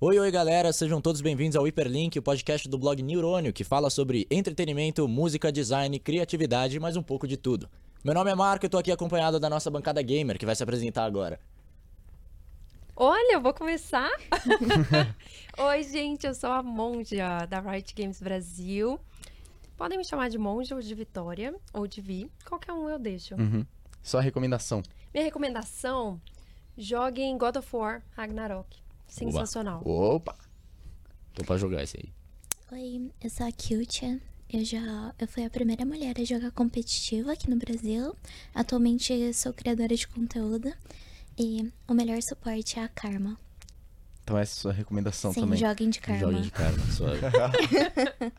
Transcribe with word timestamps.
Oi, 0.00 0.16
oi, 0.16 0.30
galera, 0.30 0.72
sejam 0.72 1.00
todos 1.00 1.20
bem-vindos 1.20 1.56
ao 1.56 1.66
Hiperlink, 1.66 2.16
o 2.16 2.22
podcast 2.22 2.68
do 2.68 2.78
blog 2.78 3.02
Neurônio, 3.02 3.52
que 3.52 3.64
fala 3.64 3.90
sobre 3.90 4.28
entretenimento, 4.30 5.08
música, 5.08 5.50
design, 5.50 5.98
criatividade 5.98 6.76
e 6.76 6.78
mais 6.78 6.96
um 6.96 7.02
pouco 7.02 7.26
de 7.26 7.36
tudo. 7.36 7.68
Meu 8.04 8.14
nome 8.14 8.30
é 8.30 8.34
Marco 8.36 8.64
e 8.64 8.68
tô 8.68 8.78
aqui 8.78 8.92
acompanhado 8.92 9.40
da 9.40 9.50
nossa 9.50 9.68
bancada 9.72 10.00
gamer, 10.00 10.38
que 10.38 10.46
vai 10.46 10.54
se 10.54 10.62
apresentar 10.62 11.04
agora. 11.04 11.40
Olha, 12.94 13.34
eu 13.34 13.40
vou 13.40 13.52
começar. 13.52 14.08
Oi, 15.58 15.82
gente, 15.82 16.28
eu 16.28 16.34
sou 16.36 16.52
a 16.52 16.62
Monja 16.62 17.44
da 17.46 17.58
Riot 17.58 17.92
Games 17.92 18.22
Brasil. 18.22 19.00
Podem 19.76 19.98
me 19.98 20.06
chamar 20.06 20.30
de 20.30 20.38
Monja 20.38 20.76
ou 20.76 20.80
de 20.80 20.94
Vitória 20.94 21.52
ou 21.72 21.88
de 21.88 22.00
Vi, 22.00 22.30
qualquer 22.48 22.72
um 22.72 22.88
eu 22.88 23.00
deixo. 23.00 23.34
Uhum. 23.34 23.66
Só 24.00 24.20
recomendação. 24.20 24.80
Minha 25.12 25.24
recomendação: 25.24 26.20
joguem 26.76 27.36
God 27.36 27.56
of 27.56 27.68
War 27.74 28.00
Ragnarok. 28.16 28.86
Sensacional. 29.08 29.82
Opa! 29.84 30.36
Tô 31.34 31.44
pra 31.44 31.56
jogar 31.56 31.82
esse 31.82 31.96
aí. 31.96 32.12
Oi, 32.72 33.10
eu 33.22 33.30
sou 33.30 33.46
a 33.46 33.52
Kyutia. 33.52 34.20
Eu 34.50 34.64
já 34.64 35.14
eu 35.18 35.28
fui 35.28 35.44
a 35.44 35.50
primeira 35.50 35.84
mulher 35.84 36.14
a 36.18 36.24
jogar 36.24 36.50
competitivo 36.52 37.30
aqui 37.30 37.50
no 37.50 37.56
Brasil. 37.56 38.14
Atualmente 38.54 39.12
eu 39.12 39.32
sou 39.34 39.52
criadora 39.52 39.94
de 39.94 40.06
conteúdo 40.08 40.72
e 41.38 41.70
o 41.86 41.94
melhor 41.94 42.18
suporte 42.22 42.78
é 42.78 42.84
a 42.84 42.88
Karma. 42.88 43.38
Então 44.24 44.36
essa 44.36 44.52
é 44.52 44.58
a 44.58 44.60
sua 44.60 44.72
recomendação 44.72 45.32
Sim, 45.32 45.40
também. 45.40 45.58
joguem 45.58 45.88
de 45.88 46.00
Karma. 46.00 46.20
Jogue 46.20 46.42
de 46.42 46.50
karma, 46.50 46.84
suave. 46.92 47.20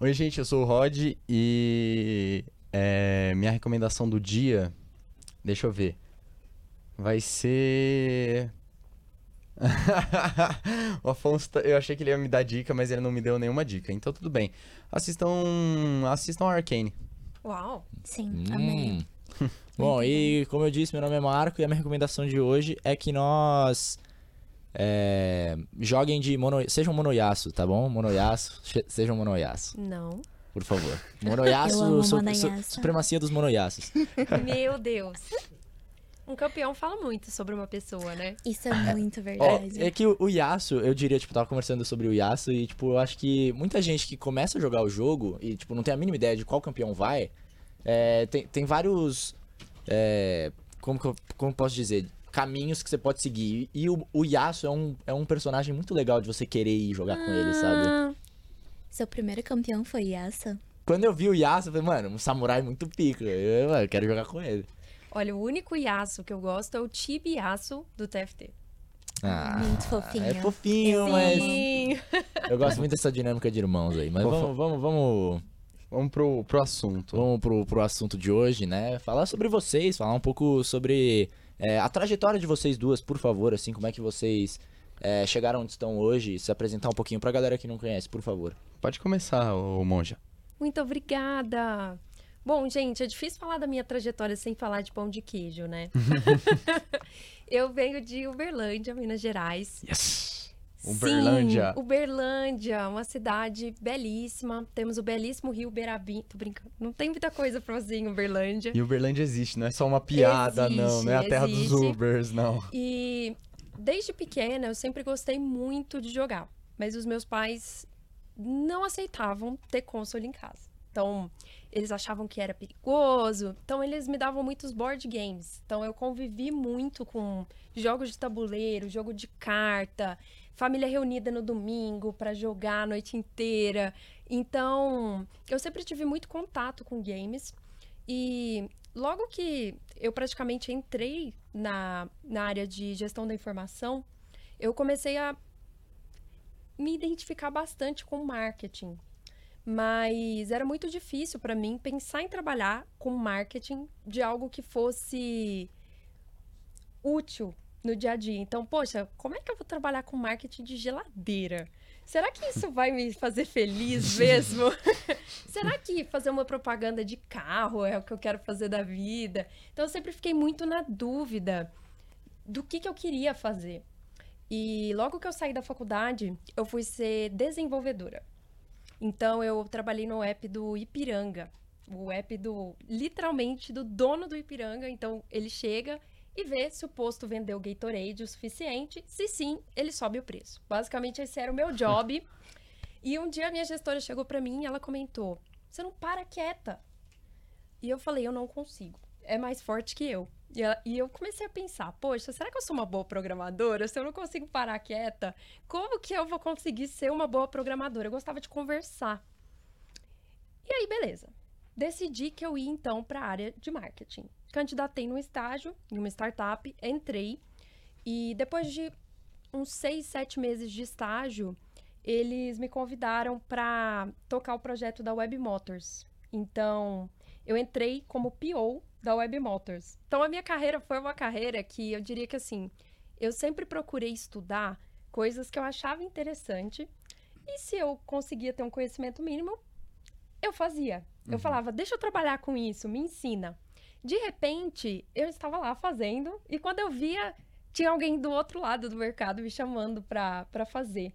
Oi, 0.00 0.12
gente, 0.12 0.38
eu 0.38 0.44
sou 0.44 0.62
o 0.62 0.66
Rod 0.66 1.16
e 1.28 2.44
é, 2.72 3.34
minha 3.34 3.50
recomendação 3.50 4.08
do 4.08 4.20
dia, 4.20 4.72
deixa 5.44 5.66
eu 5.66 5.72
ver, 5.72 5.96
vai 6.96 7.20
ser. 7.20 8.50
o 11.02 11.10
Afonso, 11.10 11.50
tá- 11.50 11.60
eu 11.60 11.76
achei 11.76 11.94
que 11.96 12.02
ele 12.02 12.10
ia 12.10 12.18
me 12.18 12.28
dar 12.28 12.42
dica, 12.42 12.72
mas 12.74 12.90
ele 12.90 13.00
não 13.00 13.12
me 13.12 13.20
deu 13.20 13.38
nenhuma 13.38 13.64
dica, 13.64 13.92
então 13.92 14.12
tudo 14.12 14.30
bem. 14.30 14.50
Assistam, 14.90 15.28
assistam 16.10 16.46
Arcane. 16.46 16.92
Uau! 17.44 17.86
Sim, 18.04 18.44
amei. 18.52 19.04
Hum. 19.40 19.48
Bom, 19.78 20.02
e 20.02 20.46
como 20.50 20.64
eu 20.64 20.70
disse, 20.70 20.92
meu 20.92 21.00
nome 21.02 21.16
é 21.16 21.20
Marco 21.20 21.60
e 21.60 21.64
a 21.64 21.68
minha 21.68 21.76
recomendação 21.78 22.26
de 22.26 22.38
hoje 22.38 22.76
é 22.84 22.94
que 22.94 23.10
nós 23.12 23.98
é, 24.74 25.56
joguem 25.80 26.20
de 26.20 26.36
mono, 26.36 26.68
sejam 26.68 26.92
monoyaço, 26.92 27.50
tá 27.50 27.66
bom? 27.66 27.88
Monoyaço, 27.88 28.60
che- 28.64 28.84
sejam 28.86 29.16
monoyaço, 29.16 29.80
Não. 29.80 30.20
por 30.52 30.62
favor. 30.62 30.98
Amo 31.24 32.04
su- 32.04 32.16
su- 32.34 32.62
supremacia 32.74 33.18
dos 33.18 33.30
monoyaços. 33.30 33.90
Meu 34.44 34.78
Deus. 34.78 35.18
Um 36.26 36.36
campeão 36.36 36.72
fala 36.74 37.00
muito 37.02 37.30
sobre 37.30 37.54
uma 37.54 37.66
pessoa, 37.66 38.14
né? 38.14 38.36
Isso 38.44 38.68
é 38.68 38.92
muito 38.92 39.16
Ó, 39.16 39.22
verdade. 39.24 39.82
é 39.82 39.90
que 39.90 40.06
o, 40.06 40.28
Yasuo, 40.28 40.80
eu 40.80 40.94
diria, 40.94 41.18
tipo, 41.18 41.34
tava 41.34 41.46
conversando 41.46 41.84
sobre 41.84 42.06
o 42.06 42.12
Yasuo 42.12 42.52
e, 42.52 42.66
tipo, 42.66 42.92
eu 42.92 42.98
acho 42.98 43.18
que 43.18 43.52
muita 43.54 43.82
gente 43.82 44.06
que 44.06 44.16
começa 44.16 44.56
a 44.56 44.60
jogar 44.60 44.82
o 44.82 44.88
jogo 44.88 45.36
e, 45.40 45.56
tipo, 45.56 45.74
não 45.74 45.82
tem 45.82 45.92
a 45.92 45.96
mínima 45.96 46.16
ideia 46.16 46.36
de 46.36 46.44
qual 46.44 46.60
campeão 46.60 46.94
vai, 46.94 47.30
é, 47.84 48.26
tem, 48.26 48.46
tem 48.46 48.64
vários, 48.64 49.34
é, 49.88 50.52
como, 50.80 50.98
que 50.98 51.06
eu- 51.06 51.16
como 51.36 51.52
posso 51.52 51.74
dizer, 51.74 52.06
caminhos 52.30 52.82
que 52.82 52.88
você 52.88 52.96
pode 52.98 53.20
seguir. 53.20 53.68
E 53.74 53.90
o, 53.90 54.06
o 54.12 54.24
Yasuo 54.24 54.68
é 54.68 54.70
um, 54.70 54.96
é 55.08 55.12
um 55.12 55.24
personagem 55.24 55.74
muito 55.74 55.92
legal 55.92 56.20
de 56.20 56.26
você 56.28 56.46
querer 56.46 56.74
ir 56.74 56.94
jogar 56.94 57.16
com 57.16 57.32
ele, 57.32 57.52
sabe? 57.52 57.82
Ah, 57.84 58.14
Seu 58.90 59.06
primeiro 59.08 59.42
campeão 59.42 59.84
foi 59.84 60.04
Yasa? 60.04 60.56
Quando 60.86 61.04
eu 61.04 61.12
vi 61.12 61.28
o 61.28 61.34
Yasuo, 61.34 61.70
eu 61.70 61.82
falei, 61.82 61.86
mano, 62.02 62.14
um 62.14 62.18
samurai 62.18 62.62
muito 62.62 62.86
pica, 62.88 63.24
eu, 63.24 63.70
mano, 63.70 63.84
eu 63.84 63.88
quero 63.88 64.06
jogar 64.06 64.24
com 64.24 64.40
ele. 64.40 64.64
Olha, 65.14 65.36
o 65.36 65.40
único 65.40 65.76
Yasuo 65.76 66.24
que 66.24 66.32
eu 66.32 66.40
gosto 66.40 66.76
é 66.76 66.80
o 66.80 66.88
Chibi 66.90 67.34
Yasuo 67.34 67.86
do 67.96 68.08
TFT. 68.08 68.50
Ah, 69.22 69.58
Muito 69.58 69.84
fofinho. 69.84 70.24
É 70.24 70.34
fofinho, 70.34 71.08
mas 71.08 71.38
Sim. 71.38 71.98
eu 72.50 72.58
gosto 72.58 72.78
muito 72.78 72.90
dessa 72.90 73.12
dinâmica 73.12 73.50
de 73.50 73.58
irmãos 73.58 73.96
aí. 73.96 74.10
Mas 74.10 74.24
vamos, 74.24 74.56
vamos, 74.56 74.80
vamos 74.80 75.42
Vamos 75.92 76.10
pro, 76.10 76.42
pro 76.44 76.62
assunto. 76.62 77.14
Vamos 77.14 77.38
pro, 77.38 77.66
pro 77.66 77.82
assunto 77.82 78.16
de 78.16 78.32
hoje, 78.32 78.64
né? 78.64 78.98
Falar 78.98 79.26
sobre 79.26 79.46
vocês, 79.46 79.98
falar 79.98 80.14
um 80.14 80.20
pouco 80.20 80.64
sobre 80.64 81.28
é, 81.58 81.78
a 81.78 81.86
trajetória 81.86 82.40
de 82.40 82.46
vocês 82.46 82.78
duas, 82.78 83.02
por 83.02 83.18
favor, 83.18 83.52
assim, 83.52 83.74
como 83.74 83.86
é 83.86 83.92
que 83.92 84.00
vocês 84.00 84.58
é, 85.02 85.26
chegaram 85.26 85.60
onde 85.60 85.72
estão 85.72 85.98
hoje, 85.98 86.38
se 86.38 86.50
apresentar 86.50 86.88
um 86.88 86.94
pouquinho 86.94 87.20
pra 87.20 87.30
galera 87.30 87.58
que 87.58 87.68
não 87.68 87.76
conhece, 87.76 88.08
por 88.08 88.22
favor. 88.22 88.56
Pode 88.80 88.98
começar, 88.98 89.54
ô 89.54 89.84
Monja. 89.84 90.16
Muito 90.58 90.80
obrigada. 90.80 91.98
Bom, 92.44 92.68
gente, 92.68 93.02
é 93.02 93.06
difícil 93.06 93.38
falar 93.38 93.58
da 93.58 93.66
minha 93.66 93.84
trajetória 93.84 94.34
sem 94.34 94.54
falar 94.54 94.80
de 94.80 94.92
pão 94.92 95.08
de 95.08 95.22
queijo, 95.22 95.66
né? 95.66 95.90
eu 97.48 97.72
venho 97.72 98.00
de 98.00 98.26
Uberlândia, 98.26 98.94
Minas 98.94 99.20
Gerais. 99.20 99.82
Yes! 99.88 100.32
Uberlândia. 100.84 101.72
Sim, 101.72 101.80
Uberlândia, 101.80 102.88
uma 102.88 103.04
cidade 103.04 103.72
belíssima. 103.80 104.66
Temos 104.74 104.98
o 104.98 105.02
belíssimo 105.02 105.52
rio 105.52 105.70
Berabim. 105.70 106.24
Tô 106.28 106.36
brincando. 106.36 106.70
Não 106.80 106.92
tem 106.92 107.08
muita 107.08 107.30
coisa 107.30 107.60
pra 107.60 107.74
fazer 107.76 107.98
em 107.98 108.08
Uberlândia. 108.08 108.72
E 108.74 108.82
Uberlândia 108.82 109.22
existe, 109.22 109.58
não 109.58 109.68
é 109.68 109.70
só 109.70 109.86
uma 109.86 110.00
piada, 110.00 110.68
não. 110.68 110.86
Existe, 110.86 111.04
Não 111.06 111.12
é 111.12 111.16
a 111.16 111.28
terra 111.28 111.46
dos 111.46 111.58
existe. 111.58 111.86
Ubers, 111.86 112.32
não. 112.32 112.62
E 112.72 113.36
desde 113.78 114.12
pequena 114.12 114.66
eu 114.66 114.74
sempre 114.74 115.04
gostei 115.04 115.38
muito 115.38 116.00
de 116.00 116.08
jogar, 116.08 116.48
mas 116.76 116.96
os 116.96 117.06
meus 117.06 117.24
pais 117.24 117.86
não 118.36 118.82
aceitavam 118.82 119.56
ter 119.70 119.82
console 119.82 120.26
em 120.26 120.32
casa. 120.32 120.68
Então, 120.90 121.30
eles 121.72 121.90
achavam 121.90 122.28
que 122.28 122.40
era 122.40 122.52
perigoso. 122.52 123.56
Então, 123.64 123.82
eles 123.82 124.06
me 124.06 124.18
davam 124.18 124.42
muitos 124.42 124.72
board 124.72 125.08
games. 125.08 125.62
Então, 125.64 125.82
eu 125.82 125.94
convivi 125.94 126.50
muito 126.50 127.04
com 127.06 127.46
jogos 127.74 128.10
de 128.10 128.18
tabuleiro, 128.18 128.88
jogo 128.90 129.12
de 129.14 129.26
carta, 129.26 130.18
família 130.54 130.86
reunida 130.86 131.30
no 131.30 131.40
domingo 131.40 132.12
para 132.12 132.34
jogar 132.34 132.82
a 132.82 132.86
noite 132.86 133.16
inteira. 133.16 133.94
Então, 134.28 135.26
eu 135.48 135.58
sempre 135.58 135.82
tive 135.82 136.04
muito 136.04 136.28
contato 136.28 136.84
com 136.84 137.02
games. 137.02 137.54
E 138.06 138.68
logo 138.94 139.26
que 139.28 139.74
eu 139.96 140.12
praticamente 140.12 140.70
entrei 140.70 141.34
na, 141.54 142.06
na 142.22 142.42
área 142.44 142.66
de 142.66 142.92
gestão 142.94 143.26
da 143.26 143.34
informação, 143.34 144.04
eu 144.60 144.74
comecei 144.74 145.16
a 145.16 145.34
me 146.78 146.94
identificar 146.94 147.50
bastante 147.50 148.04
com 148.04 148.24
marketing. 148.24 148.98
Mas 149.64 150.50
era 150.50 150.64
muito 150.64 150.90
difícil 150.90 151.38
para 151.38 151.54
mim 151.54 151.78
pensar 151.78 152.22
em 152.22 152.28
trabalhar 152.28 152.86
com 152.98 153.10
marketing 153.10 153.88
de 154.04 154.20
algo 154.20 154.50
que 154.50 154.60
fosse 154.60 155.70
útil 157.02 157.54
no 157.82 157.94
dia 157.94 158.12
a 158.12 158.16
dia. 158.16 158.38
Então, 158.38 158.64
poxa, 158.64 159.08
como 159.16 159.34
é 159.34 159.40
que 159.40 159.50
eu 159.50 159.56
vou 159.56 159.64
trabalhar 159.64 160.02
com 160.02 160.16
marketing 160.16 160.64
de 160.64 160.76
geladeira? 160.76 161.68
Será 162.04 162.30
que 162.30 162.44
isso 162.46 162.70
vai 162.70 162.90
me 162.90 163.12
fazer 163.12 163.44
feliz 163.44 164.16
mesmo? 164.18 164.64
Será 165.46 165.78
que 165.78 166.04
fazer 166.04 166.30
uma 166.30 166.44
propaganda 166.44 167.04
de 167.04 167.16
carro 167.16 167.84
é 167.84 167.96
o 167.96 168.02
que 168.02 168.12
eu 168.12 168.18
quero 168.18 168.38
fazer 168.38 168.68
da 168.68 168.82
vida? 168.82 169.46
Então, 169.72 169.84
eu 169.84 169.88
sempre 169.88 170.12
fiquei 170.12 170.34
muito 170.34 170.66
na 170.66 170.82
dúvida 170.82 171.72
do 172.44 172.62
que, 172.62 172.80
que 172.80 172.88
eu 172.88 172.94
queria 172.94 173.34
fazer. 173.34 173.84
E 174.50 174.92
logo 174.94 175.18
que 175.18 175.26
eu 175.26 175.32
saí 175.32 175.52
da 175.52 175.62
faculdade, 175.62 176.36
eu 176.56 176.64
fui 176.64 176.82
ser 176.82 177.30
desenvolvedora. 177.30 178.22
Então, 179.04 179.42
eu 179.42 179.64
trabalhei 179.64 180.06
no 180.06 180.22
app 180.22 180.46
do 180.46 180.76
Ipiranga. 180.76 181.50
O 181.90 182.12
app 182.12 182.38
do, 182.38 182.76
literalmente, 182.88 183.72
do 183.72 183.82
dono 183.82 184.28
do 184.28 184.36
Ipiranga. 184.36 184.88
Então, 184.88 185.24
ele 185.28 185.50
chega 185.50 186.00
e 186.36 186.44
vê 186.44 186.70
se 186.70 186.84
o 186.84 186.88
posto 186.88 187.26
vendeu 187.26 187.58
Gatorade 187.58 188.22
o 188.22 188.28
suficiente. 188.28 189.02
Se 189.04 189.26
sim, 189.26 189.58
ele 189.74 189.90
sobe 189.90 190.20
o 190.20 190.22
preço. 190.22 190.62
Basicamente, 190.68 191.20
esse 191.20 191.40
era 191.40 191.50
o 191.50 191.54
meu 191.54 191.72
job. 191.72 192.24
e 193.02 193.18
um 193.18 193.28
dia 193.28 193.48
a 193.48 193.50
minha 193.50 193.64
gestora 193.64 193.98
chegou 193.98 194.24
pra 194.24 194.40
mim 194.40 194.62
e 194.62 194.66
ela 194.66 194.78
comentou: 194.78 195.36
Você 195.68 195.82
não 195.82 195.90
para 195.90 196.24
quieta. 196.24 196.80
E 197.82 197.90
eu 197.90 197.98
falei: 197.98 198.24
Eu 198.24 198.32
não 198.32 198.46
consigo. 198.46 199.00
É 199.24 199.36
mais 199.36 199.60
forte 199.60 199.96
que 199.96 200.04
eu. 200.04 200.28
E, 200.54 200.62
ela- 200.62 200.80
e 200.84 200.98
eu 200.98 201.08
comecei 201.08 201.46
a 201.46 201.50
pensar: 201.50 201.92
Poxa, 201.92 202.32
será 202.32 202.50
que 202.50 202.58
eu 202.58 202.62
sou 202.62 202.74
uma 202.74 202.86
boa 202.86 203.04
programadora? 203.04 203.88
Se 203.88 203.98
eu 203.98 204.04
não 204.04 204.12
consigo 204.12 204.46
parar 204.46 204.78
quieta, 204.78 205.34
como 205.66 205.98
que 205.98 206.12
eu 206.14 206.26
vou 206.26 206.38
conseguir 206.38 206.88
ser 206.88 207.10
uma 207.10 207.26
boa 207.26 207.48
programadora? 207.48 208.06
Eu 208.08 208.12
gostava 208.12 208.40
de 208.40 208.48
conversar. 208.48 209.24
E 210.68 210.72
aí, 210.72 210.86
beleza. 210.86 211.28
Decidi 211.76 212.30
que 212.30 212.44
eu 212.44 212.56
ia 212.58 212.68
então 212.68 213.02
para 213.02 213.20
a 213.20 213.24
área 213.24 213.54
de 213.56 213.70
marketing. 213.70 214.28
Candidatei 214.52 215.06
num 215.06 215.16
estágio, 215.16 215.74
em 215.90 215.98
uma 215.98 216.08
startup, 216.08 216.74
entrei 216.82 217.40
e 218.04 218.34
depois 218.36 218.70
de 218.70 218.92
uns 219.54 219.70
seis, 219.72 220.06
sete 220.06 220.38
meses 220.38 220.70
de 220.70 220.82
estágio, 220.82 221.56
eles 222.04 222.58
me 222.58 222.68
convidaram 222.68 223.38
para 223.38 224.08
tocar 224.28 224.54
o 224.54 224.58
projeto 224.58 225.02
da 225.02 225.14
Web 225.14 225.38
Motors. 225.38 226.06
Então, 226.30 227.08
eu 227.46 227.56
entrei 227.56 228.04
como 228.06 228.30
PO 228.30 228.82
da 229.02 229.14
Web 229.14 229.38
Motors. 229.40 229.98
Então, 230.06 230.22
a 230.22 230.28
minha 230.28 230.42
carreira 230.42 230.80
foi 230.80 230.98
uma 230.98 231.12
carreira 231.14 231.62
que 231.62 231.92
eu 231.92 232.00
diria 232.00 232.26
que 232.26 232.36
assim, 232.36 232.70
eu 233.20 233.32
sempre 233.32 233.66
procurei 233.66 234.12
estudar 234.12 234.80
coisas 235.10 235.50
que 235.50 235.58
eu 235.58 235.62
achava 235.62 236.02
interessante 236.02 236.88
e 237.46 237.58
se 237.58 237.76
eu 237.76 238.00
conseguia 238.06 238.52
ter 238.52 238.62
um 238.62 238.70
conhecimento 238.70 239.22
mínimo, 239.22 239.58
eu 240.40 240.52
fazia. 240.52 241.04
Eu 241.30 241.38
falava, 241.38 241.70
deixa 241.70 241.94
eu 241.94 241.98
trabalhar 241.98 242.38
com 242.38 242.56
isso, 242.56 242.88
me 242.88 242.98
ensina. 242.98 243.58
De 244.02 244.16
repente, 244.16 245.06
eu 245.14 245.28
estava 245.28 245.56
lá 245.58 245.74
fazendo, 245.74 246.40
e 246.48 246.58
quando 246.58 246.80
eu 246.80 246.90
via, 246.90 247.34
tinha 247.72 247.90
alguém 247.90 248.20
do 248.20 248.30
outro 248.30 248.60
lado 248.60 248.88
do 248.88 248.96
mercado 248.96 249.42
me 249.42 249.50
chamando 249.50 250.02
para 250.02 250.66
fazer. 250.66 251.14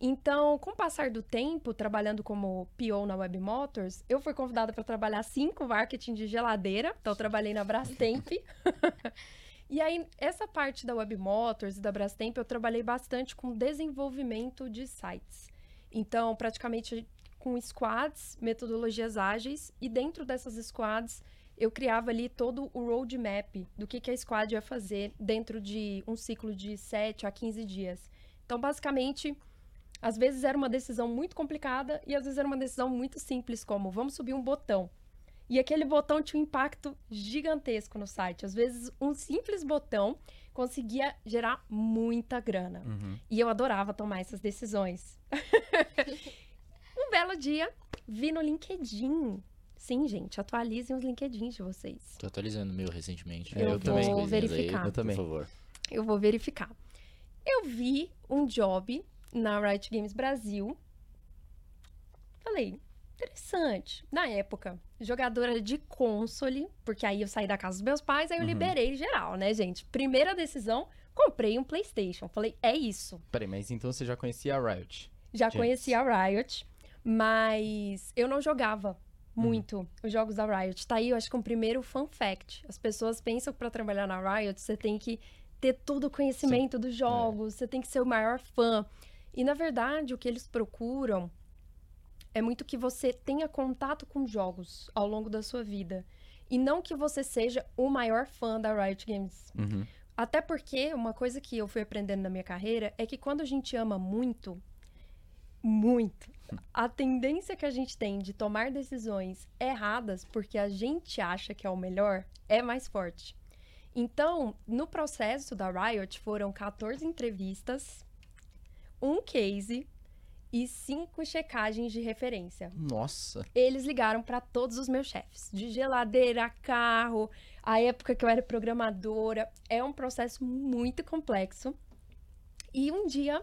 Então, 0.00 0.58
com 0.58 0.70
o 0.70 0.76
passar 0.76 1.10
do 1.10 1.22
tempo, 1.22 1.72
trabalhando 1.72 2.22
como 2.22 2.68
PO 2.76 3.06
na 3.06 3.16
Web 3.16 3.38
Motors, 3.38 4.04
eu 4.08 4.20
fui 4.20 4.34
convidada 4.34 4.72
para 4.72 4.84
trabalhar 4.84 5.22
cinco 5.22 5.66
marketing 5.66 6.14
de 6.14 6.26
geladeira. 6.26 6.94
Então, 7.00 7.14
trabalhei 7.14 7.54
na 7.54 7.64
Brastemp. 7.64 8.28
e 9.70 9.80
aí, 9.80 10.06
essa 10.18 10.46
parte 10.46 10.84
da 10.84 10.94
Web 10.94 11.16
Motors 11.16 11.78
e 11.78 11.80
da 11.80 11.92
Brastemp, 11.92 12.36
eu 12.36 12.44
trabalhei 12.44 12.82
bastante 12.82 13.34
com 13.34 13.56
desenvolvimento 13.56 14.68
de 14.68 14.86
sites. 14.86 15.48
Então, 15.90 16.34
praticamente 16.34 17.06
com 17.38 17.60
squads, 17.60 18.36
metodologias 18.40 19.16
ágeis, 19.16 19.70
e 19.80 19.88
dentro 19.88 20.24
dessas 20.24 20.54
squads, 20.66 21.22
eu 21.56 21.70
criava 21.70 22.10
ali 22.10 22.28
todo 22.28 22.70
o 22.72 22.86
roadmap 22.86 23.66
do 23.76 23.86
que, 23.86 24.00
que 24.00 24.10
a 24.10 24.16
squad 24.16 24.54
ia 24.54 24.62
fazer 24.62 25.12
dentro 25.20 25.60
de 25.60 26.02
um 26.06 26.16
ciclo 26.16 26.54
de 26.54 26.76
7 26.76 27.26
a 27.26 27.30
15 27.30 27.64
dias. 27.64 28.10
Então, 28.44 28.58
basicamente, 28.58 29.36
às 30.04 30.18
vezes 30.18 30.44
era 30.44 30.56
uma 30.56 30.68
decisão 30.68 31.08
muito 31.08 31.34
complicada 31.34 31.98
e 32.06 32.14
às 32.14 32.24
vezes 32.24 32.36
era 32.36 32.46
uma 32.46 32.58
decisão 32.58 32.90
muito 32.90 33.18
simples, 33.18 33.64
como 33.64 33.90
vamos 33.90 34.12
subir 34.12 34.34
um 34.34 34.42
botão. 34.42 34.90
E 35.48 35.58
aquele 35.58 35.82
botão 35.82 36.22
tinha 36.22 36.38
um 36.38 36.42
impacto 36.42 36.94
gigantesco 37.10 37.98
no 37.98 38.06
site. 38.06 38.44
Às 38.44 38.52
vezes, 38.52 38.90
um 39.00 39.14
simples 39.14 39.64
botão 39.64 40.18
conseguia 40.52 41.14
gerar 41.24 41.64
muita 41.70 42.38
grana. 42.38 42.82
Uhum. 42.84 43.18
E 43.30 43.40
eu 43.40 43.48
adorava 43.48 43.94
tomar 43.94 44.20
essas 44.20 44.40
decisões. 44.40 45.18
um 46.98 47.10
belo 47.10 47.34
dia, 47.34 47.72
vi 48.06 48.30
no 48.30 48.42
LinkedIn 48.42 49.42
Sim, 49.78 50.06
gente, 50.06 50.40
atualizem 50.40 50.96
os 50.96 51.02
LinkedIns 51.02 51.54
de 51.54 51.62
vocês. 51.62 52.16
Tô 52.18 52.26
atualizando 52.26 52.72
o 52.72 52.76
meu 52.76 52.88
recentemente. 52.88 53.58
Eu 53.58 53.70
vou 53.70 53.78
também. 53.78 54.26
verificar. 54.26 54.82
Aí, 54.82 54.88
Eu 54.88 54.92
também. 54.92 55.16
Por 55.16 55.22
favor. 55.22 55.48
Eu 55.90 56.04
vou 56.04 56.18
verificar. 56.18 56.70
Eu 57.44 57.64
vi 57.64 58.10
um 58.28 58.46
job 58.46 59.04
na 59.34 59.60
Riot 59.60 59.90
Games 59.90 60.12
Brasil. 60.12 60.78
Falei, 62.42 62.80
interessante. 63.16 64.06
Na 64.12 64.26
época, 64.28 64.78
jogadora 65.00 65.60
de 65.60 65.78
console, 65.78 66.68
porque 66.84 67.04
aí 67.06 67.22
eu 67.22 67.28
saí 67.28 67.46
da 67.46 67.58
casa 67.58 67.78
dos 67.78 67.82
meus 67.82 68.00
pais, 68.00 68.30
aí 68.30 68.38
eu 68.38 68.42
Uhum. 68.42 68.48
liberei 68.48 68.94
geral, 68.96 69.36
né, 69.36 69.52
gente? 69.54 69.84
Primeira 69.86 70.34
decisão, 70.34 70.88
comprei 71.14 71.58
um 71.58 71.64
PlayStation. 71.64 72.28
Falei, 72.28 72.56
é 72.62 72.74
isso. 72.76 73.20
Peraí, 73.32 73.48
mas 73.48 73.70
então 73.70 73.92
você 73.92 74.04
já 74.04 74.16
conhecia 74.16 74.56
a 74.56 74.74
Riot? 74.74 75.10
Já 75.32 75.46
Gente. 75.48 75.56
conhecia 75.58 75.98
a 76.00 76.26
Riot, 76.26 76.66
mas 77.02 78.12
eu 78.14 78.28
não 78.28 78.40
jogava 78.40 78.90
Uhum. 79.36 79.42
muito 79.42 79.88
os 80.02 80.12
jogos 80.12 80.36
da 80.36 80.46
Riot. 80.46 80.86
Tá 80.86 80.96
aí, 80.96 81.08
eu 81.10 81.16
acho 81.16 81.28
que 81.28 81.36
um 81.36 81.42
primeiro 81.42 81.82
fun 81.82 82.06
fact. 82.06 82.64
As 82.68 82.78
pessoas 82.78 83.20
pensam 83.20 83.52
que 83.52 83.58
pra 83.58 83.70
trabalhar 83.70 84.06
na 84.06 84.20
Riot 84.38 84.60
você 84.60 84.76
tem 84.76 84.96
que 84.98 85.18
ter 85.60 85.72
todo 85.72 86.04
o 86.04 86.10
conhecimento 86.10 86.78
dos 86.78 86.94
jogos, 86.94 87.54
você 87.54 87.66
tem 87.66 87.80
que 87.80 87.88
ser 87.88 88.00
o 88.00 88.06
maior 88.06 88.38
fã. 88.38 88.84
E 89.34 89.42
na 89.42 89.54
verdade, 89.54 90.14
o 90.14 90.18
que 90.18 90.28
eles 90.28 90.46
procuram 90.46 91.30
é 92.32 92.40
muito 92.40 92.64
que 92.64 92.76
você 92.76 93.12
tenha 93.12 93.48
contato 93.48 94.06
com 94.06 94.26
jogos 94.26 94.90
ao 94.94 95.06
longo 95.06 95.28
da 95.28 95.42
sua 95.42 95.62
vida. 95.62 96.04
E 96.50 96.58
não 96.58 96.80
que 96.80 96.94
você 96.94 97.24
seja 97.24 97.64
o 97.76 97.88
maior 97.88 98.26
fã 98.26 98.60
da 98.60 98.74
Riot 98.74 99.06
Games. 99.06 99.52
Uhum. 99.58 99.86
Até 100.16 100.40
porque 100.40 100.94
uma 100.94 101.12
coisa 101.12 101.40
que 101.40 101.58
eu 101.58 101.66
fui 101.66 101.82
aprendendo 101.82 102.22
na 102.22 102.30
minha 102.30 102.44
carreira 102.44 102.94
é 102.96 103.06
que 103.06 103.18
quando 103.18 103.40
a 103.40 103.44
gente 103.44 103.76
ama 103.76 103.98
muito, 103.98 104.60
muito, 105.62 106.30
a 106.72 106.88
tendência 106.88 107.56
que 107.56 107.66
a 107.66 107.70
gente 107.70 107.96
tem 107.96 108.18
de 108.18 108.32
tomar 108.32 108.70
decisões 108.70 109.48
erradas 109.58 110.24
porque 110.24 110.58
a 110.58 110.68
gente 110.68 111.20
acha 111.20 111.54
que 111.54 111.66
é 111.66 111.70
o 111.70 111.76
melhor 111.76 112.24
é 112.48 112.62
mais 112.62 112.86
forte. 112.86 113.36
Então, 113.94 114.54
no 114.66 114.86
processo 114.86 115.54
da 115.54 115.70
Riot 115.70 116.18
foram 116.20 116.52
14 116.52 117.04
entrevistas, 117.04 118.04
um 119.00 119.22
case 119.22 119.86
e 120.52 120.68
cinco 120.68 121.26
checagens 121.26 121.92
de 121.92 122.00
referência 122.00 122.70
Nossa. 122.76 123.44
eles 123.52 123.84
ligaram 123.84 124.22
para 124.22 124.40
todos 124.40 124.78
os 124.78 124.88
meus 124.88 125.08
chefes, 125.08 125.50
de 125.52 125.68
geladeira, 125.68 126.48
carro, 126.62 127.28
a 127.60 127.80
época 127.80 128.14
que 128.14 128.24
eu 128.24 128.28
era 128.28 128.40
programadora. 128.40 129.50
É 129.68 129.82
um 129.82 129.92
processo 129.92 130.44
muito 130.44 131.02
complexo. 131.02 131.74
E 132.72 132.92
um 132.92 133.06
dia 133.06 133.42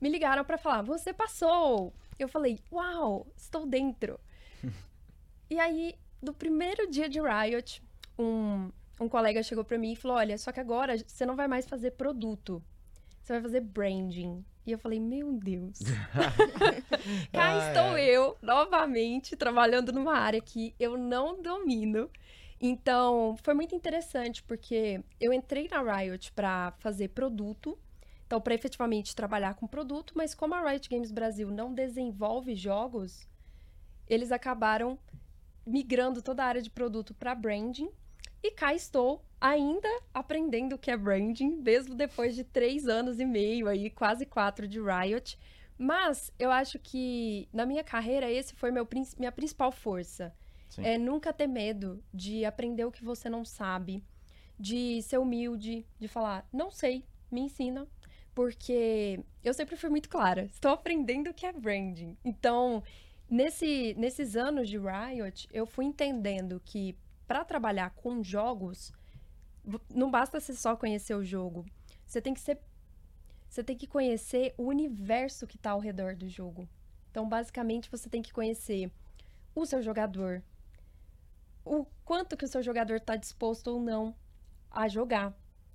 me 0.00 0.08
ligaram 0.08 0.44
para 0.44 0.56
falar: 0.56 0.82
"Você 0.82 1.12
passou". 1.12 1.92
Eu 2.16 2.28
falei: 2.28 2.60
"Uau, 2.70 3.26
estou 3.36 3.66
dentro". 3.66 4.20
e 5.50 5.58
aí, 5.58 5.96
do 6.22 6.32
primeiro 6.32 6.88
dia 6.88 7.08
de 7.08 7.20
Riot, 7.20 7.82
um 8.16 8.70
um 8.98 9.08
colega 9.08 9.42
chegou 9.42 9.64
para 9.64 9.78
mim 9.78 9.92
e 9.92 9.96
falou: 9.96 10.16
"Olha, 10.16 10.38
só 10.38 10.52
que 10.52 10.60
agora 10.60 10.96
você 10.96 11.26
não 11.26 11.34
vai 11.34 11.48
mais 11.48 11.66
fazer 11.66 11.90
produto. 11.92 12.62
Você 13.20 13.32
vai 13.32 13.42
fazer 13.42 13.60
branding". 13.60 14.44
E 14.66 14.72
eu 14.72 14.78
falei: 14.78 14.98
"Meu 14.98 15.32
Deus". 15.32 15.78
Cá 17.32 17.42
Ai, 17.42 17.58
estou 17.58 17.92
ai. 17.92 18.04
eu, 18.10 18.36
novamente, 18.42 19.36
trabalhando 19.36 19.92
numa 19.92 20.16
área 20.16 20.40
que 20.40 20.74
eu 20.78 20.96
não 20.96 21.40
domino. 21.40 22.10
Então, 22.60 23.36
foi 23.42 23.54
muito 23.54 23.74
interessante, 23.74 24.42
porque 24.42 25.00
eu 25.20 25.32
entrei 25.32 25.68
na 25.70 25.82
Riot 25.82 26.32
para 26.32 26.72
fazer 26.78 27.08
produto, 27.08 27.78
então, 28.26 28.40
para 28.40 28.54
efetivamente 28.54 29.14
trabalhar 29.14 29.54
com 29.54 29.66
produto, 29.66 30.14
mas 30.16 30.34
como 30.34 30.54
a 30.54 30.70
Riot 30.70 30.88
Games 30.88 31.12
Brasil 31.12 31.50
não 31.50 31.72
desenvolve 31.72 32.54
jogos, 32.56 33.28
eles 34.08 34.32
acabaram 34.32 34.98
migrando 35.66 36.22
toda 36.22 36.44
a 36.44 36.46
área 36.46 36.62
de 36.62 36.70
produto 36.70 37.14
para 37.14 37.34
branding. 37.34 37.90
E 38.42 38.50
cá 38.52 38.72
estou, 38.72 39.24
ainda 39.40 39.88
aprendendo 40.12 40.74
o 40.74 40.78
que 40.78 40.90
é 40.90 40.96
branding, 40.96 41.56
mesmo 41.56 41.94
depois 41.94 42.34
de 42.34 42.44
três 42.44 42.88
anos 42.88 43.20
e 43.20 43.24
meio 43.24 43.68
aí, 43.68 43.90
quase 43.90 44.24
quatro 44.26 44.66
de 44.66 44.80
Riot. 44.80 45.38
Mas 45.78 46.32
eu 46.38 46.50
acho 46.50 46.78
que 46.78 47.48
na 47.52 47.66
minha 47.66 47.84
carreira 47.84 48.30
esse 48.30 48.54
foi 48.54 48.70
meu, 48.70 48.88
minha 49.18 49.32
principal 49.32 49.70
força. 49.70 50.34
Sim. 50.70 50.84
É 50.84 50.98
nunca 50.98 51.32
ter 51.32 51.46
medo 51.46 52.02
de 52.12 52.44
aprender 52.44 52.84
o 52.84 52.90
que 52.90 53.04
você 53.04 53.28
não 53.28 53.44
sabe, 53.44 54.02
de 54.58 55.00
ser 55.02 55.18
humilde, 55.18 55.86
de 55.98 56.08
falar, 56.08 56.46
não 56.52 56.70
sei, 56.70 57.04
me 57.30 57.42
ensina. 57.42 57.86
Porque 58.34 59.20
eu 59.42 59.54
sempre 59.54 59.76
fui 59.76 59.88
muito 59.88 60.08
clara, 60.08 60.44
estou 60.52 60.70
aprendendo 60.70 61.30
o 61.30 61.34
que 61.34 61.46
é 61.46 61.52
branding. 61.52 62.16
Então, 62.24 62.82
nesse, 63.30 63.94
nesses 63.98 64.36
anos 64.36 64.68
de 64.68 64.78
Riot, 64.78 65.48
eu 65.52 65.66
fui 65.66 65.84
entendendo 65.84 66.60
que 66.64 66.96
para 67.26 67.44
trabalhar 67.44 67.90
com 67.90 68.22
jogos, 68.22 68.92
não 69.92 70.10
basta 70.10 70.40
você 70.40 70.54
só 70.54 70.76
conhecer 70.76 71.14
o 71.14 71.24
jogo. 71.24 71.64
Você 72.06 72.20
tem 72.20 72.32
que 72.32 72.40
ser 72.40 72.58
você 73.48 73.62
tem 73.62 73.76
que 73.76 73.86
conhecer 73.86 74.54
o 74.58 74.64
universo 74.64 75.46
que 75.46 75.56
está 75.56 75.70
ao 75.70 75.80
redor 75.80 76.14
do 76.14 76.28
jogo. 76.28 76.68
Então, 77.10 77.28
basicamente, 77.28 77.90
você 77.90 78.08
tem 78.08 78.20
que 78.20 78.32
conhecer 78.32 78.90
o 79.54 79.64
seu 79.64 79.80
jogador, 79.80 80.42
o 81.64 81.86
quanto 82.04 82.36
que 82.36 82.44
o 82.44 82.48
seu 82.48 82.62
jogador 82.62 82.96
está 82.96 83.16
disposto 83.16 83.68
ou 83.68 83.80
não 83.80 84.14
a 84.70 84.88
jogar, 84.88 85.34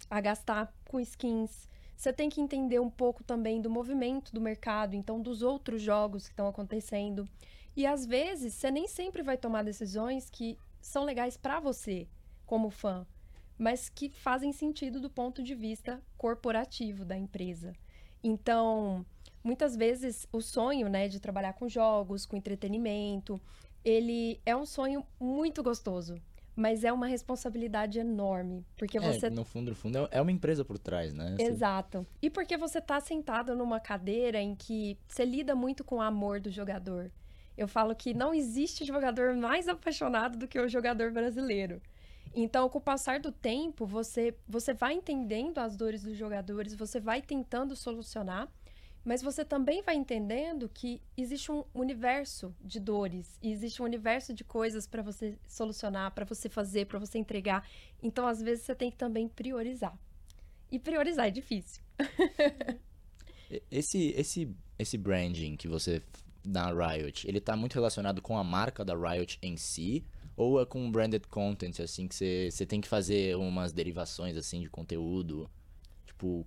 a 0.09 0.21
gastar 0.21 0.71
com 0.87 0.99
skins. 0.99 1.67
Você 1.97 2.13
tem 2.13 2.29
que 2.29 2.41
entender 2.41 2.79
um 2.79 2.89
pouco 2.89 3.23
também 3.23 3.61
do 3.61 3.69
movimento 3.69 4.33
do 4.33 4.41
mercado, 4.41 4.95
então 4.95 5.19
dos 5.19 5.41
outros 5.41 5.81
jogos 5.81 6.25
que 6.25 6.33
estão 6.33 6.47
acontecendo. 6.47 7.27
E 7.75 7.85
às 7.85 8.05
vezes, 8.05 8.53
você 8.53 8.69
nem 8.69 8.87
sempre 8.87 9.23
vai 9.23 9.37
tomar 9.37 9.63
decisões 9.63 10.29
que 10.29 10.57
são 10.79 11.03
legais 11.03 11.37
para 11.37 11.59
você, 11.59 12.07
como 12.45 12.69
fã, 12.69 13.07
mas 13.61 13.89
que 13.89 14.09
fazem 14.09 14.51
sentido 14.51 14.99
do 14.99 15.07
ponto 15.07 15.43
de 15.43 15.53
vista 15.53 16.01
corporativo 16.17 17.05
da 17.05 17.15
empresa. 17.15 17.73
Então, 18.23 19.05
muitas 19.43 19.75
vezes 19.75 20.27
o 20.33 20.41
sonho, 20.41 20.89
né, 20.89 21.07
de 21.07 21.19
trabalhar 21.19 21.53
com 21.53 21.69
jogos, 21.69 22.25
com 22.25 22.35
entretenimento, 22.35 23.39
ele 23.85 24.41
é 24.47 24.55
um 24.55 24.65
sonho 24.65 25.05
muito 25.19 25.61
gostoso, 25.61 26.15
mas 26.55 26.83
é 26.83 26.91
uma 26.91 27.05
responsabilidade 27.05 27.99
enorme, 27.99 28.65
porque 28.75 28.97
É, 28.97 29.01
você 29.01 29.29
no 29.29 29.45
fundo, 29.45 29.69
no 29.69 29.75
fundo, 29.75 29.99
é- 29.99 30.17
é 30.17 30.21
uma 30.21 30.31
empresa 30.31 30.65
por 30.65 30.79
trás, 30.79 31.13
né? 31.13 31.35
Exato. 31.39 32.03
E 32.19 32.31
porque 32.31 32.57
você 32.57 32.81
tá 32.81 32.99
sentado 32.99 33.55
numa 33.55 33.79
cadeira 33.79 34.41
em 34.41 34.55
que 34.55 34.97
você 35.07 35.23
lida 35.23 35.53
muito 35.53 35.83
com 35.83 35.97
o 35.97 36.01
amor 36.01 36.39
do 36.39 36.49
jogador. 36.49 37.11
Eu 37.55 37.67
falo 37.67 37.95
que 37.95 38.11
não 38.11 38.33
existe 38.33 38.83
jogador 38.85 39.35
mais 39.35 39.67
apaixonado 39.67 40.35
do 40.35 40.47
que 40.47 40.59
o 40.59 40.67
jogador 40.67 41.11
brasileiro. 41.11 41.79
Então, 42.33 42.69
com 42.69 42.77
o 42.77 42.81
passar 42.81 43.19
do 43.19 43.31
tempo, 43.31 43.85
você, 43.85 44.33
você 44.47 44.73
vai 44.73 44.93
entendendo 44.93 45.57
as 45.57 45.75
dores 45.75 46.03
dos 46.03 46.17
jogadores, 46.17 46.73
você 46.73 46.99
vai 46.99 47.21
tentando 47.21 47.75
solucionar, 47.75 48.49
mas 49.03 49.21
você 49.21 49.43
também 49.43 49.81
vai 49.81 49.95
entendendo 49.95 50.69
que 50.69 51.01
existe 51.17 51.51
um 51.51 51.63
universo 51.73 52.55
de 52.61 52.79
dores, 52.79 53.37
e 53.41 53.51
existe 53.51 53.81
um 53.81 53.85
universo 53.85 54.33
de 54.33 54.43
coisas 54.43 54.87
para 54.87 55.01
você 55.01 55.37
solucionar, 55.47 56.11
para 56.11 56.23
você 56.23 56.47
fazer, 56.47 56.85
para 56.85 56.99
você 56.99 57.17
entregar. 57.17 57.67
Então, 58.01 58.27
às 58.27 58.41
vezes, 58.41 58.63
você 58.63 58.75
tem 58.75 58.91
que 58.91 58.97
também 58.97 59.27
priorizar. 59.27 59.97
E 60.71 60.79
priorizar 60.79 61.27
é 61.27 61.31
difícil. 61.31 61.83
Esse, 63.69 64.13
esse, 64.15 64.55
esse 64.79 64.97
branding 64.97 65.57
que 65.57 65.67
você 65.67 66.01
da 66.41 66.71
Riot, 66.71 67.27
ele 67.27 67.41
tá 67.41 67.55
muito 67.55 67.73
relacionado 67.73 68.21
com 68.21 68.37
a 68.37 68.43
marca 68.45 68.83
da 68.85 68.95
Riot 68.95 69.37
em 69.41 69.57
si? 69.57 70.05
Ou 70.35 70.61
é 70.61 70.65
com 70.65 70.91
branded 70.91 71.27
content, 71.27 71.79
assim, 71.79 72.07
que 72.07 72.15
você, 72.15 72.49
você 72.51 72.65
tem 72.65 72.81
que 72.81 72.87
fazer 72.87 73.35
umas 73.37 73.71
derivações, 73.71 74.35
assim, 74.37 74.61
de 74.61 74.69
conteúdo? 74.69 75.49
Tipo, 76.05 76.45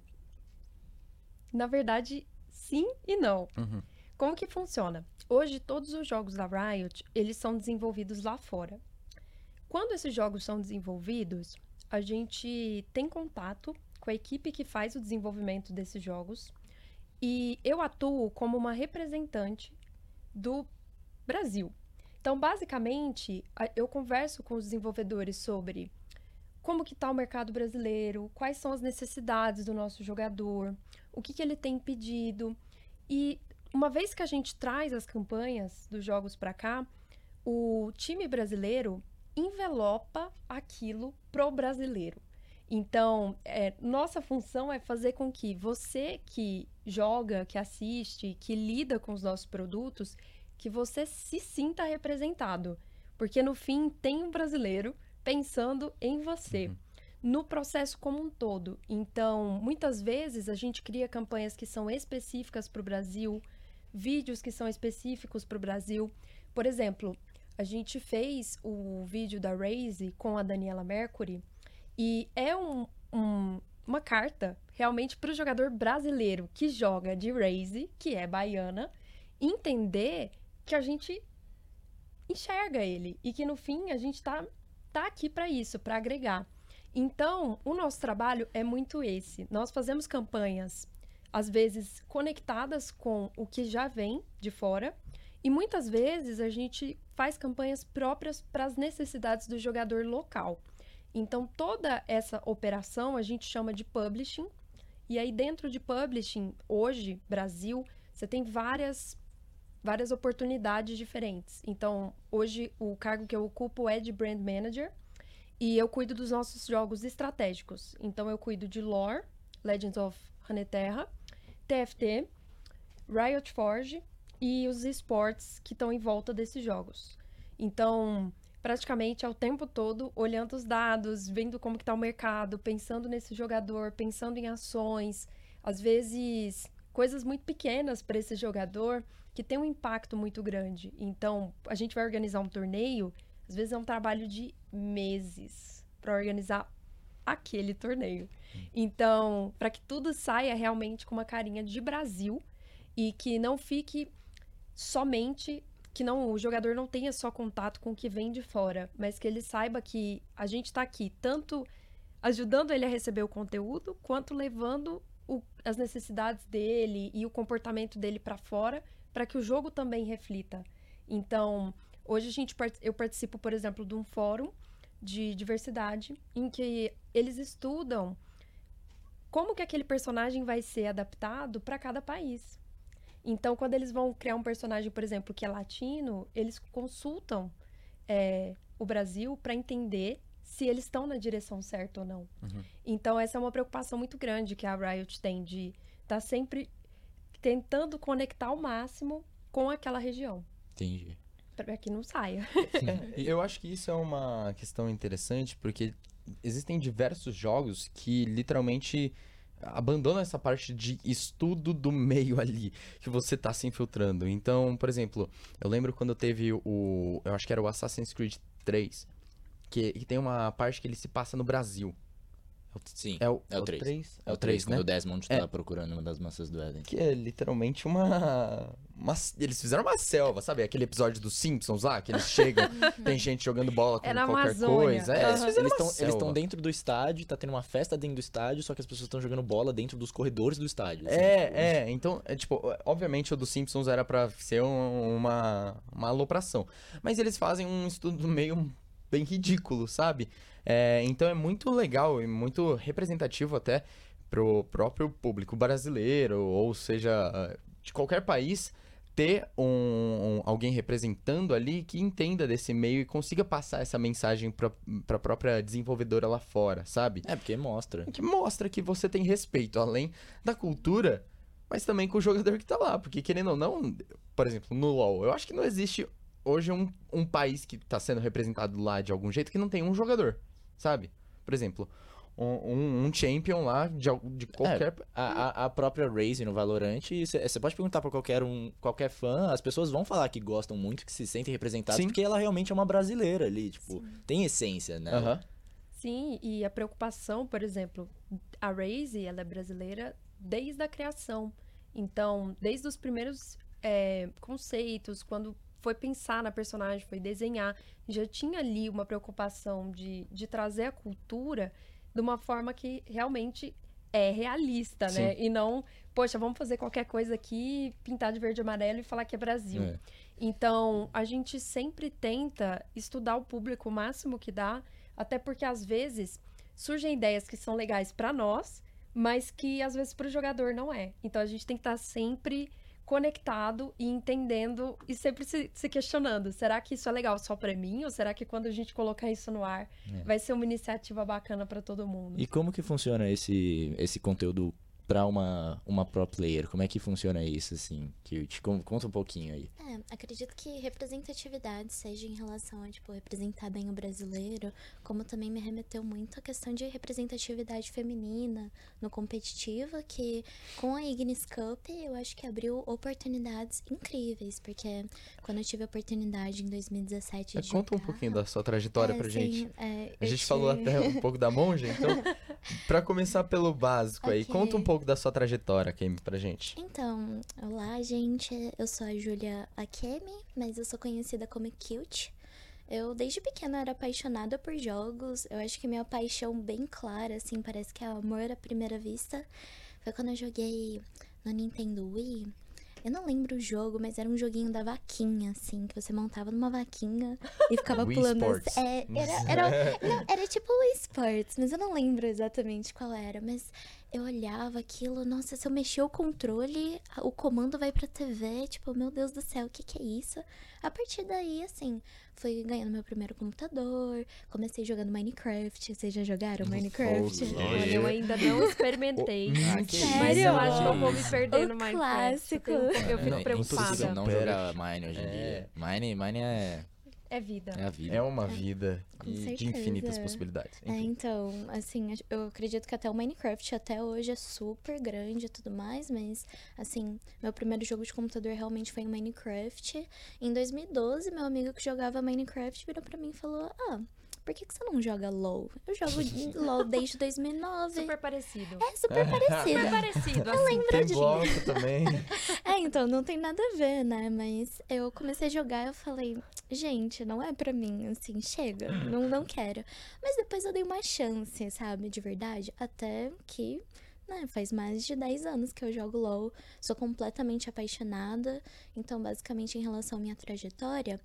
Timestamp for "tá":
84.23-84.44, 84.92-85.06, 131.85-131.95, 213.37-213.52, 225.38-225.47, 237.25-237.37, 272.66-272.76, 277.79-277.99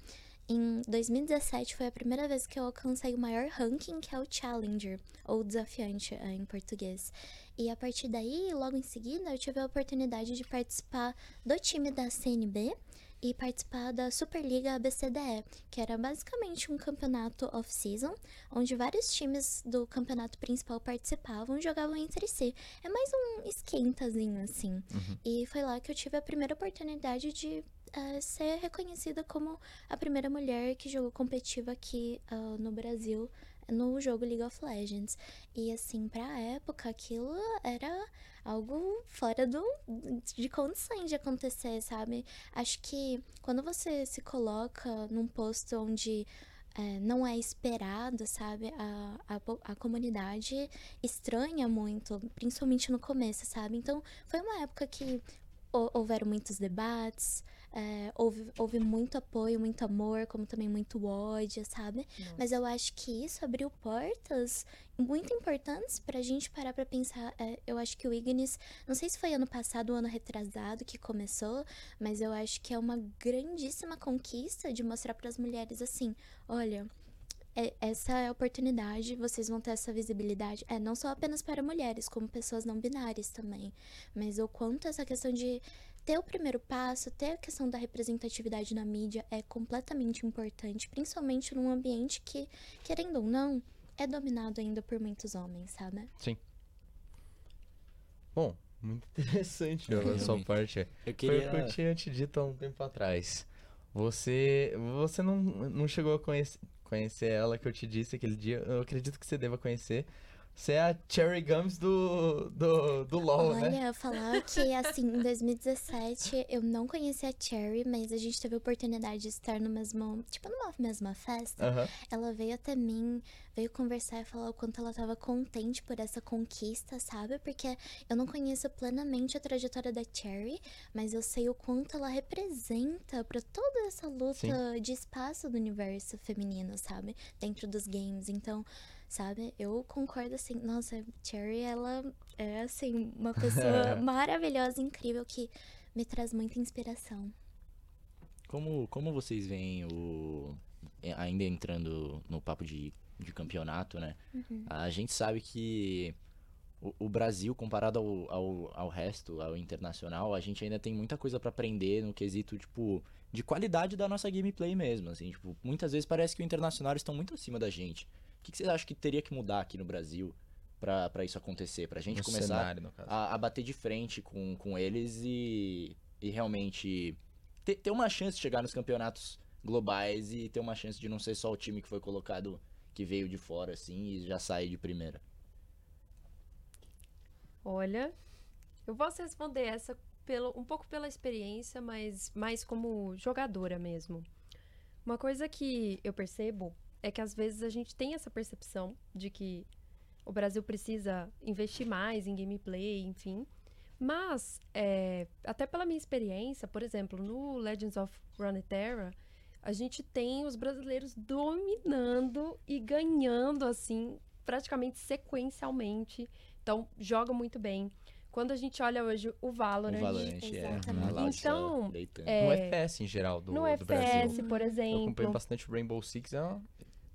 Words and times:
em 0.50 0.82
2017 0.88 1.76
foi 1.76 1.86
a 1.86 1.92
primeira 1.92 2.28
vez 2.28 2.48
que 2.48 2.60
eu 2.60 2.64
alcancei 2.64 3.14
o 3.14 3.20
maior 3.20 3.48
ranking, 3.50 4.00
que 4.02 4.16
é 4.16 4.20
o 4.20 4.26
Challenger, 4.28 5.00
ou 5.24 5.44
desafiante 5.44 6.16
eh, 6.16 6.34
em 6.34 6.44
português. 6.44 7.14
E 7.56 7.70
a 7.70 7.76
partir 7.76 8.08
daí, 8.08 8.50
logo 8.52 8.76
em 8.76 8.82
seguida, 8.82 9.30
eu 9.30 9.38
tive 9.38 9.60
a 9.60 9.66
oportunidade 9.66 10.36
de 10.36 10.44
participar 10.44 11.16
do 11.46 11.56
time 11.60 11.92
da 11.92 12.10
CNB 12.10 12.76
e 13.22 13.34
participar 13.34 13.92
da 13.92 14.10
Superliga 14.10 14.76
ABCDE, 14.76 15.44
que 15.70 15.82
era 15.82 15.98
basicamente 15.98 16.72
um 16.72 16.78
campeonato 16.78 17.50
off-season, 17.54 18.14
onde 18.52 18.76
vários 18.76 19.12
times 19.14 19.62
do 19.66 19.86
campeonato 19.86 20.38
principal 20.38 20.80
participavam 20.80 21.58
e 21.58 21.62
jogavam 21.62 21.96
entre 21.96 22.28
si. 22.28 22.56
É 22.84 22.90
mais 22.90 23.12
um 23.14 23.48
esquentazinho, 23.48 24.42
assim. 24.42 24.82
E 25.26 25.46
foi 25.48 25.62
lá 25.62 25.80
que 25.80 25.92
eu 25.92 25.96
tive 25.96 26.18
a 26.18 26.22
primeira 26.22 26.54
oportunidade 26.54 27.34
de 27.34 27.64
eh, 27.94 28.22
ser 28.22 28.60
reconhecida 28.60 29.24
como 29.24 29.60
a 29.90 29.98
primeira 29.98 30.30
mulher 30.30 30.76
que 30.76 30.90
jogou 30.90 31.12
competitiva 31.12 31.72
aqui 31.72 32.22
ah, 32.30 32.56
no 32.60 32.72
Brasil 32.72 33.30
no 33.72 34.00
jogo 34.02 34.26
League 34.26 34.44
of 34.44 34.64
Legends. 34.64 35.18
E 35.56 35.72
assim, 35.72 36.08
pra 36.08 36.40
época, 36.40 36.90
aquilo 36.90 37.36
era 37.64 38.08
algo 38.52 39.04
fora 39.08 39.46
do, 39.48 39.64
de 40.36 40.50
condições 40.50 41.10
de 41.10 41.16
acontecer, 41.16 41.82
sabe? 41.82 42.26
Acho 42.54 42.80
que 42.82 43.24
quando 43.42 43.62
você 43.64 44.06
se 44.06 44.22
coloca 44.22 44.90
num 45.08 45.28
posto 45.28 45.78
onde 45.78 46.26
é, 46.76 47.00
não 47.00 47.26
é 47.26 47.38
esperado, 47.38 48.26
sabe? 48.28 48.74
A, 48.78 49.20
a, 49.36 49.42
a 49.72 49.76
comunidade 49.76 50.70
estranha 51.04 51.68
muito, 51.68 52.20
principalmente 52.36 52.92
no 52.92 53.00
começo, 53.00 53.46
sabe? 53.46 53.78
Então, 53.78 54.02
foi 54.28 54.40
uma 54.42 54.62
época 54.64 54.88
que 54.88 55.22
hou- 55.72 55.92
houveram 55.94 56.28
muitos 56.28 56.58
debates, 56.58 57.44
é, 57.72 58.12
houve, 58.16 58.52
houve 58.58 58.80
muito 58.80 59.18
apoio, 59.18 59.60
muito 59.60 59.84
amor, 59.86 60.26
como 60.28 60.46
também 60.46 60.68
muito 60.70 61.06
ódio, 61.06 61.64
sabe? 61.66 62.08
Mas 62.38 62.52
eu 62.52 62.66
acho 62.66 62.94
que 62.94 63.26
isso 63.26 63.44
abriu 63.46 63.70
portas 63.70 64.66
muito 64.98 65.34
importantes 65.34 66.00
pra 66.00 66.22
gente 66.22 66.50
parar 66.50 66.74
pra 66.74 66.86
pensar. 66.86 67.34
É, 67.38 67.60
eu 67.66 67.78
acho 67.78 67.98
que 67.98 68.08
o 68.08 68.14
Ignis, 68.14 68.60
não 68.88 68.96
sei 68.96 69.08
se 69.10 69.18
foi 69.20 69.34
ano 69.34 69.48
passado 69.48 69.92
ou 69.92 69.96
ano 69.98 70.08
retrasado 70.08 70.84
que 70.84 70.98
começou, 70.98 71.64
mas 72.00 72.22
eu 72.22 72.32
acho 72.34 72.60
que 72.62 72.74
é 72.74 72.78
uma 72.80 72.98
grandíssima 73.20 73.96
conquista 73.96 74.74
de 74.74 74.84
mostrar 74.84 75.14
pras 75.14 75.38
mulheres 75.38 75.82
assim: 75.82 76.16
olha. 76.48 76.86
é- 77.56 77.74
essa 77.82 78.14
é 78.18 78.28
a 78.28 78.32
oportunidade, 78.32 79.16
vocês 79.16 79.50
vão 79.50 79.60
ter 79.60 79.72
essa 79.72 79.92
visibilidade. 79.92 80.64
É, 80.68 80.80
não 80.80 80.96
só 80.96 81.10
apenas 81.10 81.42
para 81.42 81.62
mulheres, 81.64 82.08
como 82.08 82.28
pessoas 82.28 82.64
não 82.64 82.80
binárias 82.80 83.30
também. 83.30 83.74
Mas 84.16 84.40
o 84.40 84.48
quanto 84.48 84.88
essa 84.88 85.04
questão 85.04 85.32
de 85.34 85.62
ter 86.10 86.18
o 86.18 86.24
primeiro 86.24 86.60
passo, 86.60 87.12
ter 87.12 87.34
a 87.34 87.38
questão 87.38 87.70
da 87.70 87.78
representatividade 87.78 88.74
na 88.74 88.84
mídia 88.84 89.24
é 89.30 89.44
completamente 89.44 90.26
importante, 90.26 90.90
principalmente 90.90 91.54
num 91.54 91.70
ambiente 91.70 92.20
que, 92.26 92.48
querendo 92.84 93.18
ou 93.18 93.22
não, 93.22 93.62
é 93.96 94.08
dominado 94.08 94.60
ainda 94.60 94.82
por 94.82 95.00
muitos 95.00 95.36
homens, 95.36 95.70
sabe? 95.70 96.10
Bom, 98.34 98.58
muito 98.82 99.08
interessante 99.22 99.94
a 99.94 100.18
sua 100.18 100.44
parte. 100.44 100.80
Eu 100.80 100.88
Foi 101.06 101.14
queria... 101.14 101.48
o 101.48 101.52
que 101.52 101.58
eu 101.58 101.68
tinha 101.68 101.94
te 101.94 102.10
dito 102.10 102.40
há 102.40 102.46
um 102.46 102.56
tempo 102.56 102.82
atrás. 102.82 103.46
Você, 103.94 104.74
você 104.98 105.22
não, 105.22 105.38
não 105.38 105.88
chegou 105.88 106.16
a 106.16 106.20
conhecer, 106.20 106.60
conhecer 106.86 107.28
ela 107.28 107.56
que 107.56 107.68
eu 107.68 107.72
te 107.72 107.86
disse 107.86 108.16
aquele 108.16 108.36
dia. 108.36 108.58
Eu 108.66 108.82
acredito 108.82 109.20
que 109.20 109.28
você 109.28 109.38
deva 109.38 109.60
conhecer. 109.60 110.08
Você 110.60 110.74
é 110.74 110.82
a 110.82 110.96
Cherry 111.08 111.40
Gums 111.40 111.78
do, 111.78 112.50
do, 112.50 113.06
do 113.06 113.18
LoL, 113.18 113.52
Olha, 113.52 113.70
né? 113.70 113.88
eu 113.88 113.94
falar 113.94 114.42
que 114.44 114.74
assim, 114.74 115.04
em 115.04 115.22
2017 115.24 116.48
eu 116.50 116.62
não 116.62 116.86
conhecia 116.86 117.30
a 117.30 117.34
Cherry, 117.40 117.86
mas 117.88 118.12
a 118.12 118.18
gente 118.18 118.42
teve 118.42 118.56
a 118.56 118.58
oportunidade 118.58 119.22
de 119.22 119.30
estar 119.30 119.58
no 119.58 119.70
mesmo, 119.70 120.22
tipo, 120.30 120.50
numa 120.50 120.74
mesma 120.78 121.14
festa. 121.14 121.66
Aham. 121.66 121.88
Ela 122.12 122.34
veio 122.34 122.56
até 122.56 122.76
mim, 122.76 123.24
veio 123.56 123.70
conversar 123.70 124.20
e 124.20 124.26
falar 124.26 124.50
o 124.50 124.54
quanto 124.54 124.82
ela 124.82 124.94
tava 124.94 125.16
contente 125.16 125.82
por 125.82 125.98
essa 125.98 126.20
conquista, 126.20 127.00
sabe? 127.00 127.40
Porque 127.40 127.78
eu 128.10 128.18
não 128.18 128.28
conheço 128.28 128.70
plenamente 128.72 129.38
a 129.38 129.40
trajetória 129.40 129.94
da 129.94 130.02
Cherry, 130.12 130.60
mas 130.94 131.14
eu 131.14 131.22
sei 131.22 131.48
o 131.48 131.54
quanto 131.54 131.96
ela 131.96 132.10
representa 132.10 133.24
pra 133.24 133.40
toda 133.40 133.88
essa 133.88 134.10
luta 134.10 134.78
de 134.82 134.92
espaço 134.92 135.50
do 135.50 135.56
universo 135.56 136.18
feminino, 136.18 136.78
sabe? 136.78 137.16
Dentro 137.40 137.66
dos 137.66 137.88
games. 137.88 138.28
Então, 138.28 138.66
sabe? 139.10 139.54
Eu 139.58 139.84
concordo 139.88 140.36
assim, 140.36 140.54
nossa, 140.54 141.04
Cherry, 141.24 141.62
ela 141.62 142.14
é 142.38 142.62
assim, 142.62 143.12
uma 143.18 143.34
pessoa 143.34 143.96
maravilhosa, 144.02 144.82
incrível 144.82 145.26
que 145.26 145.50
me 145.96 146.06
traz 146.06 146.32
muita 146.32 146.60
inspiração. 146.60 147.34
Como, 148.48 148.88
como 148.88 149.12
vocês 149.12 149.48
veem 149.48 149.86
o. 149.86 150.56
é, 151.04 151.14
Ainda 151.14 151.44
entrando 151.44 152.24
no 152.30 152.40
papo 152.40 152.64
de, 152.64 152.94
de 153.20 153.34
campeonato, 153.34 154.00
né? 154.00 154.16
A 154.68 154.90
gente 154.90 155.12
sabe 155.12 155.42
que 155.42 156.16
o, 156.82 156.94
o 157.00 157.10
Brasil, 157.10 157.54
comparado 157.54 158.00
ao, 158.00 158.32
ao, 158.32 158.72
ao 158.74 158.90
resto, 158.90 159.42
ao 159.42 159.58
internacional, 159.58 160.34
a 160.34 160.40
gente 160.40 160.64
ainda 160.64 160.80
tem 160.80 160.94
muita 160.94 161.18
coisa 161.18 161.40
pra 161.40 161.50
aprender 161.50 162.04
no 162.04 162.14
quesito, 162.14 162.58
tipo, 162.58 163.04
de 163.32 163.44
qualidade 163.44 163.98
da 163.98 164.08
nossa 164.08 164.30
gameplay 164.30 164.76
mesmo. 164.76 165.10
Assim, 165.10 165.32
tipo, 165.32 165.56
muitas 165.64 165.92
vezes 165.92 166.06
parece 166.06 166.36
que 166.36 166.42
o 166.42 166.46
internacional 166.46 166.96
estão 166.96 167.14
muito 167.14 167.34
acima 167.34 167.60
da 167.60 167.70
gente. 167.70 168.08
O 168.40 168.42
que, 168.44 168.52
que 168.52 168.58
vocês 168.58 168.70
acham 168.70 168.88
que 168.88 168.96
teria 168.96 169.22
que 169.22 169.34
mudar 169.34 169.62
aqui 169.62 169.78
no 169.78 169.86
Brasil 169.86 170.34
pra, 170.80 171.10
pra 171.10 171.24
isso 171.26 171.38
acontecer? 171.38 171.88
Pra 171.88 172.02
gente 172.02 172.18
No 172.18 172.24
começar 172.24 172.48
cenário, 172.48 172.94
a, 173.06 173.34
a 173.34 173.38
bater 173.38 173.64
de 173.64 173.74
frente 173.74 174.22
com, 174.22 174.56
com 174.58 174.78
eles 174.78 175.20
e, 175.24 175.96
e 176.22 176.30
realmente 176.30 177.18
ter, 177.66 177.76
ter 177.76 177.92
uma 177.92 178.10
chance 178.10 178.36
de 178.36 178.42
chegar 178.42 178.62
nos 178.62 178.74
campeonatos 178.74 179.40
globais 179.64 180.32
e 180.34 180.50
ter 180.50 180.60
uma 180.60 180.76
chance 180.76 181.00
de 181.00 181.10
não 181.10 181.20
ser 181.20 181.36
só 181.36 181.52
o 181.52 181.58
time 181.58 181.82
que 181.82 181.88
foi 181.88 182.00
colocado, 182.00 182.60
que 182.94 183.06
veio 183.06 183.28
de 183.28 183.38
fora, 183.38 183.74
assim, 183.74 184.04
e 184.04 184.26
já 184.26 184.40
sair 184.40 184.70
de 184.70 184.78
primeira. 184.78 185.22
Olha, 187.64 188.14
eu 188.88 188.96
posso 188.96 189.22
responder 189.22 189.62
essa 189.66 189.98
pelo, 190.26 190.54
um 190.58 190.64
pouco 190.64 190.88
pela 190.88 191.08
experiência, 191.08 191.82
mas 191.82 192.32
mais 192.36 192.64
como 192.64 193.16
jogadora 193.18 193.78
mesmo. 193.80 194.24
Uma 195.06 195.18
coisa 195.18 195.50
que 195.50 196.00
eu 196.04 196.14
percebo 196.14 196.76
é 197.02 197.12
que 197.12 197.22
às 197.22 197.34
vezes 197.34 197.64
a 197.64 197.70
gente 197.70 197.96
tem 197.96 198.14
essa 198.14 198.30
percepção 198.30 198.96
de 199.16 199.30
que 199.30 199.66
o 200.26 200.32
Brasil 200.32 200.62
precisa 200.62 201.32
investir 201.42 201.86
mais 201.88 202.28
em 202.28 202.36
gameplay, 202.36 203.02
enfim. 203.02 203.46
Mas, 204.00 204.60
é, 204.74 205.28
até 205.44 205.66
pela 205.66 205.86
minha 205.86 205.98
experiência, 205.98 206.68
por 206.68 206.82
exemplo, 206.84 207.22
no 207.22 207.58
Legends 207.58 207.98
of 207.98 208.14
Runeterra, 208.38 209.12
a 209.62 209.74
gente 209.74 210.02
tem 210.04 210.46
os 210.46 210.56
brasileiros 210.56 211.14
dominando 211.16 212.58
e 212.68 212.80
ganhando, 212.80 213.66
assim, 213.66 214.18
praticamente 214.46 215.00
sequencialmente. 215.00 216.30
Então, 216.64 216.88
joga 216.98 217.34
muito 217.34 217.60
bem. 217.60 217.92
Quando 218.32 218.52
a 218.52 218.56
gente 218.56 218.82
olha 218.82 219.04
hoje 219.04 219.34
o 219.42 219.52
Valorant, 219.52 219.98
O 219.98 220.02
Valorant, 220.02 220.44
é. 220.54 220.80
tá 220.80 220.92
Então, 221.28 221.92
é, 222.26 222.46
No 222.46 222.52
FPS 222.54 223.04
em 223.04 223.08
geral 223.08 223.42
do, 223.42 223.52
no 223.52 223.62
do 223.62 223.68
FPS, 223.68 223.86
Brasil. 223.88 224.48
por 224.48 224.62
Eu 224.62 224.68
acompanho 224.68 225.02
exemplo. 225.10 225.32
bastante 225.32 225.68
Rainbow 225.70 226.02
Six, 226.02 226.34
é 226.34 226.42
uma- 226.42 226.64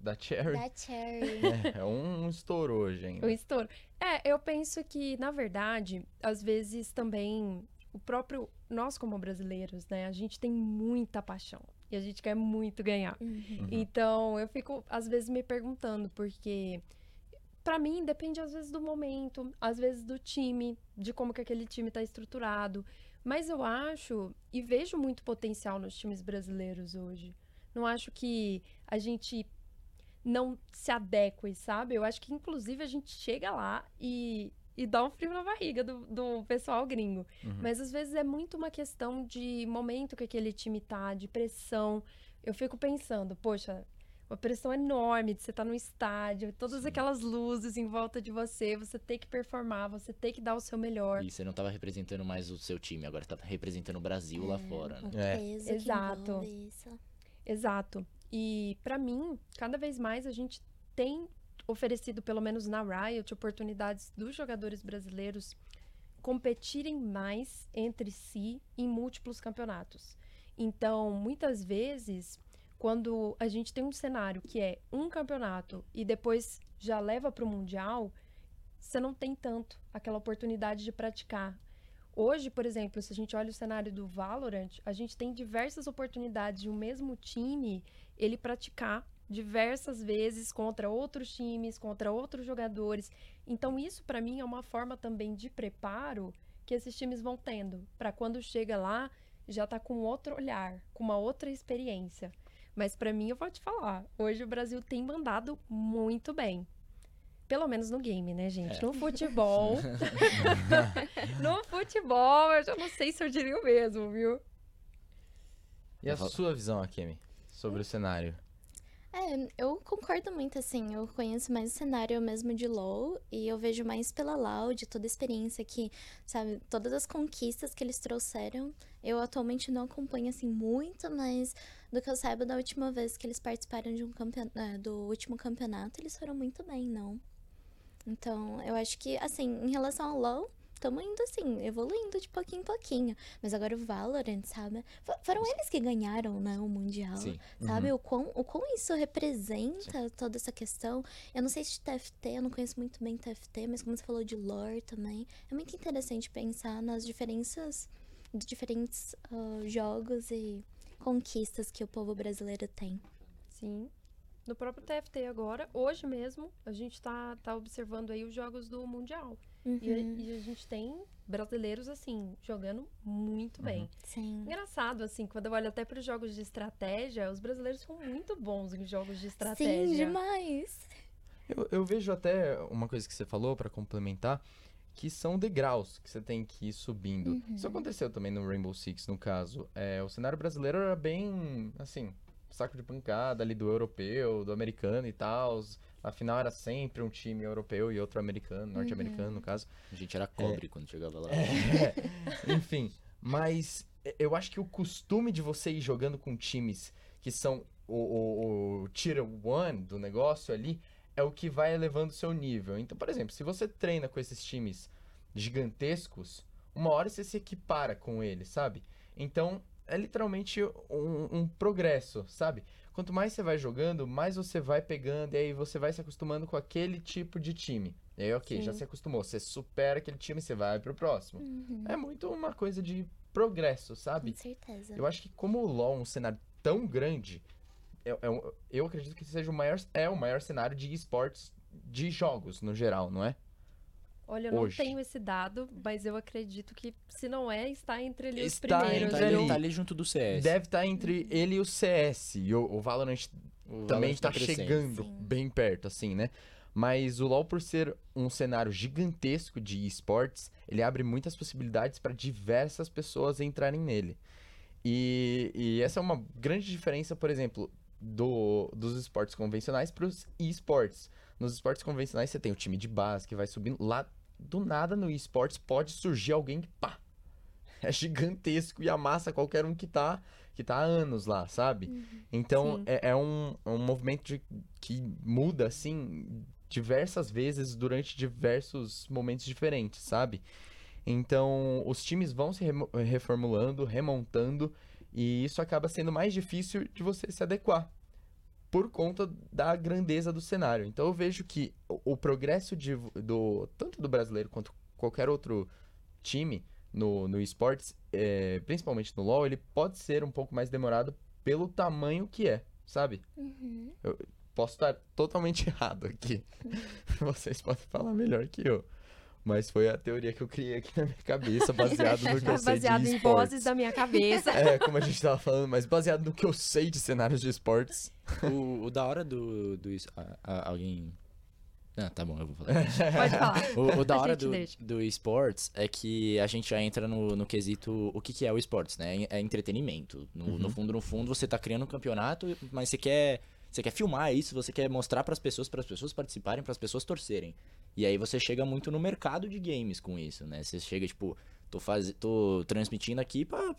da 0.05 0.14
Cherry. 0.14 0.53
Da 0.53 0.71
Cherry. 0.75 1.40
É, 1.75 1.79
é 1.79 1.85
um, 1.85 2.27
um 2.27 2.29
estouro 2.29 2.75
hoje 2.75 3.07
ainda. 3.07 3.27
O 3.27 3.31
estouro. 3.31 3.69
É, 3.99 4.31
eu 4.31 4.38
penso 4.38 4.85
que, 4.85 5.17
na 5.17 5.31
verdade, 5.31 6.07
às 6.23 6.43
vezes 6.43 6.93
também 6.93 7.67
o 7.93 7.99
próprio 7.99 8.49
nós 8.69 8.99
como 8.99 9.19
brasileiros, 9.19 9.88
né, 9.88 10.07
a 10.07 10.12
gente 10.12 10.38
tem 10.38 10.51
muita 10.51 11.23
paixão 11.23 11.62
e 11.90 11.97
a 11.97 12.01
gente 12.01 12.23
quer 12.23 12.35
muito 12.35 12.83
ganhar. 12.83 13.17
Uhum. 13.21 13.69
Então, 13.71 14.38
eu 14.38 14.49
fico 14.49 14.85
às 14.90 15.09
vezes 15.09 15.29
me 15.29 15.43
perguntando 15.43 16.09
porque 16.11 16.83
pra 17.62 17.79
mim 17.79 18.05
depende 18.05 18.40
às 18.40 18.53
vezes 18.53 18.71
do 18.71 18.81
momento, 18.81 19.51
às 19.61 19.79
vezes 19.79 20.05
do 20.05 20.19
time, 20.19 20.77
de 20.97 21.12
como 21.12 21.33
que 21.33 21.40
aquele 21.40 21.67
time 21.67 21.90
tá 21.90 22.03
estruturado, 22.03 22.85
mas 23.23 23.49
eu 23.49 23.62
acho 23.62 24.35
e 24.53 24.61
vejo 24.61 24.99
muito 24.99 25.23
potencial 25.23 25.79
nos 25.79 25.97
times 25.97 26.21
brasileiros 26.21 26.95
hoje. 26.95 27.35
Não 27.75 27.87
acho 27.87 28.11
que 28.11 28.62
a 28.87 28.99
gente 28.99 29.47
não 30.25 30.59
se 30.73 30.91
adeque, 30.91 31.55
sabe? 31.55 31.95
Eu 31.95 32.03
acho 32.05 32.21
que, 32.21 32.33
inclusive, 32.33 32.83
a 32.83 32.87
gente 32.87 33.11
chega 33.11 33.51
lá 33.51 33.85
e, 34.01 34.53
e 34.77 34.87
dá 34.87 35.05
um 35.05 35.11
frio 35.11 35.33
na 35.33 35.43
barriga 35.43 35.85
do, 35.85 36.07
do 36.07 36.45
pessoal 36.45 36.87
gringo. 36.87 37.27
Uhum. 37.45 37.59
Mas, 37.61 37.81
às 37.81 37.93
vezes, 37.93 38.15
é 38.15 38.25
muito 38.25 38.57
uma 38.57 38.71
questão 38.71 39.25
de 39.25 39.67
momento 39.67 40.17
que 40.17 40.25
aquele 40.25 40.53
time 40.53 40.81
tá, 40.81 41.13
de 41.15 41.29
pressão. 41.29 42.03
Eu 42.43 42.55
fico 42.55 42.77
pensando, 42.77 43.37
poxa, 43.37 43.87
uma 44.29 44.37
pressão 44.37 44.73
enorme 44.73 45.35
de 45.35 45.43
você 45.43 45.51
estar 45.51 45.65
no 45.65 45.75
estádio, 45.75 46.53
todas 46.55 46.87
aquelas 46.87 47.21
luzes 47.21 47.77
em 47.77 47.87
volta 47.87 48.21
de 48.23 48.31
você, 48.31 48.77
você 48.77 48.99
ter 48.99 49.19
que 49.19 49.27
performar, 49.27 49.89
você 49.91 50.13
ter 50.13 50.33
que 50.33 50.41
dar 50.41 50.55
o 50.55 50.61
seu 50.61 50.79
melhor. 50.79 51.23
E 51.23 51.31
você 51.31 51.45
não 51.45 51.53
tava 51.53 51.69
representando 51.69 52.25
mais 52.25 52.51
o 52.51 52.59
seu 52.59 52.79
time, 52.79 53.05
agora 53.05 53.25
tá 53.25 53.37
representando 53.43 53.97
o 53.97 54.01
Brasil 54.01 54.45
lá 54.47 54.59
fora, 54.59 55.01
né? 55.03 55.11
O 55.13 55.19
É. 55.19 55.37
peso 55.37 55.71
Exato. 55.71 56.23
que 56.23 56.31
envolve 56.31 56.67
isso. 56.67 56.99
Exato. 57.45 58.07
E 58.37 58.77
pra 58.83 58.99
mim, 58.99 59.38
cada 59.57 59.79
vez 59.79 59.97
mais 59.97 60.27
a 60.27 60.33
gente 60.33 60.61
tem 60.97 61.29
oferecido, 61.68 62.20
pelo 62.20 62.40
menos 62.40 62.66
na 62.66 62.83
Riot, 62.83 63.33
oportunidades 63.33 64.12
dos 64.16 64.35
jogadores 64.35 64.83
brasileiros 64.83 65.57
competirem 66.20 66.99
mais 66.99 67.68
entre 67.73 68.11
si 68.11 68.61
em 68.77 68.88
múltiplos 68.88 69.40
campeonatos. 69.40 70.18
Então, 70.59 71.12
muitas 71.12 71.64
vezes, 71.64 72.40
quando 72.77 73.37
a 73.38 73.47
gente 73.47 73.73
tem 73.73 73.85
um 73.85 73.92
cenário 73.92 74.42
que 74.42 74.59
é 74.59 74.81
um 74.92 75.09
campeonato 75.09 75.85
e 75.94 76.05
depois 76.05 76.61
já 76.77 76.99
leva 76.99 77.31
para 77.31 77.44
o 77.44 77.49
mundial, 77.49 78.12
você 78.81 78.99
não 78.99 79.14
tem 79.14 79.37
tanto 79.37 79.79
aquela 79.92 80.18
oportunidade 80.18 80.83
de 80.83 80.90
praticar. 80.90 81.57
Hoje, 82.16 82.51
por 82.51 82.66
exemplo, 82.66 83.01
se 83.01 83.12
a 83.12 83.16
gente 83.16 83.35
olha 83.35 83.51
o 83.51 83.55
cenário 83.55 83.92
do 83.92 84.07
Valorant, 84.07 84.70
a 84.85 84.92
gente 84.92 85.16
tem 85.16 85.33
diversas 85.33 85.87
oportunidades 85.87 86.62
de 86.62 86.68
um 86.68 86.75
mesmo 86.75 87.16
time 87.16 87.83
ele 88.18 88.37
praticar 88.37 89.07
diversas 89.29 90.03
vezes 90.03 90.53
contra 90.53 90.88
outros 90.88 91.35
times, 91.35 91.79
contra 91.79 92.12
outros 92.12 92.44
jogadores. 92.44 93.11
Então 93.46 93.79
isso 93.79 94.03
para 94.05 94.20
mim 94.20 94.40
é 94.40 94.44
uma 94.44 94.62
forma 94.62 94.96
também 94.96 95.35
de 95.35 95.48
preparo 95.50 96.33
que 96.66 96.74
esses 96.74 96.96
times 96.96 97.20
vão 97.20 97.37
tendo, 97.37 97.87
para 97.98 98.12
quando 98.12 98.42
chega 98.42 98.77
lá 98.77 99.11
já 99.46 99.66
tá 99.66 99.79
com 99.79 99.98
outro 99.98 100.37
olhar, 100.37 100.81
com 100.92 101.05
uma 101.05 101.18
outra 101.18 101.50
experiência. 101.50 102.33
Mas 102.74 102.96
para 102.96 103.12
mim 103.12 103.29
eu 103.29 103.37
vou 103.37 103.50
te 103.50 103.61
falar, 103.61 104.05
hoje 104.18 104.42
o 104.42 104.46
Brasil 104.46 104.83
tem 104.83 105.05
mandado 105.05 105.59
muito 105.68 106.33
bem. 106.33 106.66
Pelo 107.46 107.68
menos 107.68 107.90
no 107.90 107.98
game, 107.98 108.33
né, 108.33 108.48
gente? 108.48 108.83
No 108.83 108.92
futebol. 108.94 109.77
no 111.40 111.62
futebol, 111.64 112.53
eu 112.53 112.64
já 112.64 112.74
não 112.74 112.88
sei 112.88 113.12
se 113.12 113.22
eu 113.22 113.29
diria 113.29 113.57
o 113.57 113.62
mesmo, 113.62 114.11
viu? 114.11 114.40
E 116.03 116.09
a 116.09 116.16
sua 116.16 116.55
visão, 116.55 116.81
Akemi, 116.81 117.18
sobre 117.64 117.81
o 117.81 117.85
cenário? 117.85 118.35
É, 119.11 119.48
eu 119.57 119.77
concordo 119.77 120.31
muito, 120.31 120.59
assim, 120.59 120.92
eu 120.92 121.09
conheço 121.09 121.50
mais 121.50 121.72
o 121.72 121.74
cenário 121.74 122.20
mesmo 122.20 122.53
de 122.53 122.66
LoL 122.66 123.18
e 123.33 123.48
eu 123.48 123.57
vejo 123.57 123.83
mais 123.85 124.12
pela 124.12 124.37
Loud, 124.37 124.87
toda 124.87 125.07
a 125.07 125.12
experiência 125.12 125.64
que, 125.64 125.90
sabe, 126.27 126.61
todas 126.68 126.92
as 126.92 127.07
conquistas 127.07 127.72
que 127.72 127.83
eles 127.83 127.98
trouxeram. 127.98 128.74
Eu 129.03 129.18
atualmente 129.18 129.70
não 129.70 129.85
acompanho, 129.85 130.29
assim, 130.29 130.46
muito, 130.46 131.11
mas 131.11 131.55
do 131.90 132.03
que 132.03 132.11
eu 132.11 132.16
saiba 132.16 132.44
da 132.44 132.57
última 132.57 132.92
vez 132.92 133.16
que 133.16 133.27
eles 133.27 133.40
participaram 133.40 133.94
de 133.94 134.05
um 134.05 134.12
campeonato, 134.12 134.79
do 134.81 134.94
último 135.07 135.37
campeonato, 135.37 136.03
eles 136.03 136.18
foram 136.18 136.35
muito 136.35 136.62
bem, 136.62 136.87
não? 136.87 137.18
Então, 138.07 138.61
eu 138.62 138.74
acho 138.74 138.98
que, 138.98 139.16
assim, 139.18 139.48
em 139.64 139.70
relação 139.70 140.11
ao 140.11 140.18
LoL, 140.18 140.50
estamos 140.85 141.03
indo 141.03 141.23
assim, 141.23 141.64
evoluindo 141.66 142.20
de 142.20 142.29
pouquinho 142.29 142.61
em 142.61 142.64
pouquinho. 142.64 143.16
Mas 143.42 143.55
agora 143.55 143.75
o 143.75 143.79
Valorant, 143.79 144.44
sabe? 144.44 144.85
F- 145.07 145.18
foram 145.23 145.42
eles 145.47 145.68
que 145.70 145.81
ganharam, 145.81 146.38
né, 146.40 146.61
o 146.61 146.68
Mundial. 146.68 147.16
Sim. 147.16 147.38
Sabe? 147.62 147.90
O, 147.90 147.99
quão, 147.99 148.31
o 148.35 148.44
quão 148.44 148.62
isso 148.75 148.92
representa 148.94 150.11
toda 150.11 150.37
essa 150.37 150.53
questão. 150.53 151.03
Eu 151.35 151.40
não 151.42 151.49
sei 151.49 151.64
se 151.64 151.81
TFT, 151.81 152.29
eu 152.37 152.42
não 152.42 152.51
conheço 152.51 152.79
muito 152.79 153.03
bem 153.03 153.16
TFT, 153.16 153.66
mas 153.66 153.83
como 153.83 153.97
você 153.97 154.05
falou 154.05 154.23
de 154.23 154.37
lore 154.37 154.83
também, 154.83 155.27
é 155.51 155.55
muito 155.55 155.75
interessante 155.75 156.29
pensar 156.29 156.83
nas 156.83 157.05
diferenças 157.07 157.88
de 158.33 158.44
diferentes 158.44 159.14
ah, 159.31 159.62
jogos 159.66 160.31
e 160.31 160.62
conquistas 160.99 161.70
que 161.70 161.83
o 161.83 161.88
povo 161.88 162.14
brasileiro 162.14 162.68
tem. 162.68 163.01
Sim. 163.49 163.88
No 164.47 164.55
próprio 164.55 164.85
TFT 164.85 165.25
agora, 165.25 165.66
hoje 165.73 166.07
mesmo, 166.07 166.53
a 166.66 166.73
gente 166.73 167.01
tá, 167.01 167.37
tá 167.42 167.57
observando 167.57 168.11
aí 168.11 168.25
os 168.27 168.35
jogos 168.35 168.68
do 168.68 168.87
Mundial. 168.87 169.38
E, 169.64 169.92
a- 169.92 169.96
Uhum. 169.96 170.14
e 170.18 170.37
a 170.37 170.38
gente 170.40 170.66
tem 170.66 170.94
brasileiros, 171.27 171.88
assim, 171.88 172.37
jogando 172.42 172.87
muito 173.03 173.62
bem. 173.62 173.88
Sim. 174.05 174.42
Engraçado, 174.42 175.03
assim, 175.03 175.27
quando 175.27 175.46
eu 175.46 175.53
olho 175.53 175.68
até 175.68 175.85
para 175.85 175.98
os 175.98 176.05
jogos 176.05 176.35
de 176.35 176.42
estratégia, 176.42 177.31
os 177.31 177.40
brasileiros 177.40 177.81
são 177.81 177.96
muito 177.98 178.37
bons 178.37 178.74
em 178.74 178.85
jogos 178.87 179.18
de 179.18 179.29
estratégia. 179.29 179.87
Sim, 179.87 179.96
demais. 179.96 180.88
Eu, 181.48 181.68
eu 181.70 181.85
vejo 181.85 182.12
até 182.12 182.59
uma 182.70 182.87
coisa 182.88 183.07
que 183.09 183.14
você 183.14 183.24
falou 183.24 183.57
pra 183.57 183.70
complementar, 183.70 184.42
que 184.94 185.09
são 185.11 185.38
degraus 185.38 185.98
que 185.98 186.11
você 186.11 186.20
tem 186.20 186.44
que 186.44 186.68
ir 186.68 186.72
subindo. 186.72 187.42
Isso 187.55 187.66
aconteceu 187.66 188.09
também 188.11 188.31
no 188.31 188.46
Rainbow 188.46 188.72
Six, 188.74 189.07
no 189.07 189.16
caso. 189.18 189.68
É, 189.74 190.03
o 190.03 190.09
cenário 190.09 190.38
brasileiro 190.38 190.79
era 190.79 190.94
bem, 190.96 191.72
assim, 191.79 192.14
saco 192.50 192.77
de 192.77 192.83
pancada 192.83 193.42
ali 193.42 193.55
do 193.55 193.68
europeu, 193.68 194.44
do 194.44 194.53
americano 194.53 195.07
e 195.09 195.12
tal. 195.12 195.61
Afinal, 196.05 196.38
era 196.38 196.51
sempre 196.51 197.03
um 197.03 197.09
time 197.09 197.45
europeu 197.45 197.90
e 197.90 197.99
outro 197.99 198.21
americano, 198.21 198.75
norte-americano, 198.75 199.31
no 199.31 199.40
caso. 199.40 199.67
A 199.90 199.95
gente 199.95 200.14
era 200.14 200.27
cobre 200.27 200.69
quando 200.69 200.87
chegava 200.87 201.19
lá. 201.19 201.31
Enfim, 202.47 202.93
mas 203.23 203.88
eu 204.19 204.37
acho 204.37 204.51
que 204.51 204.61
o 204.61 204.67
costume 204.67 205.33
de 205.33 205.40
você 205.40 205.71
ir 205.71 205.81
jogando 205.81 206.19
com 206.19 206.37
times 206.37 206.93
que 207.23 207.31
são 207.31 207.64
o, 207.88 207.97
o, 207.97 208.83
o 208.83 208.88
tier 208.88 209.25
one 209.43 209.83
do 209.83 209.99
negócio 209.99 210.53
ali 210.53 210.79
é 211.17 211.23
o 211.23 211.31
que 211.31 211.49
vai 211.49 211.73
elevando 211.73 212.12
o 212.12 212.14
seu 212.14 212.35
nível. 212.35 212.79
Então, 212.79 212.99
por 212.99 213.09
exemplo, 213.09 213.33
se 213.33 213.43
você 213.43 213.67
treina 213.67 214.07
com 214.07 214.21
esses 214.21 214.45
times 214.45 214.90
gigantescos, 215.35 216.45
uma 216.75 216.90
hora 216.90 217.09
você 217.09 217.25
se 217.25 217.38
equipara 217.38 217.95
com 217.95 218.23
eles, 218.23 218.49
sabe? 218.49 218.85
Então, 219.17 219.62
é 219.87 219.97
literalmente 219.97 220.62
um, 220.90 221.29
um 221.31 221.49
progresso, 221.49 222.25
sabe? 222.29 222.62
Quanto 222.94 223.12
mais 223.12 223.33
você 223.33 223.42
vai 223.42 223.59
jogando, 223.59 224.07
mais 224.07 224.37
você 224.37 224.61
vai 224.61 224.80
pegando, 224.80 225.35
e 225.35 225.37
aí 225.37 225.52
você 225.52 225.80
vai 225.80 225.92
se 225.92 226.00
acostumando 226.00 226.46
com 226.46 226.57
aquele 226.57 227.00
tipo 227.00 227.40
de 227.40 227.52
time. 227.52 227.92
E 228.16 228.22
aí, 228.22 228.33
ok, 228.33 228.62
já 228.62 228.72
Sim. 228.72 228.78
se 228.78 228.85
acostumou. 228.85 229.24
Você 229.24 229.40
supera 229.40 229.98
aquele 229.98 230.16
time, 230.16 230.40
você 230.40 230.54
vai 230.54 230.78
pro 230.78 230.94
próximo. 230.94 231.42
É 231.88 231.96
muito 231.96 232.30
uma 232.30 232.54
coisa 232.54 232.80
de 232.80 233.04
progresso, 233.33 233.96
sabe? 233.96 234.30
Com 234.30 234.38
certeza. 234.38 234.94
Eu 234.96 235.04
acho 235.07 235.20
que 235.20 235.28
como 235.30 235.59
o 235.59 235.66
LoL 235.66 235.96
é 235.96 235.98
um 235.98 236.04
cenário 236.04 236.38
tão 236.62 236.87
grande, 236.87 237.42
eu, 238.04 238.16
eu, 238.22 238.54
eu 238.70 238.87
acredito 238.87 239.16
que 239.16 239.24
seja 239.24 239.50
o 239.50 239.54
maior, 239.54 239.76
é 239.92 240.09
o 240.09 240.16
maior 240.16 240.40
cenário 240.40 240.76
de 240.76 240.92
esportes 240.94 241.52
de 241.72 242.12
jogos, 242.12 242.62
no 242.62 242.76
geral, 242.76 243.11
não 243.11 243.24
é? 243.24 243.35
Olha, 244.27 244.49
eu 244.49 244.53
não 244.53 244.63
Hoje. 244.63 244.77
tenho 244.77 244.99
esse 244.99 245.19
dado, 245.19 245.69
mas 245.85 246.07
eu 246.07 246.17
acredito 246.17 246.75
que, 246.75 246.95
se 247.09 247.29
não 247.29 247.51
é, 247.53 247.69
está 247.71 248.03
entre 248.03 248.29
ali 248.29 248.41
os 248.43 248.55
Está 248.55 248.81
primeiros. 248.81 249.11
Tá 249.11 249.17
entre 249.19 249.25
ali, 249.27 249.35
viu? 249.35 249.39
ali. 249.41 249.49
tá 249.49 249.55
ali 249.55 249.71
junto 249.71 249.95
do 249.95 250.05
CS. 250.05 250.43
Deve 250.43 250.65
estar 250.65 250.87
entre 250.87 251.27
ele 251.31 251.57
e 251.57 251.61
o 251.61 251.65
CS. 251.65 252.37
E 252.37 252.55
o, 252.55 252.65
o 252.73 252.81
Valorant 252.81 253.27
O 253.67 253.85
também 253.87 253.87
Valorant 253.87 254.01
tá 254.21 254.29
está 254.29 254.33
crescendo. 254.33 254.57
chegando 254.57 255.03
Sim. 255.05 255.17
bem 255.21 255.49
perto, 255.51 255.87
assim, 255.89 256.15
né? 256.15 256.31
Mas 256.73 257.21
o 257.21 257.27
LoL, 257.29 257.45
por 257.45 257.61
ser 257.63 257.95
um 258.17 258.29
cenário 258.29 258.73
gigantesco 258.73 259.61
de 259.61 259.87
esportes, 259.87 260.51
ele 260.67 260.83
abre 260.83 261.03
muitas 261.05 261.37
possibilidades 261.37 261.99
para 262.01 262.13
diversas 262.13 262.89
pessoas 262.89 263.39
entrarem 263.41 263.81
nele. 263.81 264.17
E, 264.85 265.51
e 265.55 265.83
essa 265.83 266.01
é 266.01 266.03
uma 266.03 266.23
grande 266.37 266.67
diferença, 266.71 267.15
por 267.15 267.31
exemplo, 267.31 267.71
do, 268.01 268.71
dos 268.75 268.97
esportes 268.99 269.35
convencionais 269.35 269.91
para 269.91 270.07
os 270.07 270.27
esportes. 270.39 271.09
Nos 271.44 271.52
esportes 271.52 271.83
convencionais, 271.83 272.30
você 272.30 272.40
tem 272.40 272.50
o 272.50 272.54
time 272.54 272.74
de 272.74 272.88
base 272.88 273.28
que 273.28 273.37
vai 273.37 273.46
subindo. 273.46 273.76
Lá, 273.78 274.07
do 274.38 274.64
nada, 274.64 274.96
no 274.96 275.11
esportes, 275.11 275.59
pode 275.59 275.92
surgir 275.92 276.33
alguém 276.33 276.62
que, 276.62 276.68
pá, 276.80 276.98
é 277.83 277.92
gigantesco 277.92 278.83
e 278.83 278.88
amassa 278.88 279.30
qualquer 279.30 279.66
um 279.66 279.74
que 279.74 279.87
tá, 279.87 280.22
que 280.54 280.64
tá 280.64 280.76
há 280.76 280.83
anos 280.83 281.26
lá, 281.26 281.46
sabe? 281.46 281.92
Então, 282.33 282.78
Sim. 282.78 282.83
é, 282.87 283.11
é 283.11 283.16
um, 283.16 283.54
é 283.62 283.68
um 283.68 283.76
movimento 283.76 284.24
de- 284.24 284.42
que 284.80 285.02
muda, 285.22 285.66
assim, 285.66 286.42
diversas 286.66 287.30
vezes 287.30 287.76
durante 287.76 288.16
diversos 288.16 289.07
momentos 289.09 289.44
diferentes, 289.44 290.00
sabe? 290.00 290.40
Então, 291.07 291.83
os 291.85 292.02
times 292.02 292.33
vão 292.33 292.54
se 292.54 292.64
reformulando, 293.04 293.85
remontando, 293.85 294.72
e 295.12 295.44
isso 295.44 295.61
acaba 295.61 295.88
sendo 295.88 296.11
mais 296.11 296.33
difícil 296.33 296.88
de 296.94 297.02
você 297.02 297.30
se 297.30 297.42
adequar 297.42 297.92
por 298.75 298.91
conta 298.91 299.31
da 299.53 299.77
grandeza 299.77 300.33
do 300.33 300.41
cenário. 300.41 300.85
Então, 300.85 301.07
eu 301.07 301.13
vejo 301.13 301.45
que 301.45 301.73
o, 301.89 302.01
o 302.13 302.17
progresso 302.17 302.75
de, 302.75 302.97
do 303.15 303.69
tanto 303.79 304.03
do 304.03 304.09
brasileiro 304.09 304.49
quanto 304.49 304.75
qualquer 304.97 305.29
outro 305.29 305.69
time 306.25 306.67
no, 306.93 307.29
no 307.29 307.41
esportes, 307.41 307.95
é, 308.13 308.59
principalmente 308.67 309.17
no 309.17 309.23
LoL, 309.23 309.47
ele 309.47 309.59
pode 309.73 309.97
ser 309.99 310.25
um 310.25 310.31
pouco 310.31 310.53
mais 310.53 310.69
demorado 310.69 311.15
pelo 311.45 311.69
tamanho 311.69 312.27
que 312.27 312.49
é, 312.49 312.65
sabe? 312.85 313.23
Uhum. 313.37 313.93
Posso 314.57 314.73
estar 314.73 314.95
totalmente 315.15 315.69
errado 315.71 316.09
aqui. 316.09 316.45
Vocês 317.21 317.63
podem 317.63 317.87
falar 317.87 318.13
melhor 318.13 318.49
que 318.49 318.67
eu. 318.67 318.85
Mas 319.44 319.68
foi 319.70 319.88
a 319.90 319.98
teoria 319.98 320.33
que 320.33 320.40
eu 320.40 320.48
criei 320.48 320.76
aqui 320.76 320.90
na 320.98 321.04
minha 321.04 321.16
cabeça, 321.24 321.70
baseado 321.74 322.22
no 322.22 322.40
que 322.40 322.48
eu 322.48 322.57
sei 322.59 322.74
Baseado 322.74 323.02
de 323.02 323.11
em 323.11 323.16
esportes. 323.16 323.50
vozes 323.50 323.64
da 323.64 323.74
minha 323.74 323.92
cabeça. 323.92 324.50
É, 324.57 324.78
como 324.78 324.96
a 324.96 325.00
gente 325.00 325.20
tava 325.20 325.38
falando, 325.38 325.68
mas 325.68 325.85
baseado 325.85 326.24
no 326.24 326.33
que 326.33 326.46
eu 326.46 326.52
sei 326.52 326.90
de 326.90 326.98
cenários 326.98 327.40
de 327.42 327.48
esportes. 327.50 328.11
O, 328.42 328.85
o 328.87 328.90
da 328.90 329.04
hora 329.04 329.22
do. 329.22 329.76
do 329.76 329.90
es- 329.92 330.07
a- 330.16 330.37
a- 330.42 330.68
alguém. 330.70 331.12
Ah, 331.96 332.11
tá 332.11 332.24
bom, 332.24 332.37
eu 332.40 332.46
vou 332.46 332.57
falar. 332.57 332.72
Pode 333.12 333.38
falar. 333.38 333.62
O, 333.76 334.00
o 334.00 334.04
da 334.04 334.18
hora 334.18 334.35
do, 334.35 334.50
deixa. 334.50 334.76
do 334.80 335.00
esportes 335.02 335.70
é 335.74 335.87
que 335.87 336.40
a 336.40 336.46
gente 336.48 336.68
já 336.70 336.83
entra 336.83 337.07
no, 337.07 337.37
no 337.37 337.46
quesito 337.46 338.11
o 338.14 338.20
que, 338.20 338.33
que 338.33 338.44
é 338.46 338.52
o 338.52 338.59
esportes, 338.59 338.96
né? 338.98 339.26
É 339.30 339.38
entretenimento. 339.38 340.26
No, 340.35 340.59
no 340.59 340.68
fundo, 340.70 340.92
no 340.92 341.00
fundo, 341.00 341.33
você 341.33 341.46
tá 341.46 341.57
criando 341.59 341.83
um 341.85 341.87
campeonato, 341.87 342.57
mas 342.72 342.88
você 342.88 342.96
quer. 342.96 343.40
Você 343.70 343.83
quer 343.83 343.90
filmar 343.90 344.33
isso, 344.35 344.54
você 344.54 344.72
quer 344.72 344.88
mostrar 344.88 345.22
pras 345.24 345.38
pessoas, 345.38 345.68
para 345.68 345.80
as 345.80 345.87
pessoas 345.87 346.12
participarem, 346.12 346.62
para 346.64 346.70
as 346.72 346.78
pessoas 346.78 347.04
torcerem. 347.04 347.54
E 347.96 348.04
aí 348.04 348.18
você 348.18 348.38
chega 348.40 348.64
muito 348.64 348.90
no 348.90 348.98
mercado 348.98 349.48
de 349.48 349.59
games 349.59 350.00
com 350.00 350.18
isso, 350.18 350.46
né? 350.46 350.62
Você 350.62 350.80
chega, 350.80 351.07
tipo, 351.07 351.37
tô, 351.70 351.78
faz... 351.78 352.12
tô 352.18 352.64
transmitindo 352.66 353.20
aqui 353.20 353.44
pra... 353.44 353.74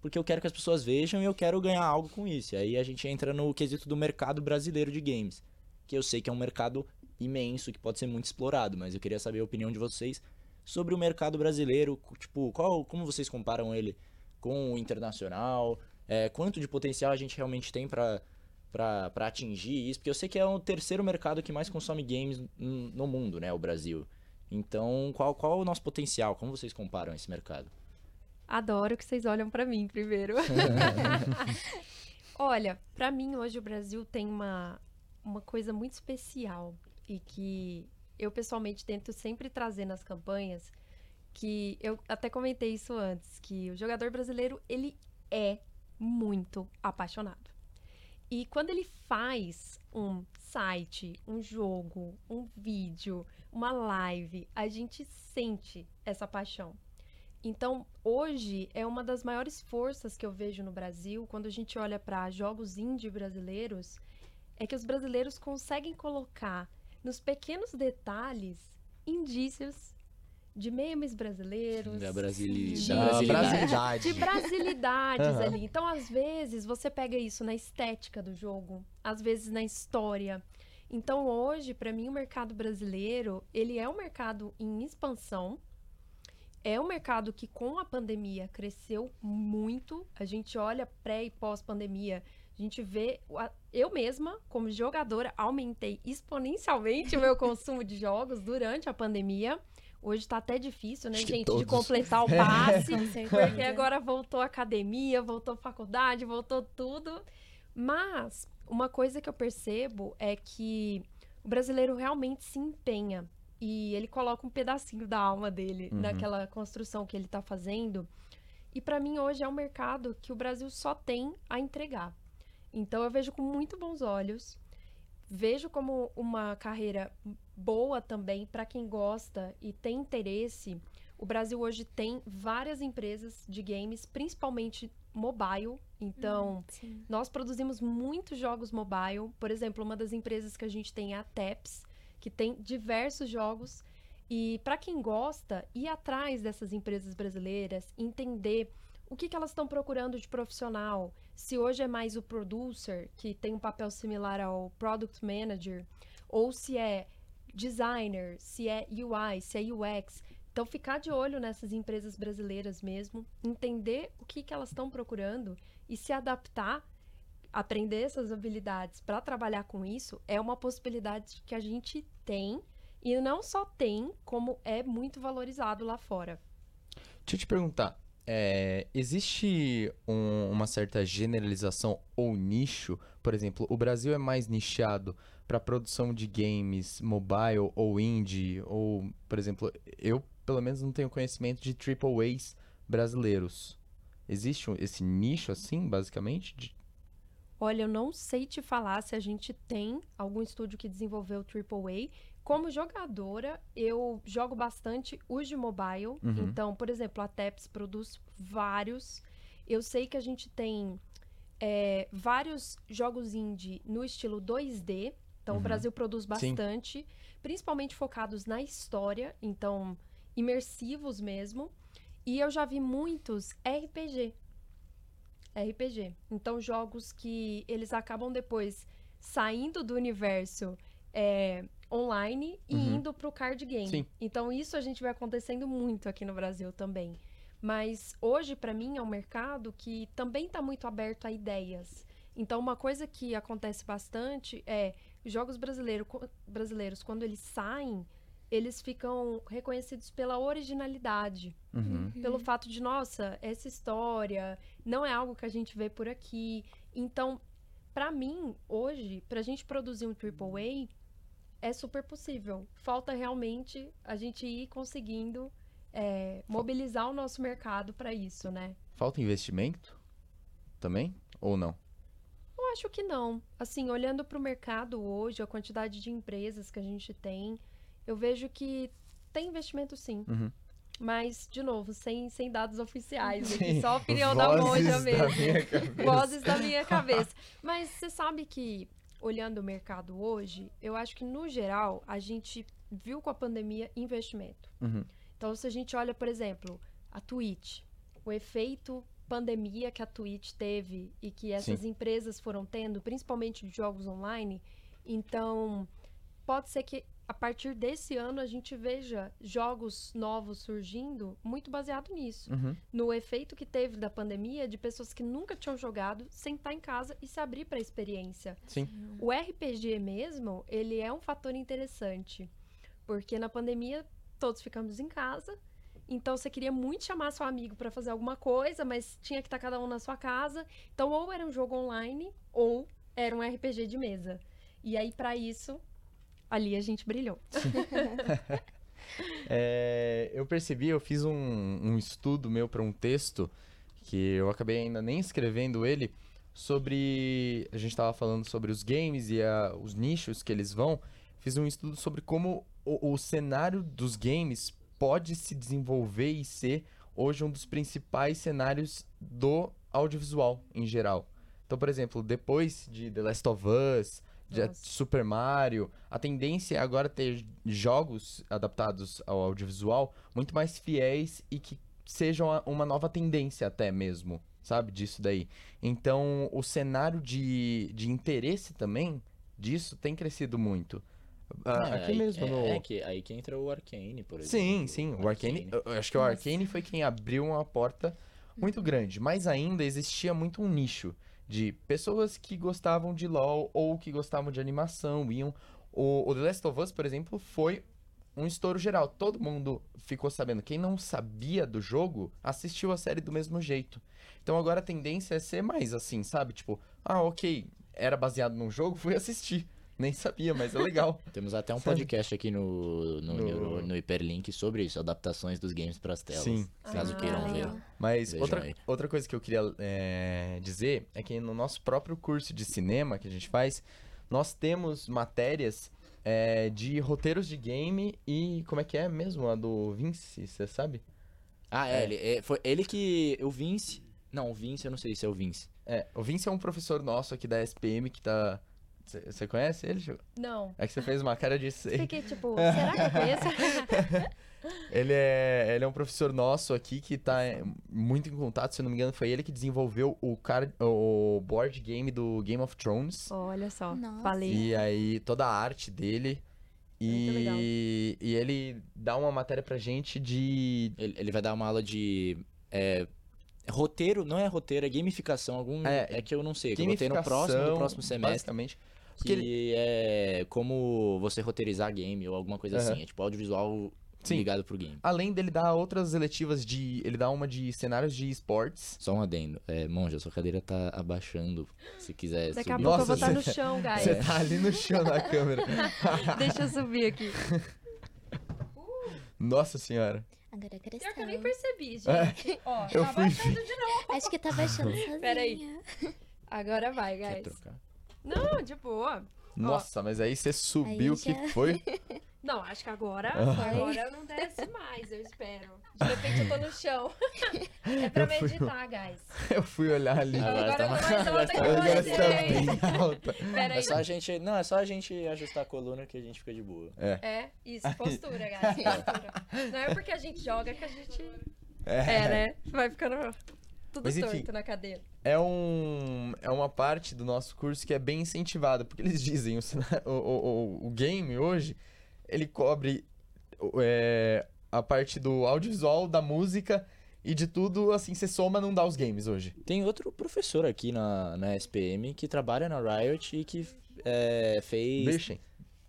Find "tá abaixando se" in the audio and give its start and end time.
480.60-482.12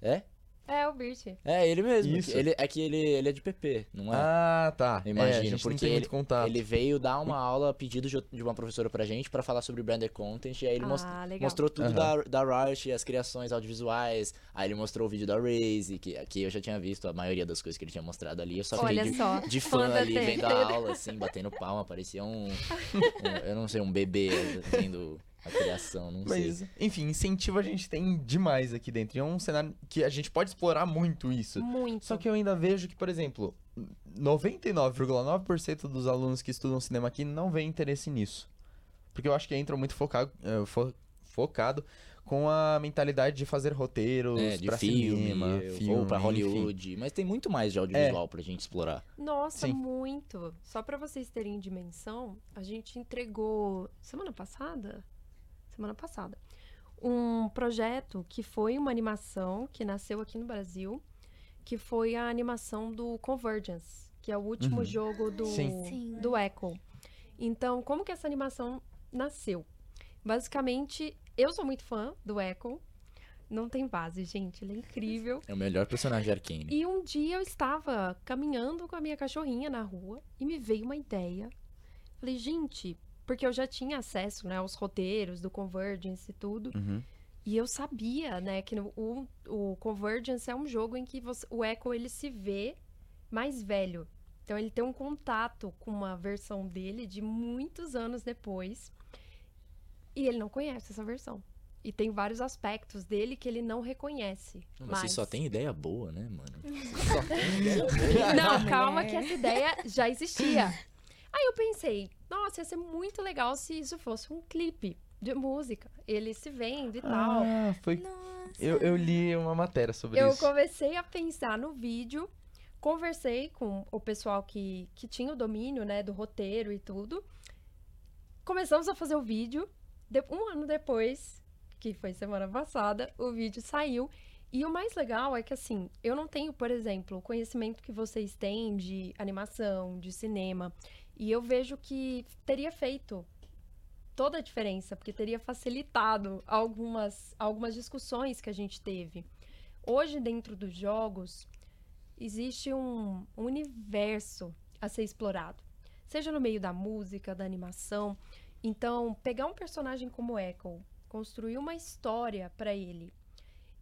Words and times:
É? 0.02 0.24
É, 0.70 0.88
o 0.88 0.93
Birt. 0.93 1.26
É, 1.43 1.67
ele 1.67 1.82
mesmo. 1.82 2.15
Isso. 2.15 2.38
Ele, 2.38 2.53
é 2.57 2.67
que 2.67 2.80
ele, 2.80 2.97
ele 2.97 3.30
é 3.30 3.32
de 3.32 3.41
PP, 3.41 3.88
não 3.93 4.13
é? 4.13 4.17
Ah, 4.17 4.74
tá. 4.78 5.01
Eu 5.03 5.11
imagino, 5.11 5.55
é, 5.55 5.59
porque 5.59 5.86
ele-. 5.86 6.07
Ele 6.45 6.61
veio 6.61 6.99
dar 6.99 7.20
uma 7.20 7.38
aula 7.38 7.72
a 7.72 7.74
pedido 7.74 8.07
de 8.07 8.20
de 8.32 8.43
uma 8.43 8.53
professora 8.53 8.89
pra 8.89 9.03
gente 9.05 9.30
pra 9.30 9.41
falar 9.41 9.61
sobre 9.63 9.82
branded 9.82 10.11
content. 10.11 10.61
E 10.61 10.67
aí 10.67 10.76
ele 10.76 10.86
Ah, 10.86 11.26
legal. 11.26 11.45
mostrou 11.47 11.70
tudo 11.70 11.86
Aham. 11.88 12.22
da, 12.28 12.43
da 12.43 12.65
Riot, 12.65 12.91
as 12.91 13.03
criações 13.03 13.51
audiovisuais. 13.51 14.34
Aí 14.53 14.67
ele 14.67 14.76
mostrou 14.76 15.07
o 15.07 15.09
vídeo 15.09 15.26
da 15.26 15.38
Raze, 15.39 15.97
que, 15.99 16.13
que 16.28 16.41
eu 16.43 16.49
já 16.49 16.61
tinha 16.61 16.80
visto 16.80 17.07
a 17.07 17.13
maioria 17.13 17.45
das 17.45 17.61
coisas 17.61 17.78
que 17.78 17.84
ele 17.86 17.91
tinha 17.91 18.01
mostrado 18.03 18.41
ali. 18.41 18.57
Eu 18.59 18.63
só 18.63 18.78
Olha 18.84 19.03
fiquei 19.03 19.11
de, 19.11 19.17
só, 19.17 19.39
de 19.39 19.59
fã 19.61 19.70
fã 19.89 19.95
ali, 19.95 20.20
vendo 20.20 20.45
a 20.45 20.74
aula, 20.74 20.91
assim, 20.91 21.15
batendo 21.17 21.49
palma. 21.49 21.84
Parecia 21.84 22.24
um, 22.24 22.47
um- 22.47 23.38
Eu 23.45 23.55
não 23.55 23.67
sei, 23.67 23.82
um 23.82 23.91
bebê 23.91 24.30
vendo 24.72 25.20
a 25.45 25.49
criação, 25.49 26.11
não 26.11 26.27
sei. 26.27 26.47
Mas, 26.47 26.65
enfim, 26.79 27.03
incentivo 27.09 27.57
a 27.59 27.61
gente 27.61 27.89
tem 27.89 28.17
demais 28.25 28.73
aqui 28.73 28.91
dentro. 28.91 29.17
E 29.17 29.19
é 29.19 29.23
um 29.23 29.39
cenário 29.39 29.73
que 29.87 30.03
a 30.03 30.09
gente 30.09 30.29
pode 30.29 30.49
explorar 30.49 30.85
muito 30.85 31.31
isso. 31.31 31.61
Muito. 31.63 32.05
Só 32.05 32.17
que 32.17 32.27
eu 32.27 32.33
ainda 32.33 32.55
vejo 32.55 32.87
que, 32.87 32.95
por 32.95 33.09
exemplo, 33.09 33.53
99,9% 34.17 35.87
dos 35.87 36.07
alunos 36.07 36.41
que 36.41 36.51
estudam 36.51 36.79
cinema 36.79 37.07
aqui 37.07 37.23
não 37.23 37.49
vê 37.51 37.61
interesse 37.61 38.09
nisso. 38.09 38.49
Porque 39.13 39.27
eu 39.27 39.33
acho 39.33 39.47
que 39.47 39.55
entram 39.55 39.77
muito 39.77 39.93
focado, 39.95 40.31
eh, 40.43 40.65
fo- 40.65 40.93
focado 41.23 41.83
com 42.25 42.47
a 42.47 42.77
mentalidade 42.79 43.35
de 43.35 43.45
fazer 43.45 43.73
roteiros 43.73 44.39
É, 44.39 44.55
de 44.57 44.67
pra 44.67 44.77
filme, 44.77 45.17
cinema, 45.17 45.47
ou 45.55 45.61
filme, 45.71 46.05
pra 46.05 46.17
enfim. 46.17 46.25
Hollywood. 46.25 46.95
Mas 46.97 47.11
tem 47.11 47.25
muito 47.25 47.49
mais 47.49 47.73
de 47.73 47.79
audiovisual 47.79 48.27
pra 48.27 48.41
gente 48.41 48.59
explorar. 48.59 49.03
Nossa, 49.17 49.65
Sim. 49.65 49.73
muito. 49.73 50.53
Só 50.61 50.83
pra 50.83 50.95
vocês 50.95 51.27
terem 51.29 51.59
dimensão, 51.59 52.37
a 52.55 52.61
gente 52.61 52.99
entregou 52.99 53.89
semana 53.99 54.31
passada, 54.31 55.03
semana 55.80 55.95
passada, 55.95 56.38
um 57.01 57.47
projeto 57.49 58.25
que 58.27 58.43
foi 58.43 58.77
uma 58.77 58.91
animação 58.91 59.67
que 59.71 59.86
nasceu 59.86 60.19
aqui 60.19 60.38
no 60.38 60.45
Brasil, 60.45 61.01
que 61.63 61.77
foi 61.77 62.15
a 62.15 62.27
animação 62.30 62.91
do 62.91 63.17
Convergence, 63.19 64.11
que 64.21 64.30
é 64.32 64.38
o 64.38 64.41
último 64.41 64.80
Uhum. 64.80 64.86
jogo 64.86 65.32
do 65.32 65.45
Sim. 65.45 66.17
Do 66.21 66.36
Echo. 66.36 66.77
Então, 67.38 67.82
como 67.82 68.03
que 68.03 68.11
essa 68.11 68.27
animação 68.27 68.82
nasceu? 69.11 69.65
Basicamente, 70.25 71.17
eu 71.38 71.53
sou 71.53 71.63
muito 71.63 71.84
fã 71.84 72.13
do 72.25 72.39
Echo. 72.41 72.82
Não 73.49 73.69
tem 73.69 73.88
base, 73.88 74.25
gente, 74.25 74.63
ele 74.63 74.73
é 74.73 74.75
incrível. 74.75 75.41
É 75.47 75.53
o 75.53 75.57
melhor 75.57 75.86
personagem 75.88 76.25
de 76.25 76.32
Arcane. 76.32 76.67
E 76.69 76.86
um 76.86 77.01
dia 77.01 77.38
eu 77.38 77.41
estava 77.41 78.19
caminhando 78.25 78.88
com 78.88 78.95
a 78.95 79.01
minha 79.01 79.15
cachorrinha 79.17 79.69
na 79.69 79.82
rua 79.82 80.21
e 80.39 80.45
me 80.45 80.59
veio 80.59 80.84
uma 80.84 80.95
ideia. 80.97 81.49
Falei, 82.17 82.38
gente, 82.38 82.95
porque 83.30 83.45
eu 83.45 83.53
já 83.53 83.67
tinha 83.67 83.99
acesso, 83.99 84.47
né, 84.47 84.57
aos 84.57 84.73
roteiros 84.73 85.39
do 85.39 85.51
Convergence 85.51 86.32
e 86.32 86.34
tudo. 86.34 86.71
Uhum. 86.75 86.99
E 87.45 87.55
eu 87.55 87.67
sabia, 87.67 88.41
né, 88.41 88.63
que 88.63 88.73
no- 88.75 88.91
o, 88.97 89.27
o 89.47 89.75
Convergence 89.75 90.49
é 90.49 90.55
um 90.55 90.65
jogo 90.65 90.97
em 90.97 91.05
que 91.05 91.21
você- 91.21 91.45
o 91.47 91.63
Echo 91.63 91.93
ele 91.93 92.09
se 92.09 92.27
vê 92.32 92.75
mais 93.30 93.61
velho. 93.61 94.07
Então 94.43 94.57
ele 94.57 94.71
tem 94.71 94.84
um 94.84 94.91
contato 94.91 95.71
com 95.80 95.91
uma 95.91 96.17
versão 96.17 96.65
dele 96.67 97.05
de 97.05 97.21
muitos 97.21 97.95
anos 97.95 98.23
depois. 98.23 98.91
E 100.15 100.27
ele 100.27 100.39
não 100.39 100.49
conhece 100.49 100.91
essa 100.91 101.03
versão. 101.03 101.43
E 101.84 101.91
tem 101.93 102.09
vários 102.09 102.41
aspectos 102.41 103.03
dele 103.03 103.36
que 103.36 103.47
ele 103.47 103.61
não 103.61 103.80
reconhece. 103.80 104.65
Mas 104.80 104.89
mais. 104.89 105.01
Você 105.01 105.09
só 105.09 105.23
tem 105.25 105.45
ideia 105.45 105.71
boa, 105.71 106.11
né, 106.11 106.27
mano? 106.27 106.57
Não, 108.36 108.65
calma 108.67 109.05
que 109.05 109.15
essa 109.15 109.34
ideia 109.34 109.77
já 109.86 110.09
existia. 110.09 110.65
Aí 111.32 111.45
eu 111.45 111.53
pensei, 111.53 112.09
nossa, 112.30 112.61
ia 112.61 112.65
ser 112.65 112.75
muito 112.77 113.21
legal 113.21 113.55
se 113.55 113.80
isso 113.80 113.97
fosse 113.97 114.32
um 114.32 114.41
clipe 114.41 114.97
de 115.21 115.34
música. 115.34 115.91
Ele 116.07 116.34
se 116.34 116.49
vendo 116.49 116.97
e 116.97 117.01
tal. 117.01 117.43
Ah, 117.43 117.75
foi... 117.82 117.97
Nossa. 117.97 118.30
Eu, 118.59 118.77
eu 118.77 118.95
li 118.95 119.36
uma 119.36 119.53
matéria 119.53 119.93
sobre 119.93 120.19
eu 120.19 120.30
isso. 120.30 120.39
comecei 120.39 120.95
a 120.95 121.03
pensar 121.03 121.57
no 121.57 121.71
vídeo, 121.73 122.30
conversei 122.80 123.49
com 123.49 123.86
o 123.91 123.99
pessoal 123.99 124.41
que, 124.43 124.89
que 124.95 125.07
tinha 125.07 125.34
o 125.34 125.36
domínio, 125.36 125.84
né, 125.86 126.01
do 126.01 126.11
roteiro 126.11 126.71
e 126.71 126.80
tudo. 126.80 127.23
Começamos 128.43 128.88
a 128.88 128.95
fazer 128.95 129.15
o 129.15 129.21
vídeo. 129.21 129.69
De- 130.09 130.23
um 130.30 130.49
ano 130.49 130.65
depois, 130.65 131.41
que 131.80 131.93
foi 131.93 132.13
semana 132.13 132.47
passada, 132.47 133.13
o 133.17 133.32
vídeo 133.32 133.61
saiu. 133.61 134.09
E 134.51 134.65
o 134.65 134.69
mais 134.69 134.95
legal 134.95 135.38
é 135.38 135.43
que, 135.43 135.53
assim, 135.53 135.89
eu 136.03 136.15
não 136.15 136.27
tenho, 136.27 136.51
por 136.51 136.71
exemplo, 136.71 137.17
o 137.17 137.21
conhecimento 137.21 137.84
que 137.84 137.91
vocês 137.91 138.34
têm 138.36 138.75
de 138.75 139.13
animação, 139.19 139.99
de 139.99 140.11
cinema. 140.11 140.73
E 141.20 141.30
eu 141.30 141.41
vejo 141.41 141.78
que 141.78 142.26
teria 142.45 142.72
feito 142.72 143.26
toda 144.15 144.38
a 144.38 144.41
diferença, 144.41 144.95
porque 144.95 145.11
teria 145.11 145.38
facilitado 145.38 146.41
algumas, 146.47 147.36
algumas 147.38 147.74
discussões 147.74 148.39
que 148.39 148.49
a 148.49 148.53
gente 148.53 148.80
teve. 148.80 149.26
Hoje, 149.86 150.22
dentro 150.22 150.55
dos 150.55 150.74
jogos, 150.74 151.45
existe 152.17 152.74
um, 152.74 153.28
universo 153.36 154.55
a 154.80 154.88
ser 154.88 155.03
explorado. 155.03 155.61
Seja 156.07 156.32
no 156.32 156.39
meio 156.39 156.59
da 156.59 156.72
música, 156.72 157.36
da 157.36 157.43
animação. 157.43 158.17
Então, 158.63 159.13
pegar 159.22 159.45
um 159.45 159.53
personagem 159.53 160.07
como 160.07 160.39
Echo, 160.39 160.82
construir 161.09 161.57
uma 161.57 161.76
história 161.76 162.49
para 162.55 162.74
ele, 162.74 163.13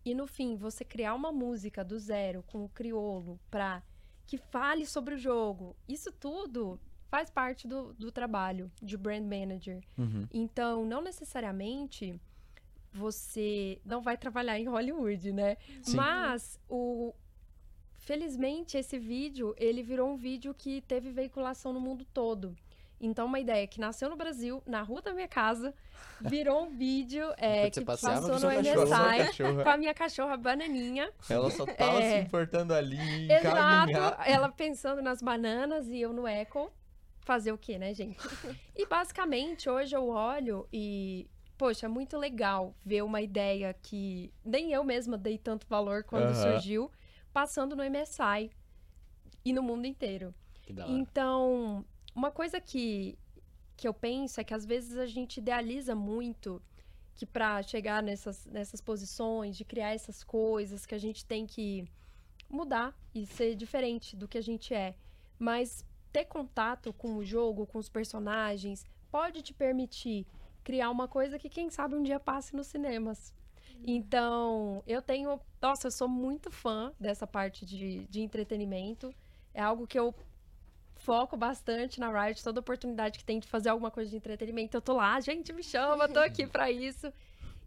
e 0.03 0.15
no 0.15 0.25
fim 0.25 0.55
você 0.55 0.83
criar 0.83 1.13
uma 1.13 1.31
música 1.31 1.83
do 1.83 1.99
zero 1.99 2.41
com 2.43 2.63
o 2.63 2.69
criolo 2.69 3.39
para 3.51 3.83
que 4.25 4.37
fale 4.37 4.85
sobre 4.85 5.15
o 5.15 5.17
jogo, 5.17 5.75
isso 5.87 6.11
tudo 6.11 6.79
faz 7.09 7.29
parte 7.29 7.67
do, 7.67 7.93
do 7.93 8.11
trabalho 8.11 8.71
de 8.81 8.97
brand 8.97 9.23
manager. 9.23 9.81
Uhum. 9.97 10.27
Então, 10.31 10.85
não 10.85 11.01
necessariamente 11.01 12.19
você 12.93 13.79
não 13.85 14.01
vai 14.01 14.17
trabalhar 14.17 14.59
em 14.59 14.65
Hollywood, 14.67 15.31
né? 15.31 15.57
Sim. 15.81 15.95
Mas 15.95 16.59
o 16.69 17.13
felizmente 17.97 18.77
esse 18.77 18.97
vídeo, 18.97 19.53
ele 19.57 19.83
virou 19.83 20.09
um 20.09 20.15
vídeo 20.15 20.53
que 20.53 20.81
teve 20.81 21.11
veiculação 21.11 21.73
no 21.73 21.79
mundo 21.79 22.05
todo. 22.13 22.55
Então, 22.99 23.27
uma 23.27 23.39
ideia 23.39 23.67
que 23.67 23.79
nasceu 23.79 24.09
no 24.09 24.15
Brasil, 24.15 24.63
na 24.65 24.81
rua 24.81 25.01
da 25.01 25.13
minha 25.13 25.27
casa, 25.27 25.73
virou 26.19 26.63
um 26.63 26.69
vídeo 26.69 27.31
é, 27.37 27.69
que 27.69 27.81
passou 27.81 28.09
no 28.39 28.49
MSI 28.49 29.43
com 29.63 29.69
a 29.69 29.77
minha 29.77 29.93
cachorra 29.93 30.35
Bananinha. 30.35 31.11
Ela 31.29 31.51
só 31.51 31.65
tava 31.65 32.01
É. 32.01 32.21
se 32.21 32.25
importando 32.25 32.73
ali 32.73 33.31
Exato. 33.31 33.55
caminhar. 33.55 34.23
Ela 34.25 34.49
pensando 34.49 35.01
nas 35.01 35.21
bananas 35.21 35.87
e 35.89 35.99
eu 36.01 36.11
no 36.11 36.25
eco. 36.25 36.71
Fazer 37.27 37.51
o 37.51 37.57
quê, 37.57 37.77
né, 37.77 37.93
gente? 37.93 38.25
E 38.73 38.85
basicamente, 38.85 39.69
hoje 39.69 39.93
eu 39.93 40.07
olho 40.07 40.65
e. 40.71 41.27
Poxa, 41.57 41.85
é 41.85 41.89
muito 41.89 42.17
legal 42.17 42.73
ver 42.85 43.03
uma 43.03 43.21
ideia 43.21 43.73
que 43.73 44.31
nem 44.45 44.71
eu 44.71 44.81
mesma 44.81 45.17
dei 45.17 45.37
tanto 45.37 45.67
valor 45.67 46.05
quando 46.05 46.23
Aham. 46.23 46.33
surgiu, 46.33 46.89
passando 47.33 47.75
no 47.75 47.83
MSI 47.83 48.49
e 49.43 49.51
no 49.51 49.61
mundo 49.61 49.85
inteiro. 49.85 50.33
Então, 50.87 51.83
uma 52.15 52.31
coisa 52.31 52.61
que, 52.61 53.17
que 53.75 53.87
eu 53.87 53.93
penso 53.93 54.39
é 54.39 54.43
que 54.45 54.53
às 54.53 54.65
vezes 54.65 54.97
a 54.97 55.05
gente 55.05 55.37
idealiza 55.37 55.93
muito 55.93 56.61
que 57.13 57.25
para 57.25 57.61
chegar 57.61 58.01
nessas, 58.01 58.45
nessas 58.45 58.79
posições, 58.79 59.57
de 59.57 59.65
criar 59.65 59.93
essas 59.93 60.23
coisas, 60.23 60.85
que 60.85 60.95
a 60.95 60.99
gente 60.99 61.25
tem 61.25 61.45
que 61.45 61.85
mudar 62.49 62.97
e 63.13 63.25
ser 63.25 63.53
diferente 63.55 64.15
do 64.15 64.27
que 64.29 64.37
a 64.37 64.41
gente 64.41 64.73
é. 64.73 64.95
Mas 65.39 65.83
ter 66.11 66.25
contato 66.25 66.93
com 66.93 67.15
o 67.15 67.23
jogo, 67.23 67.65
com 67.65 67.77
os 67.77 67.89
personagens, 67.89 68.85
pode 69.11 69.41
te 69.41 69.53
permitir 69.53 70.25
criar 70.63 70.89
uma 70.89 71.07
coisa 71.07 71.39
que, 71.39 71.49
quem 71.49 71.69
sabe, 71.69 71.95
um 71.95 72.03
dia 72.03 72.19
passe 72.19 72.55
nos 72.55 72.67
cinemas. 72.67 73.33
Então, 73.85 74.83
eu 74.87 75.01
tenho. 75.01 75.39
Nossa, 75.61 75.87
eu 75.87 75.91
sou 75.91 76.07
muito 76.07 76.51
fã 76.51 76.91
dessa 76.99 77.27
parte 77.27 77.65
de, 77.65 78.05
de 78.07 78.21
entretenimento. 78.21 79.13
É 79.53 79.61
algo 79.61 79.87
que 79.87 79.97
eu 79.97 80.13
foco 80.97 81.37
bastante 81.37 81.99
na 81.99 82.09
Riot, 82.09 82.43
toda 82.43 82.59
oportunidade 82.59 83.19
que 83.19 83.25
tem 83.25 83.39
de 83.39 83.47
fazer 83.47 83.69
alguma 83.69 83.91
coisa 83.91 84.09
de 84.09 84.17
entretenimento, 84.17 84.75
eu 84.75 84.81
tô 84.81 84.93
lá, 84.93 85.19
gente, 85.19 85.53
me 85.53 85.63
chama, 85.63 86.09
tô 86.09 86.19
aqui 86.19 86.45
pra 86.45 86.71
isso. 86.71 87.11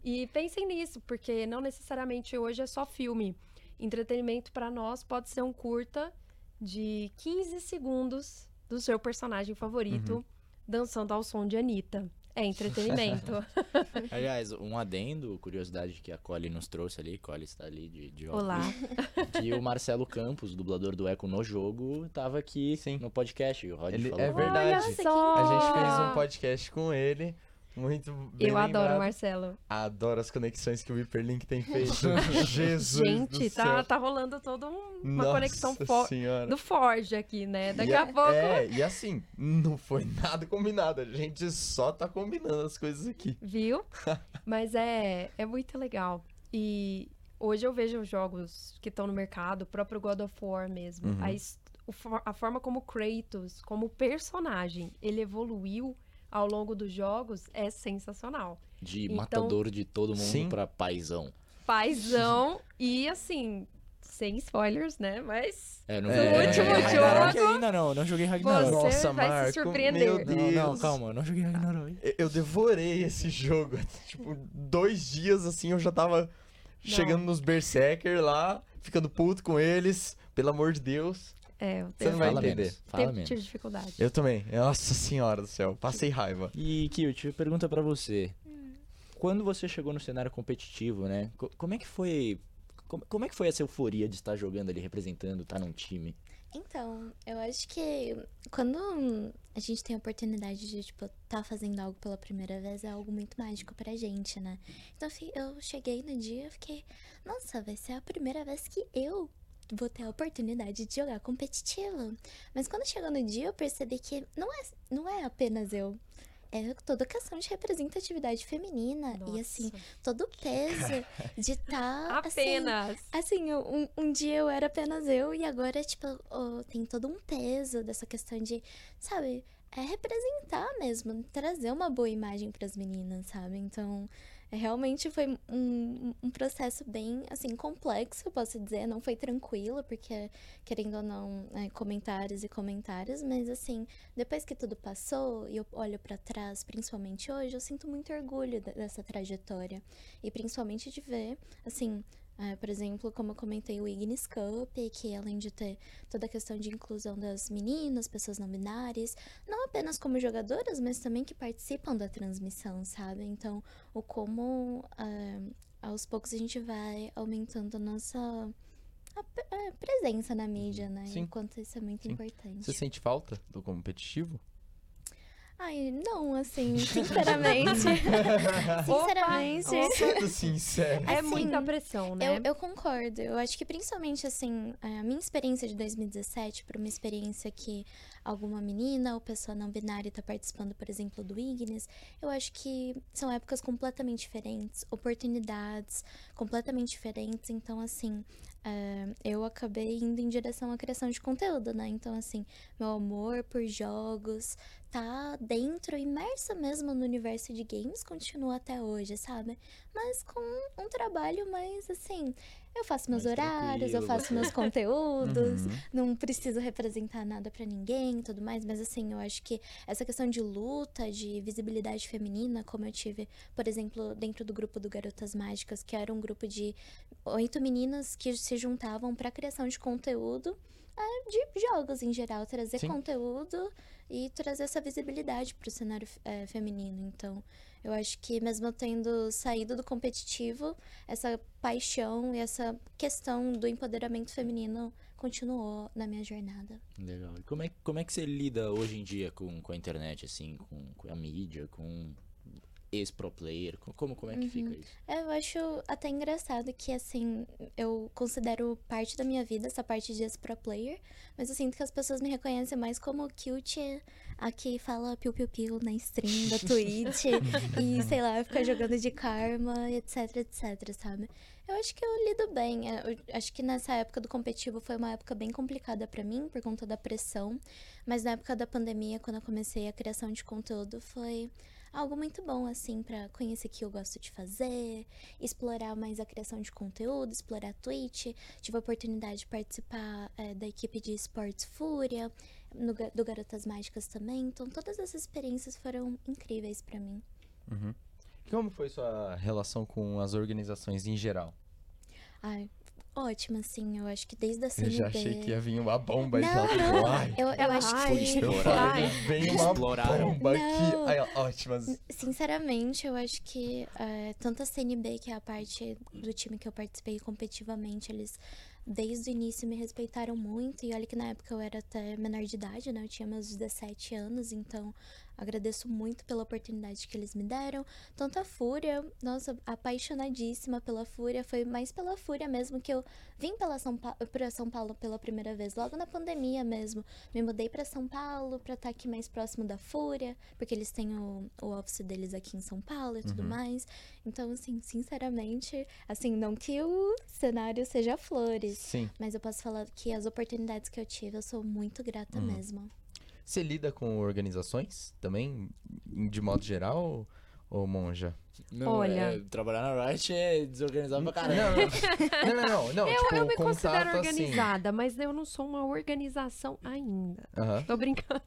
E 0.03 0.27
pensem 0.27 0.67
nisso, 0.67 0.99
porque 1.01 1.45
não 1.45 1.61
necessariamente 1.61 2.37
hoje 2.37 2.61
é 2.61 2.67
só 2.67 2.85
filme. 2.85 3.35
Entretenimento 3.79 4.51
pra 4.51 4.69
nós 4.69 5.03
pode 5.03 5.29
ser 5.29 5.41
um 5.41 5.53
curta 5.53 6.13
de 6.61 7.11
15 7.17 7.59
segundos 7.59 8.47
do 8.69 8.79
seu 8.79 8.99
personagem 8.99 9.55
favorito 9.55 10.23
dançando 10.67 11.13
ao 11.13 11.23
som 11.23 11.47
de 11.47 11.57
Anitta. 11.57 12.09
É 12.33 12.45
entretenimento. 12.45 13.33
Aliás, 14.09 14.53
um 14.53 14.77
adendo, 14.77 15.37
curiosidade 15.41 16.01
que 16.01 16.13
a 16.13 16.17
Collie 16.17 16.49
nos 16.49 16.65
trouxe 16.65 17.01
ali, 17.01 17.17
Collie 17.17 17.43
está 17.43 17.65
ali 17.65 17.89
de, 17.89 18.09
de 18.11 18.29
óculos, 18.29 18.43
Olá. 18.45 18.59
que 19.41 19.53
o 19.53 19.61
Marcelo 19.61 20.05
Campos, 20.05 20.55
dublador 20.55 20.95
do 20.95 21.09
Eco 21.09 21.27
no 21.27 21.43
jogo, 21.43 22.07
tava 22.13 22.39
aqui 22.39 22.77
Sim. 22.77 22.99
no 22.99 23.09
podcast, 23.11 23.67
e 23.67 23.73
o 23.73 23.75
Rod 23.75 23.93
Ele- 23.95 24.09
falou. 24.11 24.23
é 24.25 24.31
verdade. 24.31 24.75
A 24.75 24.79
gente 24.79 24.95
fez 25.73 25.99
um 26.09 26.13
podcast 26.13 26.71
com 26.71 26.93
ele. 26.93 27.35
Muito 27.75 28.11
bem 28.33 28.49
Eu 28.49 28.57
adoro 28.57 28.79
lembrado. 28.83 28.95
o 28.95 28.99
Marcelo. 28.99 29.57
Adoro 29.69 30.19
as 30.19 30.29
conexões 30.29 30.83
que 30.83 30.91
o 30.91 30.95
Hyperlink 30.95 31.45
tem 31.45 31.63
feito. 31.63 31.93
Jesus 32.45 33.05
Gente, 33.07 33.49
do 33.49 33.55
tá, 33.55 33.63
céu. 33.63 33.83
tá 33.85 33.97
rolando 33.97 34.39
toda 34.41 34.67
um- 34.67 34.99
uma 35.01 35.23
Nossa 35.23 35.31
conexão 35.31 35.75
fo- 35.75 36.05
senhora. 36.05 36.47
do 36.47 36.57
Forge 36.57 37.15
aqui, 37.15 37.45
né? 37.47 37.71
Daqui 37.73 37.91
E 37.91 37.95
a 37.95 38.01
é- 38.01 38.05
pouco. 38.05 38.29
É, 38.31 38.67
e 38.67 38.83
assim, 38.83 39.23
não 39.37 39.77
foi 39.77 40.03
nada 40.03 40.45
combinado. 40.45 40.99
A 41.01 41.05
gente 41.05 41.49
só 41.49 41.91
tá 41.93 42.07
combinando 42.09 42.61
as 42.61 42.77
coisas 42.77 43.07
aqui. 43.07 43.37
Viu? 43.41 43.83
Mas 44.45 44.75
é, 44.75 45.31
é 45.37 45.45
muito 45.45 45.77
legal. 45.77 46.25
E 46.53 47.09
hoje 47.39 47.65
eu 47.65 47.71
vejo 47.73 48.01
os 48.01 48.09
jogos 48.09 48.77
que 48.81 48.89
estão 48.89 49.07
no 49.07 49.13
mercado, 49.13 49.61
o 49.61 49.65
próprio 49.65 49.99
God 50.01 50.19
of 50.19 50.33
War 50.41 50.69
mesmo. 50.69 51.07
Uhum. 51.11 51.19
A, 51.23 51.91
for- 51.93 52.21
a 52.25 52.33
forma 52.33 52.59
como 52.59 52.79
o 52.79 52.81
Kratos, 52.81 53.61
como 53.61 53.87
personagem, 53.89 54.91
ele 55.01 55.21
evoluiu 55.21 55.95
ao 56.31 56.47
longo 56.47 56.73
dos 56.73 56.91
jogos 56.91 57.49
é 57.53 57.69
sensacional. 57.69 58.59
De 58.81 59.05
Então- 59.05 59.17
matador 59.17 59.69
de 59.69 59.83
todo 59.85 60.09
mundo 60.15 60.19
Sim. 60.21 60.47
pra 60.49 60.65
paizão. 60.65 61.31
Paizão 61.65 62.59
e 62.79 63.07
assim, 63.09 63.67
sem 64.01 64.37
spoilers, 64.37 64.97
né? 64.99 65.21
Mas 65.21 65.81
É, 65.87 65.99
não 65.99 66.09
É. 66.11 66.15
joguei 66.15 66.47
último 66.47 66.65
Ragnarok 66.83 67.37
jogo- 67.37 67.53
ainda 67.53 67.71
não, 67.71 67.93
não 67.93 68.05
joguei 68.05 68.25
Ragnarok. 68.25 68.65
Você 68.69 68.71
Nossa, 69.07 69.13
vai 69.13 69.25
se 69.27 69.29
Marco, 69.31 69.53
surpreender. 69.53 70.03
meu 70.03 70.17
Não, 70.19 70.23
Deus. 70.25 70.53
não, 70.55 70.77
calma, 70.77 71.07
eu 71.07 71.13
não 71.13 71.25
joguei 71.25 71.43
Ragnarok. 71.43 71.97
Eu- 72.01 72.13
Eu 72.17 72.29
devorei 72.29 73.03
esse 73.03 73.29
jogo. 73.29 73.77
Tipo, 74.07 74.37
dois 74.53 75.09
dias 75.09 75.45
assim 75.45 75.71
eu 75.71 75.79
já 75.79 75.91
tava 75.91 76.29
chegando 76.83 77.23
nos 77.23 77.39
Berserker 77.39 78.21
lá, 78.21 78.61
ficando 78.81 79.09
puto 79.09 79.43
com 79.43 79.59
eles. 79.59 80.15
Pelo 80.33 80.49
amor 80.49 80.71
de 80.71 80.79
Deus. 80.79 81.35
É, 81.61 81.81
eu 81.81 81.87
Você 81.87 81.93
tenho, 81.99 82.11
não 82.11 82.17
vai 82.19 82.27
Fala 82.29 82.39
entender. 82.41 82.61
menos, 82.63 82.83
fala 82.87 83.11
menos. 83.13 83.27
tive 83.29 83.41
dificuldade. 83.41 83.93
Eu 83.99 84.09
também. 84.11 84.43
Nossa 84.51 84.93
senhora 84.93 85.41
do 85.41 85.47
céu. 85.47 85.77
Passei 85.79 86.09
raiva. 86.09 86.51
E, 86.55 86.89
Kilt, 86.89 87.31
pergunta 87.33 87.69
pra 87.69 87.81
você. 87.81 88.33
Quando 89.19 89.43
você 89.43 89.67
chegou 89.67 89.93
no 89.93 89.99
cenário 89.99 90.31
competitivo, 90.31 91.07
né? 91.07 91.31
co- 91.37 91.51
Como 91.57 91.73
é 91.73 91.77
que 91.77 91.87
foi... 91.87 92.39
Como, 92.87 93.05
como 93.05 93.23
é 93.25 93.29
que 93.29 93.35
foi 93.35 93.47
essa 93.47 93.61
euforia 93.61 94.09
de 94.09 94.15
estar 94.15 94.35
jogando 94.35 94.69
ali, 94.71 94.79
representando, 94.81 95.43
estar 95.43 95.59
num 95.59 95.71
time? 95.71 96.15
Então, 96.53 97.13
eu 97.25 97.39
acho 97.39 97.65
que 97.69 98.17
quando 98.49 98.77
a 99.55 99.59
gente 99.59 99.81
tem 99.83 99.95
a 99.95 99.99
oportunidade 99.99 100.67
de, 100.69 100.83
tipo, 100.83 101.07
tá 101.29 101.41
fazendo 101.43 101.79
algo 101.79 101.97
pela 102.01 102.17
primeira 102.17 102.59
vez, 102.59 102.83
é 102.83 102.89
algo 102.89 103.09
muito 103.11 103.37
mágico 103.39 103.73
pra 103.73 103.95
gente, 103.95 104.37
né? 104.41 104.57
Então, 104.97 105.07
eu 105.33 105.55
cheguei 105.61 106.03
no 106.03 106.19
dia 106.19 106.47
e 106.47 106.49
fiquei, 106.49 106.83
nossa, 107.23 107.61
vai 107.61 107.77
ser 107.77 107.93
a 107.93 108.01
primeira 108.01 108.43
vez 108.43 108.67
que 108.67 108.85
eu 108.93 109.29
vou 109.71 109.89
ter 109.89 110.03
a 110.03 110.09
oportunidade 110.09 110.85
de 110.85 110.95
jogar 110.95 111.19
competitivo. 111.19 112.15
Mas 112.53 112.67
quando 112.67 112.85
chegou 112.85 113.09
no 113.09 113.23
dia, 113.23 113.45
eu 113.45 113.53
percebi 113.53 113.97
que 113.97 114.25
não 114.35 114.51
é, 114.53 114.63
não 114.89 115.09
é 115.09 115.23
apenas 115.23 115.71
eu. 115.73 115.97
É 116.53 116.73
toda 116.85 117.05
questão 117.05 117.39
de 117.39 117.47
representatividade 117.47 118.45
feminina. 118.45 119.17
E 119.33 119.39
assim, 119.39 119.71
Nossa. 119.71 119.85
todo 120.03 120.21
o 120.25 120.37
peso 120.37 121.05
de 121.37 121.53
estar. 121.53 122.19
assim, 122.25 122.41
Apenas. 122.41 122.99
Assim, 123.09 123.53
um, 123.53 123.87
um 123.95 124.11
dia 124.11 124.35
eu 124.35 124.49
era 124.49 124.65
apenas 124.65 125.07
eu 125.07 125.33
e 125.33 125.45
agora, 125.45 125.81
tipo, 125.81 126.07
ó, 126.29 126.61
tem 126.63 126.85
todo 126.85 127.07
um 127.07 127.17
peso 127.21 127.83
dessa 127.85 128.05
questão 128.05 128.37
de, 128.43 128.61
sabe, 128.99 129.45
é 129.71 129.81
representar 129.81 130.67
mesmo, 130.79 131.23
trazer 131.31 131.71
uma 131.71 131.89
boa 131.89 132.09
imagem 132.09 132.51
pras 132.51 132.75
meninas, 132.75 133.27
sabe? 133.27 133.57
Então, 133.57 134.09
realmente 134.51 135.09
foi 135.09 135.37
um, 135.49 136.13
um 136.21 136.29
processo 136.29 136.83
bem, 136.85 137.23
assim, 137.29 137.55
complexo, 137.55 138.23
eu 138.27 138.31
posso 138.31 138.59
dizer. 138.59 138.85
Não 138.87 138.99
foi 139.01 139.15
tranquilo, 139.15 139.83
porque, 139.83 140.29
querendo 140.65 140.97
ou 140.97 141.03
não, 141.03 141.47
é, 141.53 141.69
comentários 141.69 142.43
e 142.43 142.49
comentários, 142.49 143.21
mas, 143.23 143.49
assim, 143.49 143.87
depois 144.15 144.43
que 144.45 144.53
tudo 144.55 144.75
passou 144.75 145.47
e 145.49 145.57
eu 145.57 145.65
olho 145.71 145.97
pra 145.99 146.17
trás, 146.17 146.63
principalmente 146.63 147.31
hoje, 147.31 147.55
eu 147.55 147.61
sinto 147.61 147.87
muito 147.87 148.11
orgulho 148.13 148.59
de- 148.61 148.73
dessa 148.73 149.03
trajetória. 149.03 149.81
E 150.23 150.29
principalmente 150.31 150.91
de 150.91 151.01
ver, 151.01 151.37
assim, 151.65 152.03
é, 152.41 152.55
por 152.55 152.69
exemplo, 152.69 153.11
como 153.11 153.31
eu 153.31 153.35
comentei, 153.35 153.79
o 153.79 153.87
Ignis 153.87 154.25
Cup, 154.25 154.75
que 154.91 155.15
além 155.15 155.37
de 155.37 155.51
ter 155.51 155.77
toda 156.09 156.25
a 156.25 156.29
questão 156.29 156.57
de 156.57 156.69
inclusão 156.69 157.17
das 157.17 157.49
meninas, 157.49 158.07
pessoas 158.07 158.39
não 158.39 158.47
binárias, 158.47 159.15
não 159.47 159.65
apenas 159.65 159.97
como 159.97 160.19
jogadoras, 160.19 160.79
mas 160.79 160.99
também 160.99 161.23
que 161.23 161.33
participam 161.35 161.95
da 161.95 162.09
transmissão, 162.09 162.83
sabe? 162.83 163.23
Então, 163.23 163.63
o 163.93 164.01
como 164.01 164.83
é, 164.97 165.39
aos 165.81 166.05
poucos 166.05 166.33
a 166.33 166.37
gente 166.37 166.59
vai 166.59 167.11
aumentando 167.15 167.75
a 167.75 167.79
nossa 167.79 168.19
a 169.15 169.23
pre- 169.23 169.45
é, 169.51 169.71
presença 169.71 170.33
na 170.33 170.47
mídia, 170.47 170.89
né? 170.89 171.05
Sim. 171.05 171.19
Enquanto 171.21 171.59
isso 171.59 171.77
é 171.77 171.81
muito 171.81 172.03
Sim. 172.03 172.13
importante. 172.13 172.63
Você 172.63 172.73
sente 172.73 172.99
falta 172.99 173.39
do 173.49 173.61
competitivo? 173.61 174.39
Ai, 175.63 175.91
não, 176.03 176.33
assim, 176.33 176.75
sinceramente. 176.79 177.81
sinceramente. 178.85 179.67
Sendo 179.95 180.27
sincero. 180.27 181.05
É 181.07 181.19
Assim, 181.19 181.27
muita 181.27 181.61
pressão, 181.61 182.15
né? 182.15 182.37
Eu, 182.37 182.41
eu 182.43 182.55
concordo. 182.55 183.21
Eu 183.21 183.37
acho 183.37 183.55
que 183.55 183.63
principalmente 183.63 184.25
assim, 184.25 184.73
a 184.81 185.03
minha 185.03 185.19
experiência 185.19 185.67
de 185.67 185.75
2017 185.75 186.65
para 186.65 186.79
uma 186.79 186.87
experiência 186.87 187.51
que 187.51 187.85
alguma 188.23 188.61
menina 188.61 189.13
ou 189.13 189.21
pessoa 189.21 189.55
não 189.55 189.69
binária 189.69 190.09
está 190.09 190.21
participando, 190.21 190.73
por 190.73 190.89
exemplo, 190.89 191.23
do 191.23 191.39
Ignis, 191.39 191.87
eu 192.21 192.29
acho 192.29 192.51
que 192.53 192.95
são 193.13 193.31
épocas 193.31 193.61
completamente 193.61 194.21
diferentes, 194.21 194.85
oportunidades 194.91 196.03
completamente 196.35 196.89
diferentes. 196.89 197.49
Então, 197.49 197.79
assim, 197.79 198.23
é, 198.63 199.07
eu 199.23 199.43
acabei 199.43 199.97
indo 199.97 200.21
em 200.21 200.29
direção 200.29 200.71
à 200.71 200.77
criação 200.77 201.09
de 201.09 201.19
conteúdo, 201.19 201.73
né? 201.73 201.87
Então, 201.87 202.13
assim, 202.15 202.45
meu 202.79 202.89
amor 202.89 203.43
por 203.43 203.65
jogos 203.65 204.55
tá 204.91 205.37
dentro, 205.39 205.97
imersa 205.97 206.53
mesmo 206.53 206.93
no 206.93 207.05
universo 207.05 207.53
de 207.53 207.63
games, 207.63 208.03
continua 208.03 208.57
até 208.57 208.81
hoje, 208.81 209.15
sabe? 209.17 209.57
Mas 209.95 210.21
com 210.21 210.41
um 210.77 210.89
trabalho 210.89 211.49
mais, 211.49 211.89
assim, 211.89 212.35
Eu 212.75 212.83
faço 212.85 213.09
meus 213.11 213.25
Mais 213.25 213.37
horários, 213.37 213.93
eu 213.93 214.01
faço 214.01 214.33
meus 214.33 214.49
conteúdos, 214.51 215.65
Uhum. 215.65 215.71
não 215.93 216.15
preciso 216.15 216.59
representar 216.59 217.25
nada 217.25 217.51
pra 217.51 217.65
ninguém 217.65 218.19
e 218.19 218.23
tudo 218.23 218.41
mais, 218.41 218.65
mas 218.65 218.79
assim, 218.79 219.11
eu 219.11 219.19
acho 219.19 219.43
que 219.43 219.61
essa 219.85 220.03
questão 220.05 220.29
de 220.29 220.41
luta, 220.41 221.11
de 221.11 221.41
visibilidade 221.41 222.07
feminina, 222.07 222.63
como 222.63 222.85
eu 222.85 222.91
tive, 222.91 223.27
por 223.55 223.67
exemplo, 223.67 224.15
dentro 224.15 224.43
do 224.45 224.53
grupo 224.53 224.79
do 224.79 224.89
Garotas 224.89 225.35
Mágicas, 225.35 225.83
que 225.83 225.95
era 225.95 226.13
um 226.13 226.19
grupo 226.19 226.47
de 226.47 226.75
oito 227.25 227.61
meninas 227.61 228.15
que 228.15 228.35
se 228.35 228.57
juntavam 228.57 229.13
pra 229.13 229.29
criação 229.29 229.67
de 229.67 229.77
conteúdo 229.77 230.57
é, 230.97 231.29
de 231.29 231.61
jogos 231.61 232.01
em 232.01 232.13
geral, 232.13 232.45
trazer 232.45 232.79
Sim. 232.79 232.87
conteúdo 232.87 233.71
e 234.09 234.29
trazer 234.31 234.63
essa 234.63 234.81
visibilidade 234.81 235.53
pro 235.55 235.69
cenário 235.71 236.07
é, 236.25 236.45
feminino. 236.47 237.11
Então, 237.15 237.43
eu 237.83 237.91
acho 237.93 238.17
que 238.19 238.39
mesmo 238.41 238.71
tendo 238.71 239.31
saído 239.31 239.75
do 239.75 239.83
competitivo, 239.83 240.75
essa 241.07 241.39
paixão 241.61 242.33
e 242.35 242.39
essa 242.39 242.79
questão 242.97 243.53
do 243.53 243.67
empoderamento 243.67 244.31
feminino 244.31 244.93
continuou 245.17 245.89
na 245.95 246.07
minha 246.07 246.23
jornada. 246.23 246.79
Legal. 246.97 247.33
E 247.37 247.43
como 247.43 247.61
é, 247.63 247.71
como 247.83 247.99
é 247.99 248.03
que 248.03 248.11
você 248.11 248.25
lida 248.25 248.71
hoje 248.71 248.97
em 248.97 249.03
dia 249.03 249.31
com, 249.31 249.61
com 249.61 249.71
a 249.71 249.75
internet, 249.75 250.25
assim, 250.25 250.57
com, 250.57 250.93
com 250.97 251.11
a 251.11 251.15
mídia, 251.15 251.67
com 251.67 252.11
ex-pro 252.91 253.31
player? 253.31 253.77
Com- 253.77 253.93
Como, 253.93 254.15
como 254.15 254.31
é 254.31 254.35
que 254.37 254.49
fica 254.49 254.71
isso? 254.71 254.89
É, 255.07 255.21
Eu 255.21 255.29
acho 255.31 255.59
até 255.87 256.09
engraçado 256.09 256.73
que, 256.73 256.91
assim, 256.91 257.45
eu 257.77 258.09
considero 258.15 258.77
parte 258.87 259.15
da 259.15 259.23
minha 259.23 259.45
vida 259.45 259.67
essa 259.67 259.83
parte 259.83 260.13
de 260.13 260.27
pro 260.39 260.57
player, 260.57 260.99
mas 261.37 261.49
eu 261.49 261.55
sinto 261.55 261.77
que 261.77 261.83
as 261.83 261.91
pessoas 261.91 262.19
me 262.19 262.29
reconhecem 262.29 262.77
mais 262.77 262.97
como 262.99 263.27
cute, 263.29 264.01
a 264.41 264.51
que 264.51 264.79
fala 264.79 265.15
piu-piu-piu 265.15 265.79
na 265.83 265.91
stream 265.93 266.49
da 266.49 266.57
Twitch 266.67 267.25
e, 267.79 268.01
sei 268.01 268.21
lá, 268.23 268.43
fica 268.43 268.63
jogando 268.65 268.97
de 268.97 269.11
karma, 269.11 269.89
etc, 269.91 270.35
etc, 270.37 270.91
sabe? 270.97 271.29
Eu 271.67 271.75
acho 271.75 271.93
que 271.93 272.03
eu 272.03 272.25
lido 272.27 272.51
bem. 272.51 272.89
é, 272.89 273.13
Eu 273.13 273.17
acho 273.37 273.53
que 273.53 273.61
nessa 273.61 273.93
época 273.93 274.19
do 274.19 274.27
competitivo 274.27 274.81
foi 274.81 274.95
uma 274.97 275.11
época 275.11 275.35
bem 275.35 275.51
complicada 275.51 276.07
pra 276.07 276.23
mim, 276.23 276.49
por 276.51 276.59
conta 276.59 276.87
da 276.87 276.97
pressão, 276.97 277.59
mas 278.05 278.23
na 278.23 278.31
época 278.31 278.55
da 278.55 278.65
pandemia, 278.65 279.19
quando 279.19 279.35
eu 279.35 279.41
comecei 279.43 279.87
a 279.87 279.93
criação 279.93 280.31
de 280.33 280.43
conteúdo, 280.43 280.99
foi 280.99 281.51
algo 281.93 282.15
muito 282.17 282.41
bom, 282.41 282.65
assim, 282.65 283.03
pra 283.03 283.29
conhecer 283.29 283.67
o 283.67 283.69
que 283.69 283.85
eu 283.85 283.91
gosto 283.91 284.19
de 284.19 284.31
fazer, 284.31 285.05
explorar 285.39 285.95
mais 285.95 286.19
a 286.19 286.25
criação 286.25 286.61
de 286.61 286.71
conteúdo, 286.71 287.31
explorar 287.31 287.69
a 287.69 287.73
Twitch. 287.73 288.27
Tive 288.59 288.77
a 288.77 288.79
oportunidade 288.79 289.39
de 289.39 289.47
participar 289.47 290.31
é, 290.35 290.55
da 290.55 290.67
equipe 290.67 290.99
de 290.99 291.13
esportes 291.13 291.65
Fúria, 291.65 292.31
no 292.73 292.93
do 293.13 293.25
Garotas 293.25 293.65
Mágicas 293.65 294.07
também. 294.07 294.41
Então, 294.47 294.69
todas 294.69 294.97
essas 294.99 295.21
experiências 295.21 295.75
foram 295.75 296.17
incríveis 296.27 296.81
pra 296.81 296.99
mim. 296.99 297.21
Como 298.49 298.69
foi 298.69 298.89
sua 298.89 299.35
relação 299.35 299.85
com 299.85 300.19
as 300.19 300.33
organizações 300.33 301.07
em 301.07 301.15
geral? 301.15 301.53
Ai, 302.43 302.69
ótimo, 303.15 303.59
assim, 303.59 303.97
eu 303.99 304.07
acho 304.07 304.27
que 304.27 304.35
desde 304.35 304.63
a 304.63 304.67
Eu 304.67 304.71
CNB... 304.71 304.91
já 304.95 305.07
achei 305.07 305.39
que 305.39 305.51
ia 305.51 305.61
vir 305.61 305.79
uma 305.79 305.97
bomba 305.97 306.39
e 306.39 306.41
Não, 306.41 306.67
tal. 306.67 306.75
não, 306.77 307.05
Ai, 307.07 307.33
eu, 307.37 307.47
eu 307.47 307.71
acho 307.71 307.95
Ai, 307.95 308.07
que... 308.17 308.39
eu 308.39 308.51
Exploraram. 308.51 308.91
falei, 308.91 309.09
vem 309.27 309.51
uma 309.51 309.71
Exploraram. 309.71 310.33
bomba 310.33 310.51
aqui. 310.51 310.61
Não. 310.95 311.07
Ai, 311.07 311.19
ó, 311.19 311.27
ótimas. 311.43 311.99
Sinceramente, 312.09 313.05
eu 313.07 313.15
acho 313.15 313.41
que 313.43 313.87
é, 313.97 314.33
tanto 314.39 314.63
a 314.63 314.65
CNB, 314.65 315.19
que 315.19 315.31
é 315.31 315.35
a 315.35 315.41
parte 315.41 315.97
do 316.13 316.33
time 316.33 316.57
que 316.57 316.67
eu 316.67 316.71
participei 316.71 317.19
competitivamente, 317.19 318.11
eles 318.11 318.37
desde 318.85 319.29
o 319.29 319.31
início 319.31 319.67
me 319.67 319.75
respeitaram 319.75 320.35
muito. 320.35 320.85
E 320.85 320.93
olha 320.93 321.05
que 321.05 321.15
na 321.15 321.29
época 321.29 321.53
eu 321.53 321.59
era 321.59 321.79
até 321.79 322.17
menor 322.17 322.43
de 322.43 322.55
idade, 322.55 322.91
né? 322.91 323.03
Eu 323.03 323.09
tinha 323.09 323.27
meus 323.27 323.47
17 323.55 324.15
anos, 324.15 324.51
então 324.51 324.93
agradeço 325.41 325.89
muito 325.89 326.23
pela 326.23 326.43
oportunidade 326.43 327.07
que 327.07 327.17
eles 327.17 327.33
me 327.33 327.43
deram. 327.43 327.83
Tanto 328.15 328.39
a 328.39 328.43
Fúria, 328.43 329.03
nossa, 329.23 329.57
apaixonadíssima 329.65 330.79
pela 330.79 331.03
Fúria. 331.03 331.43
Foi 331.43 331.65
mais 331.65 331.91
pela 331.91 332.15
Fúria 332.15 332.47
mesmo 332.47 332.79
que 332.79 332.93
eu 332.93 333.03
vim 333.39 333.57
pela 333.57 333.79
São 333.79 333.97
pa 333.97 334.15
São 334.51 334.69
Paulo 334.69 334.93
pela 334.93 335.17
primeira 335.17 335.55
vez, 335.55 335.75
logo 335.75 335.97
na 335.97 336.05
pandemia 336.05 336.63
mesmo. 336.63 337.03
Me 337.33 337.41
mudei 337.41 337.67
pra 337.67 337.83
São 337.83 338.07
Paulo 338.07 338.59
pra 338.59 338.75
estar 338.75 338.89
aqui 338.89 339.07
mais 339.07 339.27
próximo 339.27 339.65
da 339.65 339.77
Fúria, 339.77 340.37
porque 340.57 340.75
eles 340.75 340.91
têm 340.91 341.17
o, 341.17 341.49
o 341.61 341.67
office 341.67 342.01
deles 342.01 342.33
aqui 342.33 342.55
em 342.55 342.61
São 342.61 342.79
Paulo 342.79 343.17
e 343.17 343.23
tudo 343.23 343.43
mais. 343.43 343.87
Então, 344.23 344.51
assim, 344.51 344.79
sinceramente, 344.81 345.87
assim, 346.07 346.35
não 346.35 346.55
que 346.55 346.79
o 346.81 347.15
cenário 347.25 347.83
seja 347.85 348.15
flores, 348.15 348.77
Sim. 348.77 349.09
mas 349.19 349.33
eu 349.33 349.39
posso 349.39 349.63
falar 349.63 349.87
que 349.95 350.13
as 350.13 350.27
oportunidades 350.27 350.89
que 350.89 350.99
eu 350.99 351.05
tive, 351.05 351.37
eu 351.37 351.41
sou 351.41 351.63
muito 351.63 352.03
grata 352.03 352.39
mesmo. 352.39 352.89
Você 353.45 353.63
lida 353.63 353.91
com 353.91 354.19
organizações 354.19 355.13
também, 355.19 355.69
de 356.05 356.41
modo 356.41 356.63
geral, 356.63 357.27
ou 357.69 357.87
monja? 357.87 358.35
Não, 358.71 358.91
Olha. 358.97 359.11
é, 359.33 359.39
trabalhar 359.49 359.81
na 359.95 360.05
Riot 360.07 360.31
é 360.33 360.65
desorganizado 360.65 361.23
pra 361.23 361.33
caramba. 361.33 361.77
Não, 362.45 362.55
não, 362.55 362.55
não, 362.55 362.67
não, 362.87 362.93
não, 362.93 363.07
Eu, 363.07 363.23
tipo, 363.23 363.35
eu 363.35 363.45
me 363.47 363.55
contato 363.55 363.67
considero 363.67 364.09
assim. 364.09 364.17
organizada, 364.17 364.91
mas 364.91 365.17
eu 365.17 365.33
não 365.33 365.45
sou 365.45 365.65
uma 365.67 365.85
organização 365.85 366.77
ainda. 366.83 367.47
Aham. 367.57 367.81
Tô 367.83 367.97
brincando. 367.97 368.41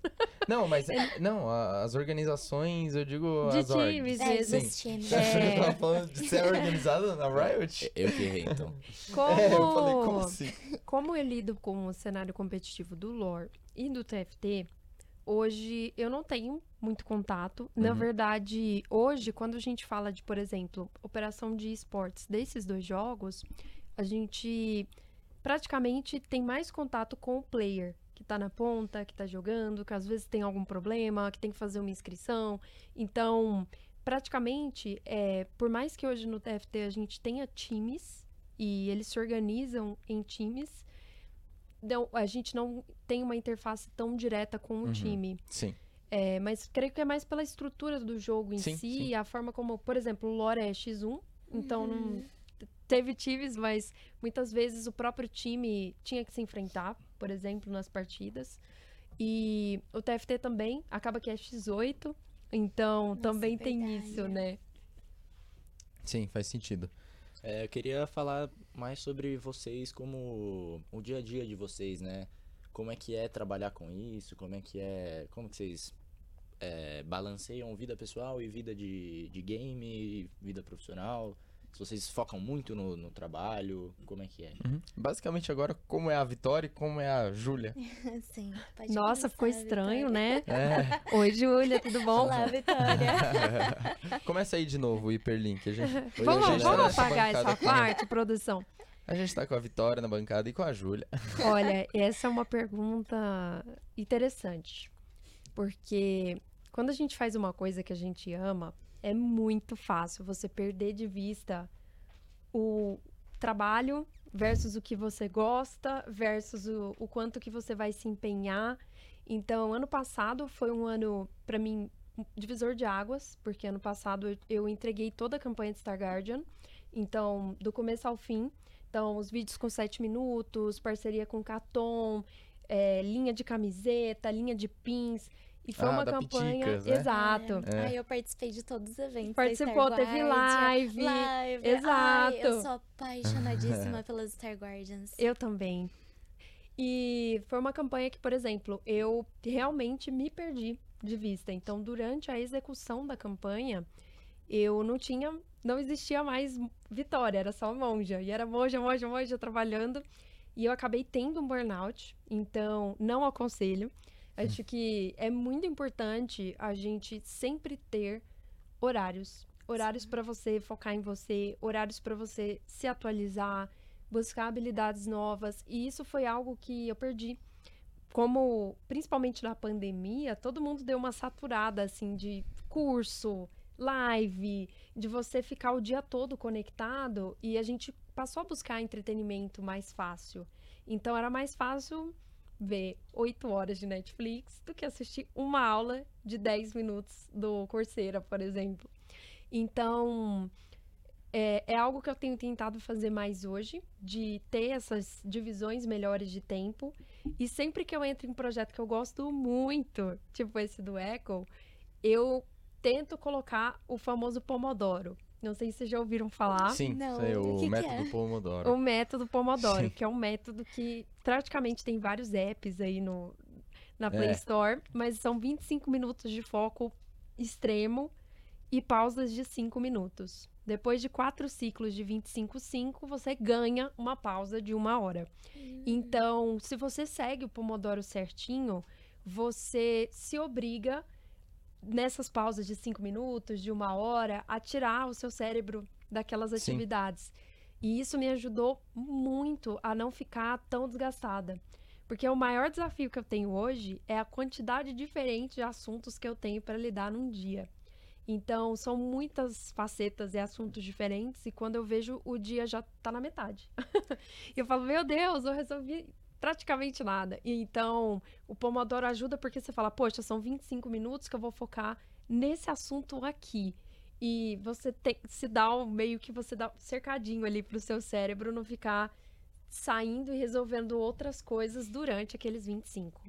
Não, 0.46 0.68
mas 0.68 0.86
não, 1.18 1.48
a- 1.48 1.82
as 1.82 1.94
organizações, 1.94 2.94
eu 2.94 3.04
digo 3.04 3.48
De 3.50 3.58
as 3.58 3.66
times 3.66 4.20
É, 4.20 4.28
mesmo. 4.28 4.60
dos 4.60 4.76
times. 4.78 5.06
Você 5.06 5.14
achou 5.16 5.40
que 5.40 5.46
eu 5.46 5.50
É. 5.52 5.56
tava 5.60 5.72
falando 5.78 6.12
de 6.12 6.28
ser 6.28 6.44
organizada 6.44 7.16
na 7.16 7.26
Riot? 7.28 7.92
Eu 7.96 8.12
que 8.12 8.22
errei, 8.22 8.44
então. 8.48 8.72
Como, 9.12 9.40
É, 9.40 9.46
eu 9.54 9.72
falei, 9.72 9.94
como 9.94 10.18
assim? 10.20 10.52
como 10.84 11.16
eu 11.16 11.24
lido 11.24 11.54
com 11.56 11.86
o 11.86 11.94
cenário 11.94 12.32
competitivo 12.34 12.94
do 12.94 13.10
lore 13.10 13.50
e 13.74 13.88
do 13.90 14.04
TFT, 14.04 14.68
hoje 15.26 15.92
eu 15.96 16.10
não 16.10 16.22
tenho 16.22 16.62
muito 16.80 17.04
contato. 17.04 17.70
Na 17.74 17.90
Uhum. 17.90 17.94
verdade, 17.94 18.82
hoje, 18.90 19.32
quando 19.32 19.56
a 19.56 19.60
gente 19.60 19.86
fala 19.86 20.12
de, 20.12 20.22
por 20.22 20.38
exemplo, 20.38 20.90
operação 21.02 21.56
de 21.56 21.72
esportes 21.72 22.26
desses 22.26 22.64
dois 22.64 22.84
jogos, 22.84 23.42
a 23.96 24.02
gente 24.02 24.88
praticamente 25.42 26.18
tem 26.20 26.42
mais 26.42 26.70
contato 26.70 27.16
com 27.16 27.38
o 27.38 27.42
player 27.42 27.94
que 28.14 28.22
tá 28.22 28.38
na 28.38 28.48
ponta, 28.48 29.04
que 29.04 29.12
tá 29.12 29.26
jogando, 29.26 29.84
que 29.84 29.92
às 29.92 30.06
vezes 30.06 30.26
tem 30.26 30.42
algum 30.42 30.64
problema, 30.64 31.30
que 31.30 31.38
tem 31.38 31.50
que 31.50 31.58
fazer 31.58 31.80
uma 31.80 31.90
inscrição. 31.90 32.60
Então, 32.94 33.66
praticamente, 34.04 35.00
é, 35.04 35.46
por 35.58 35.68
mais 35.68 35.96
que 35.96 36.06
hoje 36.06 36.26
no 36.26 36.38
TFT 36.38 36.82
a 36.82 36.90
gente 36.90 37.20
tenha 37.20 37.46
times 37.46 38.24
e 38.58 38.88
eles 38.88 39.08
se 39.08 39.18
organizam 39.18 39.98
em 40.08 40.22
times, 40.22 40.84
não, 41.84 42.08
a 42.12 42.26
gente 42.26 42.54
não 42.54 42.84
tem 43.06 43.22
uma 43.22 43.36
interface 43.36 43.88
tão 43.96 44.16
direta 44.16 44.58
com 44.58 44.78
o 44.80 44.84
Uhum. 44.86 44.92
time. 44.92 45.38
Sim. 45.48 45.74
É, 46.10 46.38
mas 46.40 46.66
creio 46.68 46.92
que 46.92 47.00
é 47.00 47.04
mais 47.04 47.24
pela 47.24 47.42
estrutura 47.42 47.98
do 47.98 48.18
jogo 48.18 48.52
em 48.54 48.58
Sim, 48.58 48.76
si, 48.76 48.92
sim. 48.98 49.14
a 49.14 49.24
forma 49.24 49.52
como, 49.52 49.78
por 49.78 49.96
exemplo, 49.96 50.28
o 50.28 50.32
lore 50.32 50.60
é 50.60 50.70
X1, 50.70 51.20
então 51.52 51.86
não 51.86 52.22
teve 52.86 53.14
times, 53.14 53.56
mas 53.56 53.92
muitas 54.22 54.52
vezes 54.52 54.86
o 54.86 54.92
próprio 54.92 55.28
time 55.28 55.96
tinha 56.04 56.24
que 56.24 56.32
se 56.32 56.40
enfrentar, 56.40 56.96
por 57.18 57.30
exemplo, 57.30 57.72
nas 57.72 57.88
partidas. 57.88 58.60
E 59.18 59.80
o 59.92 60.00
TFT 60.02 60.38
também 60.38 60.84
acaba 60.90 61.20
que 61.20 61.30
é 61.30 61.34
X8, 61.34 62.14
então 62.52 63.08
Nossa, 63.10 63.20
também 63.20 63.56
tem 63.58 63.98
isso, 63.98 64.28
né? 64.28 64.58
Sim, 66.04 66.28
faz 66.28 66.46
sentido. 66.46 66.90
É, 67.46 67.64
eu 67.64 67.68
queria 67.68 68.06
falar 68.06 68.50
mais 68.74 69.00
sobre 69.00 69.36
vocês, 69.36 69.92
como 69.92 70.82
o 70.90 71.02
dia 71.02 71.18
a 71.18 71.22
dia 71.22 71.46
de 71.46 71.54
vocês, 71.54 72.00
né? 72.00 72.26
Como 72.72 72.90
é 72.90 72.96
que 72.96 73.14
é 73.14 73.28
trabalhar 73.28 73.70
com 73.70 73.92
isso? 73.92 74.34
Como 74.34 74.54
é 74.54 74.62
que 74.62 74.80
é. 74.80 75.28
Como 75.30 75.50
que 75.50 75.56
vocês 75.56 75.94
é, 76.58 77.02
balanceiam 77.02 77.76
vida 77.76 77.94
pessoal 77.98 78.40
e 78.40 78.48
vida 78.48 78.74
de, 78.74 79.28
de 79.28 79.42
game, 79.42 80.30
vida 80.40 80.62
profissional? 80.62 81.36
Se 81.74 81.80
vocês 81.80 82.08
focam 82.08 82.38
muito 82.38 82.72
no, 82.74 82.96
no 82.96 83.10
trabalho, 83.10 83.92
como 84.06 84.22
é 84.22 84.28
que 84.28 84.44
é? 84.44 84.52
Uhum. 84.64 84.80
Basicamente 84.96 85.50
agora, 85.50 85.74
como 85.88 86.08
é 86.08 86.14
a 86.14 86.22
Vitória 86.22 86.68
e 86.68 86.70
como 86.70 87.00
é 87.00 87.10
a 87.10 87.32
Júlia. 87.32 87.74
Sim, 88.32 88.54
pode 88.76 88.92
Nossa, 88.94 89.28
ficou 89.28 89.48
estranho, 89.48 90.06
Vitória. 90.06 90.42
né? 90.46 91.00
É. 91.10 91.16
Oi, 91.16 91.32
Júlia, 91.32 91.80
tudo 91.80 92.00
bom? 92.04 92.20
Olá, 92.26 92.46
Vitória. 92.46 94.20
Começa 94.24 94.54
aí 94.54 94.64
de 94.64 94.78
novo 94.78 95.08
o 95.08 95.12
hiperlink. 95.12 95.68
A 95.68 95.72
gente, 95.72 95.96
hoje 95.96 96.20
a 96.20 96.24
Vamos, 96.24 96.46
gente 96.46 96.62
tá 96.62 96.68
vamos 96.70 96.84
nessa 96.86 97.02
apagar 97.02 97.26
bancada 97.32 97.48
essa 97.50 97.56
com- 97.58 97.66
parte, 97.66 98.06
produção. 98.06 98.64
A 99.06 99.14
gente 99.16 99.34
tá 99.34 99.44
com 99.44 99.54
a 99.56 99.58
Vitória 99.58 100.00
na 100.00 100.06
bancada 100.08 100.48
e 100.48 100.52
com 100.52 100.62
a 100.62 100.72
Júlia. 100.72 101.08
Olha, 101.44 101.86
essa 101.92 102.28
é 102.28 102.30
uma 102.30 102.44
pergunta 102.44 103.16
interessante. 103.98 104.90
Porque 105.54 106.40
quando 106.72 106.90
a 106.90 106.92
gente 106.92 107.16
faz 107.16 107.34
uma 107.34 107.52
coisa 107.52 107.82
que 107.82 107.92
a 107.92 107.96
gente 107.96 108.32
ama, 108.32 108.72
é 109.04 109.12
muito 109.12 109.76
fácil 109.76 110.24
você 110.24 110.48
perder 110.48 110.94
de 110.94 111.06
vista 111.06 111.68
o 112.54 112.98
trabalho 113.38 114.08
versus 114.32 114.76
o 114.76 114.80
que 114.80 114.96
você 114.96 115.28
gosta, 115.28 116.02
versus 116.08 116.66
o, 116.66 116.96
o 116.98 117.06
quanto 117.06 117.38
que 117.38 117.50
você 117.50 117.74
vai 117.74 117.92
se 117.92 118.08
empenhar. 118.08 118.78
Então, 119.26 119.74
ano 119.74 119.86
passado 119.86 120.48
foi 120.48 120.70
um 120.70 120.86
ano, 120.86 121.28
pra 121.44 121.58
mim, 121.58 121.90
divisor 122.34 122.74
de 122.74 122.86
águas, 122.86 123.38
porque 123.44 123.66
ano 123.66 123.78
passado 123.78 124.26
eu, 124.26 124.38
eu 124.48 124.68
entreguei 124.68 125.10
toda 125.10 125.36
a 125.36 125.38
campanha 125.38 125.74
de 125.74 125.80
Star 125.80 125.98
Guardian. 125.98 126.42
Então, 126.90 127.54
do 127.60 127.70
começo 127.70 128.08
ao 128.08 128.16
fim. 128.16 128.50
Então, 128.88 129.18
os 129.18 129.30
vídeos 129.30 129.58
com 129.58 129.68
7 129.68 130.00
minutos, 130.00 130.80
parceria 130.80 131.26
com 131.26 131.44
Caton, 131.44 132.24
é, 132.66 133.02
linha 133.02 133.34
de 133.34 133.44
camiseta, 133.44 134.30
linha 134.30 134.54
de 134.54 134.66
pins. 134.66 135.28
E 135.66 135.72
foi 135.72 135.88
Ah, 135.88 135.90
uma 135.92 136.04
da 136.04 136.12
campanha. 136.12 136.66
Piticas, 136.66 136.86
né? 136.86 136.96
Exato. 136.96 137.52
É. 137.66 137.78
Ai, 137.86 137.98
eu 137.98 138.04
participei 138.04 138.50
de 138.50 138.62
todos 138.62 138.90
os 138.90 138.98
eventos. 138.98 139.28
da 139.30 139.34
Participou, 139.34 139.86
Star 139.86 139.96
teve 139.96 140.22
live, 140.22 141.02
live. 141.02 141.66
exato. 141.68 142.36
Ai, 142.36 142.46
eu 142.46 142.60
sou 142.62 142.70
apaixonadíssima 142.72 144.02
pelas 144.04 144.32
Star 144.32 144.54
Guardians. 144.54 145.14
Eu 145.18 145.34
também. 145.34 145.90
E 146.76 147.40
foi 147.46 147.58
uma 147.58 147.72
campanha 147.72 148.10
que, 148.10 148.18
por 148.18 148.32
exemplo, 148.32 148.80
eu 148.84 149.24
realmente 149.42 150.10
me 150.10 150.28
perdi 150.28 150.78
de 151.02 151.16
vista. 151.16 151.52
Então, 151.52 151.80
durante 151.80 152.30
a 152.30 152.38
execução 152.38 153.06
da 153.06 153.16
campanha, 153.16 153.86
eu 154.48 154.82
não 154.82 154.98
tinha, 154.98 155.32
não 155.62 155.78
existia 155.78 156.22
mais 156.24 156.58
Vitória, 156.90 157.38
era 157.38 157.52
só 157.52 157.72
monja. 157.74 158.20
E 158.20 158.30
era 158.30 158.44
monja, 158.44 158.78
monja, 158.80 159.08
monja 159.08 159.38
trabalhando. 159.38 160.02
E 160.56 160.64
eu 160.64 160.72
acabei 160.72 161.04
tendo 161.04 161.40
um 161.40 161.46
burnout. 161.46 162.14
Então, 162.30 162.94
não 162.98 163.24
aconselho. 163.24 163.90
Acho 164.36 164.64
que 164.64 165.14
é 165.16 165.30
muito 165.30 165.64
importante 165.64 166.56
a 166.58 166.74
gente 166.74 167.22
sempre 167.24 167.76
ter 167.76 168.22
horários. 168.80 169.46
Horários 169.66 170.04
para 170.04 170.22
você 170.22 170.60
focar 170.60 170.92
em 170.92 171.00
você, 171.00 171.56
horários 171.60 172.00
para 172.00 172.14
você 172.14 172.60
se 172.66 172.86
atualizar, 172.86 173.70
buscar 174.10 174.48
habilidades 174.48 175.06
novas. 175.06 175.64
E 175.68 175.86
isso 175.86 176.04
foi 176.04 176.26
algo 176.26 176.58
que 176.60 176.88
eu 176.88 176.96
perdi. 176.96 177.38
Como, 178.12 178.76
principalmente 178.86 179.42
na 179.42 179.54
pandemia, 179.54 180.36
todo 180.36 180.60
mundo 180.60 180.84
deu 180.84 180.98
uma 180.98 181.12
saturada, 181.12 181.82
assim, 181.82 182.14
de 182.14 182.44
curso, 182.68 183.48
live, 183.78 184.68
de 184.94 185.08
você 185.08 185.42
ficar 185.42 185.72
o 185.72 185.80
dia 185.80 186.02
todo 186.02 186.36
conectado. 186.36 187.36
E 187.42 187.56
a 187.56 187.62
gente 187.62 187.92
passou 188.14 188.40
a 188.40 188.44
buscar 188.44 188.80
entretenimento 188.80 189.62
mais 189.62 189.92
fácil. 189.92 190.46
Então, 190.86 191.16
era 191.16 191.30
mais 191.30 191.54
fácil 191.54 192.14
ver 192.60 192.96
oito 193.12 193.48
horas 193.48 193.78
de 193.78 193.86
Netflix 193.86 194.62
do 194.64 194.74
que 194.74 194.84
assistir 194.84 195.28
uma 195.34 195.60
aula 195.60 196.04
de 196.24 196.38
10 196.38 196.74
minutos 196.74 197.28
do 197.32 197.66
Coursera, 197.66 198.20
por 198.20 198.40
exemplo. 198.40 198.88
Então, 199.50 200.50
é, 201.32 201.64
é 201.66 201.76
algo 201.76 202.00
que 202.00 202.08
eu 202.08 202.14
tenho 202.14 202.36
tentado 202.36 202.78
fazer 202.80 203.10
mais 203.10 203.44
hoje, 203.44 203.82
de 204.00 204.40
ter 204.50 204.70
essas 204.70 205.20
divisões 205.24 205.84
melhores 205.84 206.30
de 206.30 206.40
tempo. 206.40 206.94
E 207.38 207.48
sempre 207.48 207.84
que 207.84 207.94
eu 207.94 208.04
entro 208.04 208.26
em 208.26 208.30
um 208.30 208.34
projeto 208.34 208.72
que 208.72 208.80
eu 208.80 208.86
gosto 208.86 209.32
muito, 209.32 210.18
tipo 210.32 210.58
esse 210.58 210.80
do 210.80 210.96
Echo, 210.96 211.44
eu 212.02 212.44
tento 212.80 213.18
colocar 213.18 213.80
o 213.88 213.98
famoso 213.98 214.40
Pomodoro. 214.40 215.16
Não 215.44 215.54
sei 215.54 215.70
se 215.70 215.78
vocês 215.78 215.90
já 215.90 215.98
ouviram 216.00 216.28
falar. 216.28 216.70
Sim, 216.70 216.94
Não, 216.94 217.16
sei, 217.16 217.36
o 217.36 217.42
o 217.42 217.56
que 217.56 217.64
que 217.64 217.70
método 217.70 217.94
é? 217.94 218.10
Pomodoro. 218.10 218.72
O 218.72 218.76
método 218.78 219.26
Pomodoro, 219.26 219.84
Sim. 219.84 219.90
que 219.90 220.02
é 220.02 220.08
um 220.08 220.14
método 220.14 220.64
que 220.64 221.06
praticamente 221.22 221.84
tem 221.84 221.98
vários 221.98 222.32
apps 222.34 222.80
aí 222.80 223.00
no, 223.00 223.34
na 223.98 224.10
Play 224.10 224.28
É. 224.28 224.32
Store, 224.32 224.80
mas 224.92 225.18
são 225.20 225.38
25 225.38 225.90
minutos 225.90 226.30
de 226.30 226.42
foco 226.42 226.90
extremo 227.38 228.10
e 228.72 228.80
pausas 228.80 229.32
de 229.32 229.44
5 229.44 229.78
minutos. 229.78 230.48
Depois 230.66 231.00
de 231.02 231.08
quatro 231.10 231.46
ciclos 231.48 231.94
de 231.94 232.02
25, 232.02 232.58
5, 232.58 233.06
você 233.06 233.34
ganha 233.34 233.92
uma 233.98 234.16
pausa 234.16 234.62
de 234.62 234.72
uma 234.74 234.98
hora. 234.98 235.28
Então, 235.86 236.58
se 236.58 236.74
você 236.74 237.04
segue 237.04 237.44
o 237.44 237.48
Pomodoro 237.48 238.02
certinho, 238.02 238.82
você 239.24 240.08
se 240.10 240.38
obriga 240.38 241.04
nessas 241.86 242.28
pausas 242.28 242.66
de 242.66 242.74
cinco 242.74 243.02
minutos, 243.02 243.60
de 243.60 243.70
uma 243.70 243.94
hora, 243.94 244.44
a 244.46 244.58
tirar 244.58 245.06
o 245.06 245.14
seu 245.14 245.30
cérebro 245.30 245.86
daquelas 246.10 246.50
Sim. 246.50 246.56
atividades. 246.56 247.32
E 247.82 248.00
isso 248.00 248.18
me 248.18 248.28
ajudou 248.28 248.82
muito 248.94 249.78
a 249.82 249.94
não 249.94 250.10
ficar 250.10 250.58
tão 250.70 250.88
desgastada. 250.88 251.60
Porque 252.06 252.28
o 252.28 252.36
maior 252.36 252.70
desafio 252.70 253.10
que 253.10 253.18
eu 253.18 253.22
tenho 253.22 253.50
hoje 253.50 254.00
é 254.06 254.18
a 254.18 254.24
quantidade 254.24 254.92
diferente 254.92 255.56
de 255.56 255.62
assuntos 255.62 256.18
que 256.18 256.28
eu 256.28 256.36
tenho 256.36 256.60
para 256.60 256.76
lidar 256.76 257.10
num 257.10 257.30
dia. 257.30 257.68
Então, 258.26 258.74
são 258.74 258.96
muitas 258.96 259.70
facetas 259.72 260.32
e 260.34 260.38
assuntos 260.38 260.82
diferentes, 260.82 261.44
e 261.44 261.52
quando 261.52 261.76
eu 261.76 261.84
vejo, 261.84 262.22
o 262.24 262.38
dia 262.38 262.66
já 262.66 262.82
tá 263.02 263.12
na 263.12 263.20
metade. 263.20 263.68
E 264.56 264.60
eu 264.60 264.64
falo, 264.64 264.84
meu 264.84 265.04
Deus, 265.04 265.44
eu 265.44 265.52
resolvi 265.52 266.06
praticamente 266.44 267.02
nada. 267.02 267.40
E 267.42 267.54
então, 267.54 268.20
o 268.46 268.54
Pomodoro 268.54 269.06
ajuda 269.06 269.38
porque 269.38 269.62
você 269.62 269.72
fala, 269.72 269.90
poxa, 269.90 270.20
são 270.20 270.42
25 270.42 270.90
minutos 270.90 271.26
que 271.26 271.34
eu 271.34 271.40
vou 271.40 271.50
focar 271.50 271.96
nesse 272.28 272.68
assunto 272.68 273.24
aqui. 273.24 273.74
E 274.20 274.58
você 274.62 274.92
tem, 274.92 275.16
se 275.26 275.48
dá 275.48 275.74
um, 275.74 275.86
meio 275.86 276.18
que 276.18 276.30
você 276.30 276.54
dá 276.54 276.68
um 276.68 276.78
cercadinho 276.78 277.46
ali 277.46 277.62
pro 277.62 277.80
seu 277.80 277.98
cérebro 277.98 278.52
não 278.52 278.62
ficar 278.62 279.10
saindo 279.70 280.34
e 280.34 280.38
resolvendo 280.38 280.98
outras 280.98 281.40
coisas 281.40 281.88
durante 281.88 282.36
aqueles 282.36 282.66
25. 282.66 283.22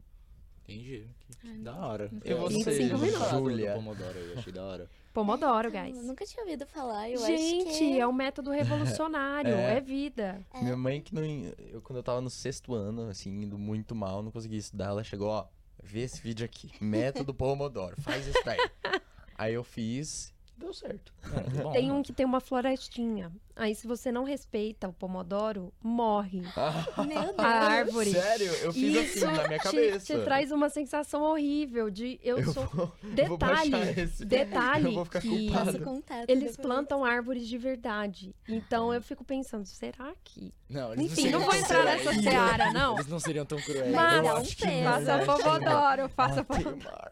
Entendi. 0.64 1.08
Que 1.40 1.48
da 1.60 1.74
hora. 1.88 2.12
E 2.26 2.34
você, 2.34 2.72
25 2.72 2.98
minutos. 2.98 3.30
Júlia? 3.30 3.40
Júlia? 3.40 3.74
Pomodoro, 3.76 4.20
eu 4.20 4.40
achei 4.40 4.52
da 4.52 4.64
hora. 4.64 4.90
Pomodoro, 5.16 5.70
Eu 5.70 5.72
guys. 5.72 6.04
nunca 6.04 6.26
tinha 6.26 6.44
ouvido 6.44 6.68
falar, 6.68 7.10
eu 7.10 7.26
Gente, 7.26 7.70
acho 7.70 7.78
que... 7.80 7.98
é 8.00 8.06
um 8.06 8.12
método 8.12 8.52
revolucionário, 9.00 9.54
É. 9.56 9.78
é 9.78 9.82
vida. 9.82 10.46
Minha 10.62 10.76
mãe 10.76 11.00
que 11.02 11.16
não. 11.16 11.24
Eu, 11.72 11.82
quando 11.82 11.98
eu 11.98 12.04
tava 12.04 12.20
no 12.20 12.30
sexto 12.30 12.74
ano, 12.74 13.08
assim, 13.08 13.30
indo 13.44 13.58
muito 13.58 13.96
mal, 13.96 14.22
não 14.22 14.30
conseguia 14.30 14.60
estudar, 14.60 14.88
ela 14.88 15.06
chegou, 15.06 15.30
ó, 15.30 15.48
vê 15.82 16.02
esse 16.02 16.22
vídeo 16.22 16.46
aqui. 16.46 16.70
Método 16.82 17.32
Pomodoro, 17.34 17.96
faz 18.02 18.28
isso 18.28 18.42
daí. 18.44 18.60
aí 19.38 19.54
eu 19.54 19.64
fiz, 19.64 20.34
deu 20.58 20.74
certo. 20.74 21.14
É. 21.24 21.72
Tem 21.74 21.92
um 21.92 22.02
que 22.02 22.14
tem 22.14 22.26
uma 22.26 22.40
florestinha. 22.40 23.32
Aí, 23.56 23.74
se 23.74 23.88
você 23.88 24.12
não 24.12 24.24
respeita 24.26 24.88
o 24.90 24.94
Pomodoro, 24.94 25.72
morre. 25.82 26.42
Meu 26.98 27.08
Deus. 27.24 27.40
A 27.40 27.48
árvore. 27.48 28.12
Sério, 28.12 28.48
eu 28.56 28.74
fiz 28.74 28.96
Isso 29.16 29.26
assim 29.26 29.38
na 29.38 29.48
minha 29.48 29.60
te- 29.60 29.64
cabeça. 29.64 30.18
Te, 30.18 30.24
traz 30.24 30.52
uma 30.52 30.70
sensação 30.70 31.22
horrível 31.24 31.90
de 31.90 32.20
eu, 32.22 32.40
Eu 32.40 32.52
sou. 32.54 32.66
vou, 32.68 32.92
eu 33.02 33.28
vou 33.28 33.38
Detalhe, 33.38 34.06
detalhe 34.26 34.86
Eu 34.88 34.94
vou 34.94 35.06
ficar 35.06 35.22
que 35.22 35.50
contato 35.84 36.30
eles 36.30 36.52
depois. 36.52 36.58
plantam 36.58 37.06
árvores 37.06 37.48
de 37.48 37.58
verdade. 37.58 38.36
Então 38.48 38.94
eu 38.94 39.02
fico 39.02 39.24
pensando, 39.24 39.66
será 39.66 40.14
que? 40.24 40.54
Não, 40.70 40.92
eles 40.94 41.06
Enfim, 41.12 41.22
seriam 41.24 41.40
não 41.40 41.46
vou 41.48 41.56
entrar 41.56 41.86
nessa 41.86 42.14
seara, 42.14 42.72
não. 42.74 42.96
Eles 42.96 43.08
não 43.08 43.20
seriam 43.20 43.46
tão 43.46 43.58
cruéis. 43.62 43.94
Mas- 43.94 44.18
eu 44.18 44.24
Dá 44.24 44.34
acho 44.34 44.58
que 44.58 44.66
peso. 44.66 44.84
não. 44.84 45.26
Faça 45.26 45.44
Pomodoro, 45.44 46.10
faça 46.10 46.44
Pomodoro. 46.44 47.12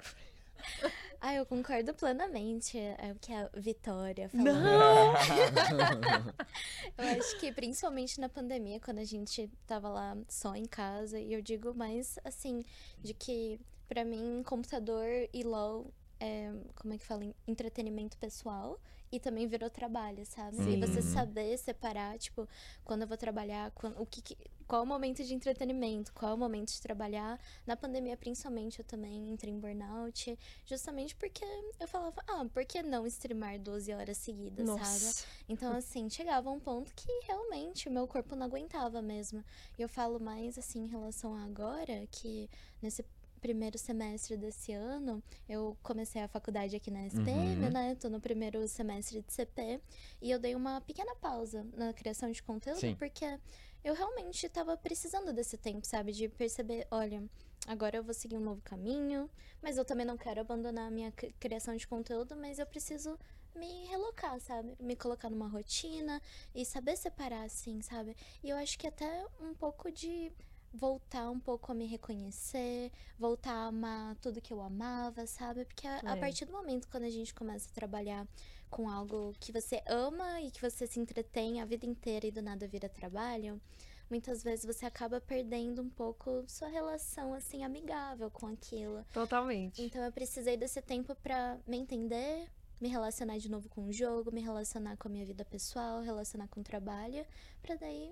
Ah, 1.26 1.34
eu 1.36 1.46
concordo 1.46 1.94
plenamente. 1.94 2.78
É 2.78 3.14
o 3.14 3.16
que 3.16 3.32
a 3.34 3.50
Vitória 3.56 4.28
falou. 4.28 4.44
Não! 4.46 5.14
Eu 6.98 7.18
acho 7.18 7.40
que 7.40 7.50
principalmente 7.50 8.20
na 8.20 8.28
pandemia, 8.28 8.78
quando 8.82 9.00
a 9.00 9.06
gente 9.06 9.50
tava 9.66 9.88
lá 9.88 10.18
só 10.28 10.54
em 10.54 10.66
casa, 10.66 11.18
e 11.18 11.32
eu 11.34 11.42
digo 11.42 11.74
mais 11.74 12.20
assim, 12.26 12.64
de 13.02 13.14
que 13.14 13.58
pra 13.88 14.04
mim 14.04 14.44
computador 14.46 15.08
e 15.34 15.44
LOL 15.44 15.94
é, 16.20 16.52
como 16.76 16.94
é 16.94 16.98
que 16.98 17.06
fala, 17.06 17.24
entretenimento 17.48 18.18
pessoal 18.18 18.78
e 19.12 19.20
também 19.20 19.48
virou 19.48 19.70
trabalho, 19.70 20.26
sabe? 20.26 20.58
Sim. 20.58 20.74
E 20.74 20.80
você 20.80 21.02
saber 21.02 21.58
separar, 21.58 22.18
tipo, 22.18 22.48
quando 22.84 23.04
eu 23.04 23.08
vou 23.08 23.16
trabalhar, 23.18 23.72
quando, 23.72 24.02
o 24.02 24.06
que, 24.06 24.22
que- 24.22 24.38
qual 24.68 24.84
o 24.84 24.86
momento 24.86 25.24
de 25.24 25.34
entretenimento, 25.34 26.14
qual 26.14 26.36
o 26.36 26.38
momento 26.38 26.72
de 26.72 26.82
trabalhar. 26.82 27.40
Na 27.66 27.76
pandemia, 27.76 28.16
principalmente, 28.18 28.80
eu 28.80 28.86
também 28.86 29.32
entrei 29.32 29.54
em 29.54 29.60
burnout, 29.60 30.38
justamente 30.66 31.16
porque 31.16 31.44
eu 31.80 31.88
falava, 31.88 32.24
ah, 32.28 32.46
por 32.54 32.66
que 32.66 32.82
não 32.82 33.06
streamar 33.08 33.60
12 33.60 33.94
horas 33.94 34.18
seguidas, 34.18 34.66
sabe? 34.68 34.80
Nossa. 34.80 35.26
Então, 35.48 35.76
assim, 35.76 36.10
chegava 36.10 36.50
um 36.50 36.60
ponto 36.60 36.94
que 36.96 37.08
realmente 37.28 37.88
o 37.88 37.92
meu 37.92 38.08
corpo 38.08 38.36
não 38.36 38.46
aguentava 38.46 39.02
mesmo. 39.02 39.44
E 39.78 39.82
eu 39.82 39.90
falo 39.90 40.20
mais, 40.20 40.58
assim, 40.58 40.84
em 40.84 40.88
relação 40.88 41.34
a 41.36 41.44
agora, 41.44 42.08
que 42.12 42.50
nesse 42.82 43.06
primeiro 43.42 43.78
semestre 43.78 44.38
desse 44.38 44.72
ano, 44.72 45.22
eu 45.50 45.76
comecei 45.84 46.22
a 46.22 46.30
faculdade 46.30 46.78
aqui 46.78 46.90
na 46.90 47.06
SPM, 47.06 47.66
Uhum. 47.66 47.72
né? 47.72 47.94
Tô 47.96 48.10
no 48.10 48.22
primeiro 48.22 48.66
semestre 48.70 49.22
de 49.22 49.34
CP. 49.34 49.82
E 50.22 50.32
eu 50.32 50.40
dei 50.40 50.56
uma 50.56 50.80
pequena 50.80 51.14
pausa 51.18 51.68
na 51.76 51.92
criação 51.92 52.32
de 52.32 52.42
conteúdo, 52.42 52.80
Sim. 52.80 52.96
porque 52.96 53.38
eu 53.84 53.94
realmente 53.94 54.48
tava 54.50 54.76
precisando 54.78 55.34
desse 55.34 55.58
tempo, 55.58 55.86
sabe? 55.86 56.12
De 56.12 56.28
perceber, 56.30 56.88
olha, 56.92 57.24
agora 57.68 57.98
eu 57.98 58.04
vou 58.04 58.14
seguir 58.14 58.38
um 58.38 58.42
novo 58.42 58.62
caminho, 58.62 59.30
mas 59.62 59.78
eu 59.78 59.86
também 59.86 60.06
não 60.06 60.18
quero 60.18 60.42
abandonar 60.42 60.88
a 60.88 60.92
minha 60.92 61.12
cri- 61.12 61.34
criação 61.40 61.76
de 61.76 61.88
conteúdo, 61.88 62.36
mas 62.36 62.60
eu 62.60 62.66
preciso 62.66 63.18
me 63.56 63.86
relocar, 63.88 64.40
sabe? 64.40 64.76
Me 64.80 64.96
colocar 64.96 65.30
numa 65.30 65.48
rotina 65.48 66.22
e 66.56 66.66
saber 66.66 66.98
separar, 66.98 67.44
assim, 67.44 67.82
sabe? 67.82 68.16
E 68.44 68.50
eu 68.50 68.58
acho 68.58 68.78
que 68.80 68.88
até 68.88 69.26
um 69.40 69.54
pouco 69.54 69.92
de 69.92 70.32
voltar 70.74 71.30
um 71.30 71.40
pouco 71.40 71.72
a 71.72 71.76
me 71.76 71.86
reconhecer, 71.86 72.92
voltar 73.20 73.54
a 73.54 73.66
amar 73.68 74.16
tudo 74.16 74.42
que 74.42 74.52
eu 74.52 74.60
amava, 74.62 75.28
sabe? 75.28 75.66
Porque 75.66 75.88
a, 75.88 76.00
a 76.06 76.16
É. 76.16 76.18
partir 76.18 76.46
do 76.46 76.52
momento 76.52 76.88
quando 76.90 77.04
a 77.04 77.10
gente 77.12 77.34
começa 77.34 77.70
a 77.70 77.74
trabalhar 77.74 78.28
com 78.74 78.90
algo 78.90 79.36
que 79.40 79.52
você 79.52 79.84
ama 79.86 80.42
e 80.42 80.50
que 80.50 80.60
você 80.60 80.88
se 80.88 81.00
entretém 81.00 81.62
a 81.62 81.66
vida 81.66 81.86
inteira 81.86 82.26
e 82.26 82.32
do 82.32 82.42
nada 82.42 82.68
vira 82.68 82.90
trabalho, 82.90 83.62
muitas 84.10 84.44
vezes 84.44 84.66
você 84.66 84.84
acaba 84.84 85.22
perdendo 85.22 85.80
um 85.84 85.90
pouco 85.92 86.44
sua 86.48 86.70
relação 86.70 87.36
assim 87.36 87.64
amigável 87.64 88.32
com 88.32 88.48
aquilo. 88.48 89.06
Totalmente. 89.14 89.80
Então 89.80 90.04
eu 90.04 90.12
precisei 90.12 90.58
desse 90.58 90.82
tempo 90.82 91.14
pra 91.14 91.60
me 91.68 91.78
entender, 91.78 92.50
me 92.82 92.90
relacionar 92.90 93.38
de 93.38 93.48
novo 93.48 93.70
com 93.70 93.86
o 93.86 93.94
jogo, 93.94 94.32
me 94.32 94.42
relacionar 94.42 94.98
com 94.98 95.08
a 95.08 95.12
minha 95.12 95.26
vida 95.26 95.46
pessoal, 95.46 96.02
relacionar 96.02 96.48
com 96.48 96.62
o 96.62 96.64
trabalho, 96.64 97.24
pra 97.62 97.76
daí, 97.76 98.12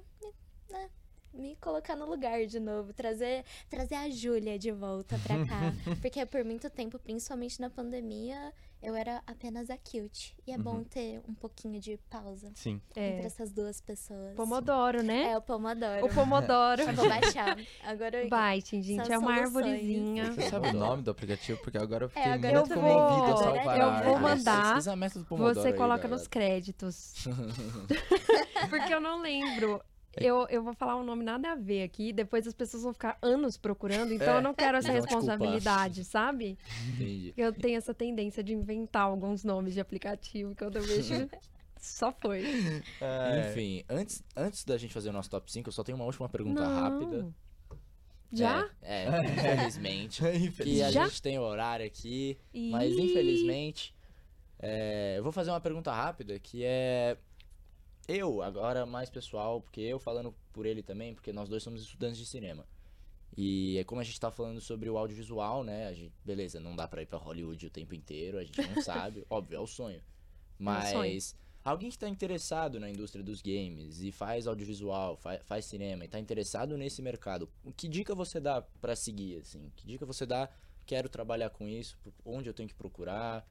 né, 0.69 0.91
me 1.33 1.55
colocar 1.57 1.95
no 1.95 2.05
lugar 2.09 2.45
de 2.45 2.59
novo, 2.59 2.93
trazer, 2.93 3.43
trazer 3.69 3.95
a 3.95 4.09
Júlia 4.09 4.59
de 4.59 4.71
volta 4.71 5.17
pra 5.23 5.35
cá. 5.45 5.73
Porque 6.01 6.25
por 6.25 6.43
muito 6.43 6.69
tempo, 6.69 6.99
principalmente 6.99 7.59
na 7.61 7.69
pandemia, 7.69 8.53
eu 8.81 8.95
era 8.95 9.21
apenas 9.27 9.69
a 9.69 9.77
cute. 9.77 10.35
E 10.45 10.51
é 10.51 10.57
bom 10.57 10.83
ter 10.83 11.21
um 11.29 11.33
pouquinho 11.33 11.79
de 11.79 11.97
pausa 12.09 12.51
Sim. 12.55 12.81
entre 12.89 13.01
É. 13.01 13.25
essas 13.25 13.51
duas 13.51 13.79
pessoas. 13.79 14.35
Pomodoro, 14.35 15.01
né? 15.03 15.31
É, 15.31 15.37
o 15.37 15.41
Pomodoro. 15.41 16.05
O 16.05 16.09
Pomodoro. 16.13 16.81
Eu 16.81 16.93
vou 16.93 17.07
baixar. 17.07 17.57
Agora 17.83 18.23
eu... 18.23 18.29
Baitem, 18.29 18.81
gente. 18.81 19.11
É 19.11 19.17
uma 19.17 19.35
soluções. 19.35 19.55
árvorezinha. 19.65 20.31
Você 20.33 20.49
sabe 20.49 20.67
o 20.69 20.73
nome 20.73 21.03
do 21.03 21.11
aplicativo? 21.11 21.61
Porque 21.61 21.77
agora 21.77 22.05
eu 22.05 22.09
fiquei 22.09 22.23
É, 22.23 22.33
agora 22.33 22.59
muito 22.59 22.73
eu 22.73 22.81
comovido 22.81 23.37
vou- 23.37 23.53
eu 23.55 24.03
vou 24.03 24.15
né? 24.15 24.19
mandar. 24.19 24.81
Você 24.81 24.89
aí, 25.67 25.73
coloca 25.73 25.97
galera. 26.03 26.07
nos 26.09 26.27
créditos. 26.27 27.13
Porque 28.69 28.93
eu 28.93 28.99
não 28.99 29.21
lembro. 29.21 29.81
Eu, 30.17 30.45
eu 30.49 30.61
vou 30.61 30.73
falar 30.73 30.97
um 30.97 31.03
nome 31.03 31.23
nada 31.23 31.53
a 31.53 31.55
ver 31.55 31.83
aqui, 31.83 32.11
depois 32.11 32.45
as 32.45 32.53
pessoas 32.53 32.83
vão 32.83 32.91
ficar 32.93 33.17
anos 33.21 33.55
procurando, 33.57 34.13
então 34.13 34.33
É. 34.33 34.37
eu 34.37 34.41
não 34.41 34.53
quero 34.53 34.77
essa 34.77 34.91
responsabilidade, 34.91 36.03
sabe? 36.03 36.57
Entendi. 36.93 37.33
Eu 37.37 37.53
tenho 37.53 37.77
essa 37.77 37.93
tendência 37.93 38.43
de 38.43 38.53
inventar 38.53 39.03
alguns 39.03 39.43
nomes 39.43 39.73
de 39.73 39.79
aplicativo 39.79 40.49
que 40.53 40.63
quando 40.63 40.75
eu 40.77 40.83
vejo. 40.83 41.13
Só 41.79 42.11
foi. 42.11 42.43
É. 43.01 43.49
Enfim, 43.49 43.83
antes, 43.89 44.23
antes 44.35 44.63
da 44.63 44.77
gente 44.77 44.93
fazer 44.93 45.09
o 45.09 45.13
nosso 45.13 45.29
top 45.31 45.51
5, 45.51 45.67
eu 45.67 45.73
só 45.73 45.83
tenho 45.83 45.95
uma 45.95 46.05
última 46.05 46.29
pergunta 46.29 46.61
Não. 46.61 46.75
rápida. 46.79 47.33
Já? 48.31 48.69
É, 48.83 49.05
é, 49.05 49.07
infelizmente. 49.33 50.21
que 50.63 50.81
a 50.83 50.91
Já? 50.91 51.07
gente 51.07 51.21
tem 51.21 51.39
o 51.39 51.41
horário 51.41 51.85
aqui, 51.85 52.37
mas 52.69 52.93
infelizmente. 52.93 53.95
é, 54.59 55.15
eu 55.17 55.23
vou 55.23 55.31
fazer 55.31 55.49
uma 55.49 55.59
pergunta 55.59 55.91
rápida 55.91 56.37
que 56.37 56.63
é. 56.63 57.17
Eu, 58.07 58.41
agora 58.41 58.85
mais 58.85 59.09
pessoal, 59.09 59.61
porque 59.61 59.81
eu 59.81 59.99
falando 59.99 60.33
por 60.51 60.65
ele 60.65 60.83
também, 60.83 61.13
porque 61.13 61.31
nós 61.31 61.47
dois 61.47 61.63
somos 61.63 61.81
estudantes 61.81 62.17
de 62.17 62.25
cinema. 62.25 62.65
E 63.37 63.77
é 63.77 63.83
como 63.83 64.01
a 64.01 64.03
gente 64.03 64.19
tá 64.19 64.29
falando 64.29 64.59
sobre 64.59 64.89
o 64.89 64.97
audiovisual, 64.97 65.63
né? 65.63 65.87
A 65.87 65.93
gente, 65.93 66.13
beleza, 66.25 66.59
não 66.59 66.75
dá 66.75 66.87
pra 66.87 67.01
ir 67.01 67.05
pra 67.05 67.17
Hollywood 67.17 67.65
o 67.65 67.69
tempo 67.69 67.95
inteiro, 67.95 68.37
a 68.37 68.43
gente 68.43 68.59
não 68.61 68.75
sabe. 68.81 69.25
Óbvio, 69.29 69.55
é 69.57 69.59
o 69.59 69.67
sonho. 69.67 70.01
Mas 70.59 70.89
sonho. 71.27 71.41
alguém 71.63 71.89
que 71.89 71.97
tá 71.97 72.09
interessado 72.09 72.79
na 72.79 72.89
indústria 72.89 73.23
dos 73.23 73.41
games 73.41 74.01
e 74.01 74.11
faz 74.11 74.47
audiovisual, 74.47 75.15
fa- 75.15 75.39
faz 75.43 75.65
cinema 75.65 76.03
e 76.03 76.07
tá 76.09 76.19
interessado 76.19 76.77
nesse 76.77 77.01
mercado, 77.01 77.49
que 77.77 77.87
dica 77.87 78.13
você 78.13 78.39
dá 78.39 78.61
pra 78.61 78.95
seguir, 78.95 79.37
assim? 79.39 79.71
Que 79.77 79.87
dica 79.87 80.05
você 80.05 80.25
dá? 80.25 80.49
Quero 80.85 81.07
trabalhar 81.07 81.49
com 81.51 81.67
isso, 81.69 81.97
onde 82.25 82.49
eu 82.49 82.53
tenho 82.53 82.67
que 82.67 82.75
procurar? 82.75 83.47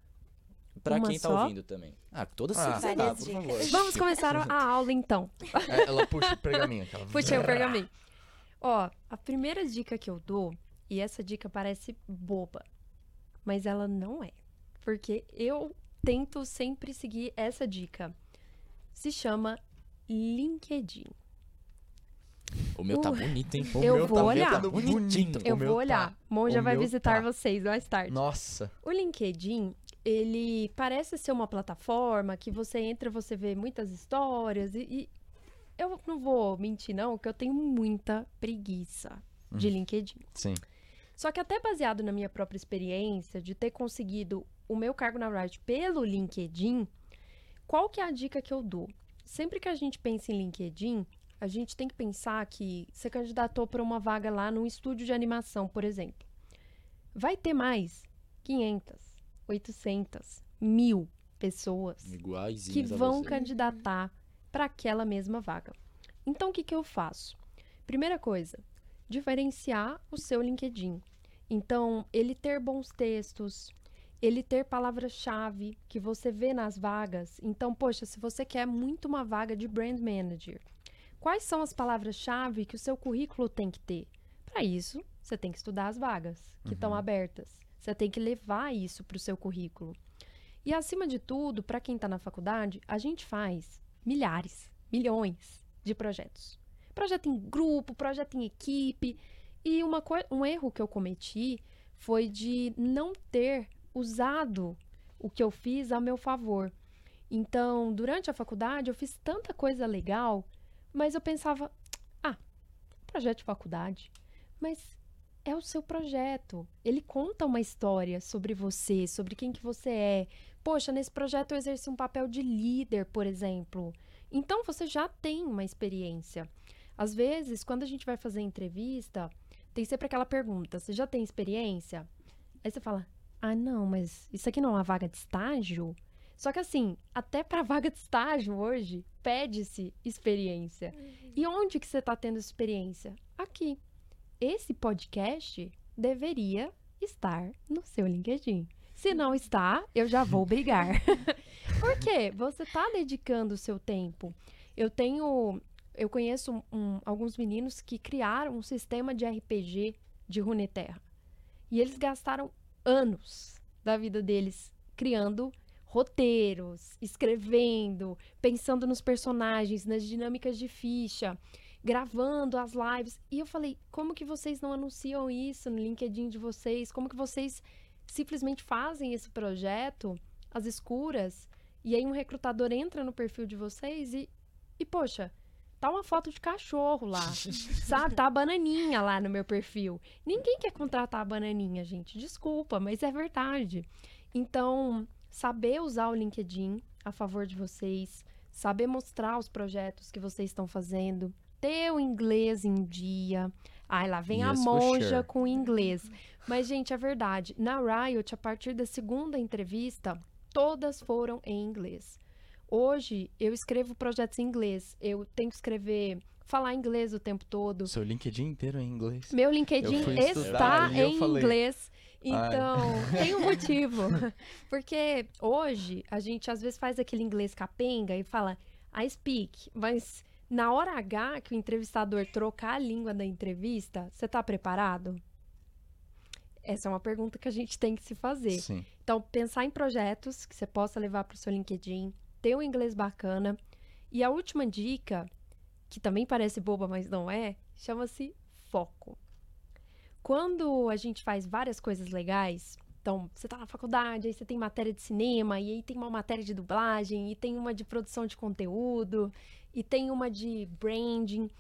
Pra 0.83 0.97
Uma 0.97 1.09
quem 1.09 1.19
tá 1.19 1.29
só? 1.29 1.43
ouvindo 1.43 1.63
também. 1.63 1.95
Ah, 2.11 2.25
todas 2.27 2.57
Ah. 2.59 2.71
dá, 2.71 2.79
Várias 2.79 3.25
por 3.25 3.33
favor. 3.33 3.61
Vamos 3.71 3.97
começar 3.97 4.35
a 4.37 4.65
aula 4.65 4.93
então. 4.93 5.31
É, 5.69 5.85
ela 5.87 6.07
puxa 6.07 6.33
o 6.35 6.37
pergaminho. 6.39 6.85
Aquela... 6.85 7.07
Puxei 7.07 7.39
o 7.39 7.45
pergaminho. 7.45 7.89
Ó, 8.61 8.91
a 9.09 9.17
primeira 9.17 9.65
dica 9.67 9.97
que 9.99 10.09
eu 10.11 10.19
dou, 10.21 10.55
e 10.89 11.01
essa 11.01 11.23
dica 11.23 11.49
parece 11.49 11.97
boba, 12.09 12.65
mas 13.45 13.67
ela 13.67 13.87
não 13.87 14.23
é. 14.25 14.31
Porque 14.83 15.25
eu 15.33 15.75
tento 16.05 16.45
sempre 16.45 16.93
seguir 16.95 17.33
essa 17.37 17.67
dica. 17.67 18.15
Se 18.93 19.13
chama 19.13 19.59
LinkedIn. 20.09 21.07
O 22.77 22.83
meu 22.83 22.99
tá 23.01 23.11
Uh, 23.11 23.17
bonito, 23.17 23.55
hein? 23.55 23.65
eu 23.77 23.97
meu 23.97 24.07
vou 24.09 24.19
tá 24.19 24.25
olhar. 24.25 24.61
Bonitinho. 24.61 25.33
Eu 25.45 25.55
O 25.55 25.59
meu 25.59 25.69
vou 25.69 25.77
olhar. 25.77 26.11
tá. 26.11 26.17
Monja 26.29 26.61
O 26.61 26.63
vai 26.65 26.77
visitar 26.77 27.17
tá. 27.17 27.21
vocês 27.21 27.63
mais 27.63 27.87
tarde. 27.87 28.11
Nossa. 28.13 28.71
O 28.83 28.91
LinkedIn, 28.91 29.75
ele 30.05 30.71
parece 30.71 31.19
ser 31.19 31.33
uma 31.33 31.47
plataforma 31.47 32.37
que 32.37 32.51
você 32.51 32.79
entra, 32.79 33.11
você 33.11 33.37
vê 33.37 33.55
muitas 33.55 33.91
histórias 33.91 34.75
e, 34.75 34.87
e 34.91 35.09
eu 35.79 36.01
não 36.07 36.19
vou 36.19 36.57
mentir 36.59 36.95
não, 36.95 37.19
que 37.19 37.29
eu 37.29 37.35
tenho 37.35 37.55
muita 37.55 38.27
preguiça 38.41 39.23
de 39.51 39.69
LinkedIn. 39.69 40.21
Sim. 40.35 40.55
Só 41.17 41.31
que 41.31 41.41
até 41.41 41.61
baseado 41.61 42.03
na 42.03 42.13
minha 42.13 42.29
própria 42.29 42.57
experiência 42.57 43.43
de 43.43 43.55
ter 43.55 43.71
conseguido 43.71 44.47
o 44.69 44.77
meu 44.77 44.95
cargo 44.95 45.19
na 45.19 45.29
Riot 45.29 45.59
pelo 45.61 46.05
LinkedIn, 46.05 46.87
qual 47.67 47.89
que 47.89 48.01
é 48.01 48.05
a 48.05 48.11
dica 48.11 48.41
que 48.41 48.53
eu 48.53 48.63
dou? 48.63 48.89
Sempre 49.25 49.61
que 49.61 49.69
a 49.69 49.75
gente 49.75 49.99
pensa 49.99 50.33
em 50.33 50.39
LinkedIn, 50.39 51.07
a 51.41 51.47
gente 51.47 51.77
tem 51.77 51.89
que 51.89 51.95
pensar 51.95 52.45
que 52.47 52.87
você 52.93 53.09
candidatou 53.09 53.67
para 53.67 53.83
uma 53.83 53.99
vaga 53.99 54.31
lá 54.31 54.51
num 54.51 54.67
estúdio 54.67 55.07
de 55.07 55.13
animação, 55.13 55.67
por 55.67 55.85
exemplo. 55.85 56.27
Vai 57.15 57.37
ter 57.37 57.55
mais 57.55 58.03
500, 58.45 59.10
800, 59.51 60.45
mil 60.61 61.09
pessoas 61.39 62.05
que 62.73 62.83
vão 62.85 63.23
candidatar 63.23 64.13
para 64.53 64.67
aquela 64.67 65.05
mesma 65.05 65.41
vaga. 65.41 65.73
Então, 66.25 66.51
o 66.51 66.53
que, 66.53 66.63
que 66.63 66.75
eu 66.75 66.85
faço? 66.85 67.37
Primeira 67.87 68.19
coisa, 68.19 68.59
diferenciar 69.09 70.01
o 70.11 70.17
seu 70.17 70.41
LinkedIn. 70.41 71.03
Então, 71.49 72.07
ele 72.13 72.35
ter 72.35 72.61
bons 72.61 72.91
textos, 72.91 73.75
ele 74.23 74.43
ter 74.43 74.65
palavras-chave 74.65 75.77
que 75.89 75.99
você 75.99 76.31
vê 76.31 76.55
nas 76.55 76.79
vagas. 76.79 77.41
Então, 77.43 77.75
poxa, 77.75 78.07
se 78.07 78.21
você 78.21 78.45
quer 78.45 78.67
muito 78.67 79.07
uma 79.07 79.25
vaga 79.25 79.57
de 79.57 79.67
brand 79.67 79.99
manager, 79.99 80.61
quais 81.19 81.43
são 81.43 81.61
as 81.61 81.73
palavras-chave 81.73 82.65
que 82.65 82.77
o 82.77 82.79
seu 82.79 82.97
currículo 82.97 83.49
tem 83.49 83.69
que 83.69 83.81
ter? 83.81 84.07
Para 84.47 84.63
isso, 84.63 85.03
você 85.21 85.37
tem 85.37 85.51
que 85.51 85.59
estudar 85.59 85.89
as 85.89 85.99
vagas 85.99 86.55
que 86.65 86.75
estão 86.75 86.95
abertas. 86.95 87.60
Você 87.81 87.95
tem 87.95 88.11
que 88.11 88.21
levar 88.21 88.75
isso 88.75 89.03
para 89.03 89.17
o 89.17 89.21
seu 89.21 89.37
currículo. 89.37 89.97
E 90.65 90.75
acima 90.75 91.07
de 91.07 91.19
tudo, 91.19 91.63
para 91.63 91.81
quem 91.81 91.97
está 91.97 92.07
na 92.07 92.19
faculdade, 92.19 92.81
a 92.87 92.99
gente 92.99 93.25
faz 93.25 93.81
milhares, 94.05 94.71
milhões 94.93 95.65
de 95.83 95.95
projetos. 95.95 96.59
Projeto 96.95 97.31
em 97.31 97.39
grupo, 97.39 97.95
projeto 97.95 98.37
em 98.37 98.45
equipe. 98.45 99.19
E 99.65 99.83
uma 99.83 100.03
um 100.31 100.45
erro 100.45 100.71
que 100.71 100.83
eu 100.83 100.87
cometi 100.87 101.59
foi 101.97 102.29
de 102.29 102.75
não 102.77 103.15
ter 103.31 103.67
usado 103.95 104.77
o 105.19 105.31
que 105.31 105.43
eu 105.43 105.51
fiz 105.51 105.91
a 105.91 106.01
meu 106.01 106.19
favor. 106.19 106.71
Então, 107.31 107.95
durante 107.95 108.31
a 108.31 108.35
faculdade, 108.35 108.91
eu 108.91 108.95
fiz 108.95 109.19
tanta 109.25 109.55
coisa 109.55 109.87
legal, 109.87 110.45
mas 110.93 111.15
eu 111.15 111.21
pensava, 111.21 111.73
ah, 112.23 112.37
projeto 113.07 113.39
de 113.39 113.45
faculdade. 113.45 114.11
Mas 114.61 115.00
é 115.45 115.55
o 115.55 115.61
seu 115.61 115.83
projeto. 115.83 116.67
Ele 116.85 117.01
conta 117.01 117.47
uma 117.47 117.61
história 117.61 118.21
sobre 118.21 118.55
você, 118.55 119.07
sobre 119.07 119.35
quem 119.35 119.53
que 119.53 119.63
você 119.63 119.91
é. 119.91 120.27
Poxa, 120.63 120.93
nesse 120.93 121.11
projeto 121.11 121.53
eu 121.53 121.59
exerci 121.59 121.89
um 121.89 121.97
papel 121.97 122.29
de 122.29 122.43
líder, 122.43 123.07
por 123.07 123.27
exemplo. 123.27 123.93
Então 124.31 124.65
você 124.65 124.87
já 124.87 125.09
tem 125.09 125.45
uma 125.45 125.65
experiência. 125.65 126.49
Às 126.97 127.15
vezes, 127.15 127.65
quando 127.65 127.83
a 127.83 127.87
gente 127.87 128.05
vai 128.05 128.17
fazer 128.17 128.41
entrevista, 128.41 129.31
tem 129.73 129.85
sempre 129.85 130.07
aquela 130.07 130.27
pergunta: 130.27 130.79
você 130.79 130.93
já 130.93 131.07
tem 131.07 131.23
experiência? 131.23 132.07
Aí 132.63 132.71
você 132.71 132.81
fala: 132.81 133.07
ah, 133.41 133.55
não, 133.55 133.87
mas 133.87 134.29
isso 134.33 134.49
aqui 134.49 134.61
não 134.61 134.71
é 134.71 134.73
uma 134.75 134.83
vaga 134.83 135.09
de 135.09 135.17
estágio? 135.17 135.97
Só 136.37 136.53
que 136.53 136.59
assim, 136.59 136.97
até 137.15 137.43
para 137.43 137.63
vaga 137.65 137.91
de 137.91 137.99
estágio 137.99 138.55
hoje, 138.55 139.05
pede-se 139.23 139.95
experiência. 140.05 140.95
E 141.35 141.47
onde 141.47 141.81
que 141.81 141.87
você 141.87 141.99
está 141.99 142.15
tendo 142.15 142.39
experiência? 142.39 143.15
Aqui. 143.37 143.79
Esse 144.41 144.73
podcast 144.73 145.71
deveria 145.97 146.73
estar 147.01 147.51
no 147.69 147.83
seu 147.85 148.07
LinkedIn. 148.07 148.67
Se 148.95 149.15
não 149.15 149.35
está, 149.35 149.85
eu 149.95 150.07
já 150.07 150.25
vou 150.25 150.45
brigar. 150.45 151.01
Por 151.81 151.99
quê? 151.99 152.31
Você 152.31 152.63
está 152.63 152.89
dedicando 152.91 153.55
o 153.55 153.59
seu 153.59 153.79
tempo. 153.79 154.35
Eu 154.77 154.91
tenho. 154.91 155.61
Eu 155.95 156.09
conheço 156.09 156.63
um- 156.73 157.01
alguns 157.05 157.37
meninos 157.37 157.81
que 157.81 157.99
criaram 157.99 158.57
um 158.57 158.63
sistema 158.63 159.15
de 159.15 159.25
RPG 159.27 159.95
de 160.29 160.41
Runeterra. 160.41 161.01
E 161.71 161.81
eles 161.81 161.99
gastaram 161.99 162.51
anos 162.85 163.61
da 163.85 163.97
vida 163.97 164.23
deles 164.23 164.73
criando 164.97 165.53
roteiros, 165.85 166.97
escrevendo, 167.01 168.17
pensando 168.41 168.87
nos 168.87 169.01
personagens, 169.01 169.85
nas 169.85 170.05
dinâmicas 170.05 170.59
de 170.59 170.69
ficha, 170.69 171.37
gravando 171.83 172.59
as 172.59 172.73
lives. 172.73 173.19
E 173.31 173.39
eu 173.39 173.47
falei, 173.47 173.79
como 173.91 174.15
que 174.15 174.25
vocês 174.25 174.61
não 174.61 174.73
anunciam 174.73 175.31
isso 175.31 175.71
no 175.71 175.79
LinkedIn 175.79 176.29
de 176.29 176.39
vocês? 176.39 176.93
Como 176.93 177.09
que 177.09 177.17
vocês 177.17 177.63
simplesmente 178.07 178.63
fazem 178.63 179.13
esse 179.13 179.31
projeto 179.31 180.19
às 180.51 180.67
escuras? 180.67 181.49
E 181.83 181.95
aí 181.97 182.05
um 182.05 182.13
recrutador 182.13 182.73
entra 182.73 183.03
no 183.03 183.13
perfil 183.13 183.47
de 183.47 183.57
vocês 183.57 184.13
e, 184.13 184.29
e 184.79 184.85
poxa, 184.85 185.33
tá 185.81 185.91
uma 185.91 186.05
foto 186.05 186.31
de 186.31 186.41
cachorro 186.41 187.07
lá, 187.07 187.27
sabe? 187.87 188.15
Tá 188.15 188.27
a 188.27 188.31
bananinha 188.31 189.01
lá 189.01 189.21
no 189.21 189.31
meu 189.31 189.45
perfil. 189.45 190.01
Ninguém 190.25 190.59
quer 190.59 190.73
contratar 190.73 191.23
a 191.23 191.25
bananinha, 191.25 191.83
gente. 191.85 192.19
Desculpa, 192.19 192.79
mas 192.79 193.03
é 193.03 193.11
verdade. 193.11 193.83
Então, 194.35 195.09
saber 195.31 195.81
usar 195.81 196.09
o 196.09 196.15
LinkedIn 196.15 196.83
a 197.03 197.11
favor 197.11 197.47
de 197.47 197.57
vocês, 197.57 198.23
saber 198.53 198.87
mostrar 198.87 199.39
os 199.39 199.49
projetos 199.49 200.11
que 200.11 200.21
vocês 200.21 200.51
estão 200.51 200.67
fazendo, 200.67 201.33
ter 201.61 201.93
o 201.93 202.01
inglês 202.01 202.65
em 202.65 202.85
dia. 202.85 203.51
Ai, 203.89 204.09
lá 204.09 204.21
vem 204.21 204.43
a 204.43 204.51
Yes, 204.51 204.65
for 204.65 204.81
monja 204.81 205.17
sure. 205.17 205.25
com 205.27 205.43
o 205.43 205.47
inglês. 205.47 206.09
Mas, 206.47 206.67
gente, 206.67 206.93
é 206.93 206.97
verdade. 206.97 207.55
Na 207.59 207.79
Riot, 207.81 208.35
a 208.35 208.37
partir 208.37 208.73
da 208.73 208.87
segunda 208.87 209.39
entrevista, 209.39 210.19
todas 210.53 211.01
foram 211.01 211.41
em 211.45 211.63
inglês. 211.63 212.19
Hoje, 212.69 213.31
eu 213.39 213.53
escrevo 213.53 213.95
projetos 213.95 214.39
em 214.39 214.43
inglês. 214.43 214.97
Eu 215.01 215.27
tenho 215.35 215.51
que 215.51 215.57
escrever 215.57 216.19
falar 216.51 216.75
inglês 216.75 217.13
o 217.13 217.19
tempo 217.19 217.45
todo. 217.45 217.87
Seu 217.87 218.03
LinkedIn 218.03 218.45
inteiro 218.47 218.79
é 218.79 218.83
em 218.83 218.89
inglês. 218.89 219.33
Meu 219.33 219.51
LinkedIn 219.51 220.03
está 220.19 220.91
em 220.93 221.15
inglês. 221.17 221.91
Então, 222.23 222.77
tem 223.17 223.35
um 223.35 223.41
motivo. 223.41 224.03
Porque 224.69 225.27
hoje 225.41 226.05
a 226.11 226.21
gente 226.21 226.51
às 226.51 226.61
vezes 226.61 226.79
faz 226.79 226.99
aquele 226.99 227.23
inglês 227.23 227.55
capenga 227.55 228.15
e 228.17 228.23
fala 228.23 228.59
I 228.95 229.09
speak, 229.09 229.71
mas 229.75 230.25
na 230.51 230.73
hora 230.73 230.99
H 230.99 231.41
que 231.43 231.55
o 231.55 231.57
entrevistador 231.57 232.27
trocar 232.27 232.75
a 232.75 232.79
língua 232.79 233.15
da 233.15 233.25
entrevista, 233.25 234.09
você 234.11 234.27
tá 234.27 234.43
preparado? 234.43 235.15
Essa 236.63 236.89
é 236.89 236.91
uma 236.91 237.01
pergunta 237.01 237.39
que 237.39 237.49
a 237.49 237.53
gente 237.53 237.79
tem 237.79 237.95
que 237.95 238.03
se 238.03 238.17
fazer. 238.17 238.59
Sim. 238.61 238.85
Então, 239.03 239.23
pensar 239.23 239.65
em 239.65 239.71
projetos 239.71 240.45
que 240.45 240.55
você 240.55 240.67
possa 240.67 240.99
levar 240.99 241.25
para 241.25 241.35
o 241.35 241.39
seu 241.39 241.53
LinkedIn, 241.53 242.13
ter 242.43 242.57
um 242.57 242.63
inglês 242.63 242.95
bacana. 242.95 243.57
E 244.11 244.25
a 244.25 244.31
última 244.31 244.67
dica, 244.67 245.25
que 245.89 246.01
também 246.01 246.27
parece 246.27 246.61
boba, 246.61 246.89
mas 246.89 247.09
não 247.09 247.31
é, 247.31 247.57
chama-se 247.77 248.35
foco. 248.69 249.17
Quando 250.23 250.91
a 250.91 250.97
gente 250.97 251.23
faz 251.23 251.47
várias 251.47 251.81
coisas 251.81 252.11
legais, 252.11 252.77
então 253.01 253.31
você 253.35 253.49
tá 253.49 253.57
na 253.57 253.67
faculdade, 253.67 254.27
aí 254.27 254.35
você 254.35 254.45
tem 254.45 254.59
matéria 254.59 254.93
de 254.93 255.01
cinema, 255.01 255.59
e 255.59 255.73
aí 255.73 255.83
tem 255.83 255.97
uma 255.97 256.11
matéria 256.11 256.45
de 256.45 256.53
dublagem, 256.53 257.33
e 257.33 257.35
tem 257.35 257.57
uma 257.57 257.73
de 257.73 257.85
produção 257.85 258.27
de 258.27 258.37
conteúdo, 258.37 259.33
e 259.75 259.83
tem 259.83 260.11
uma 260.11 260.31
de 260.31 260.67
branding. 260.79 261.51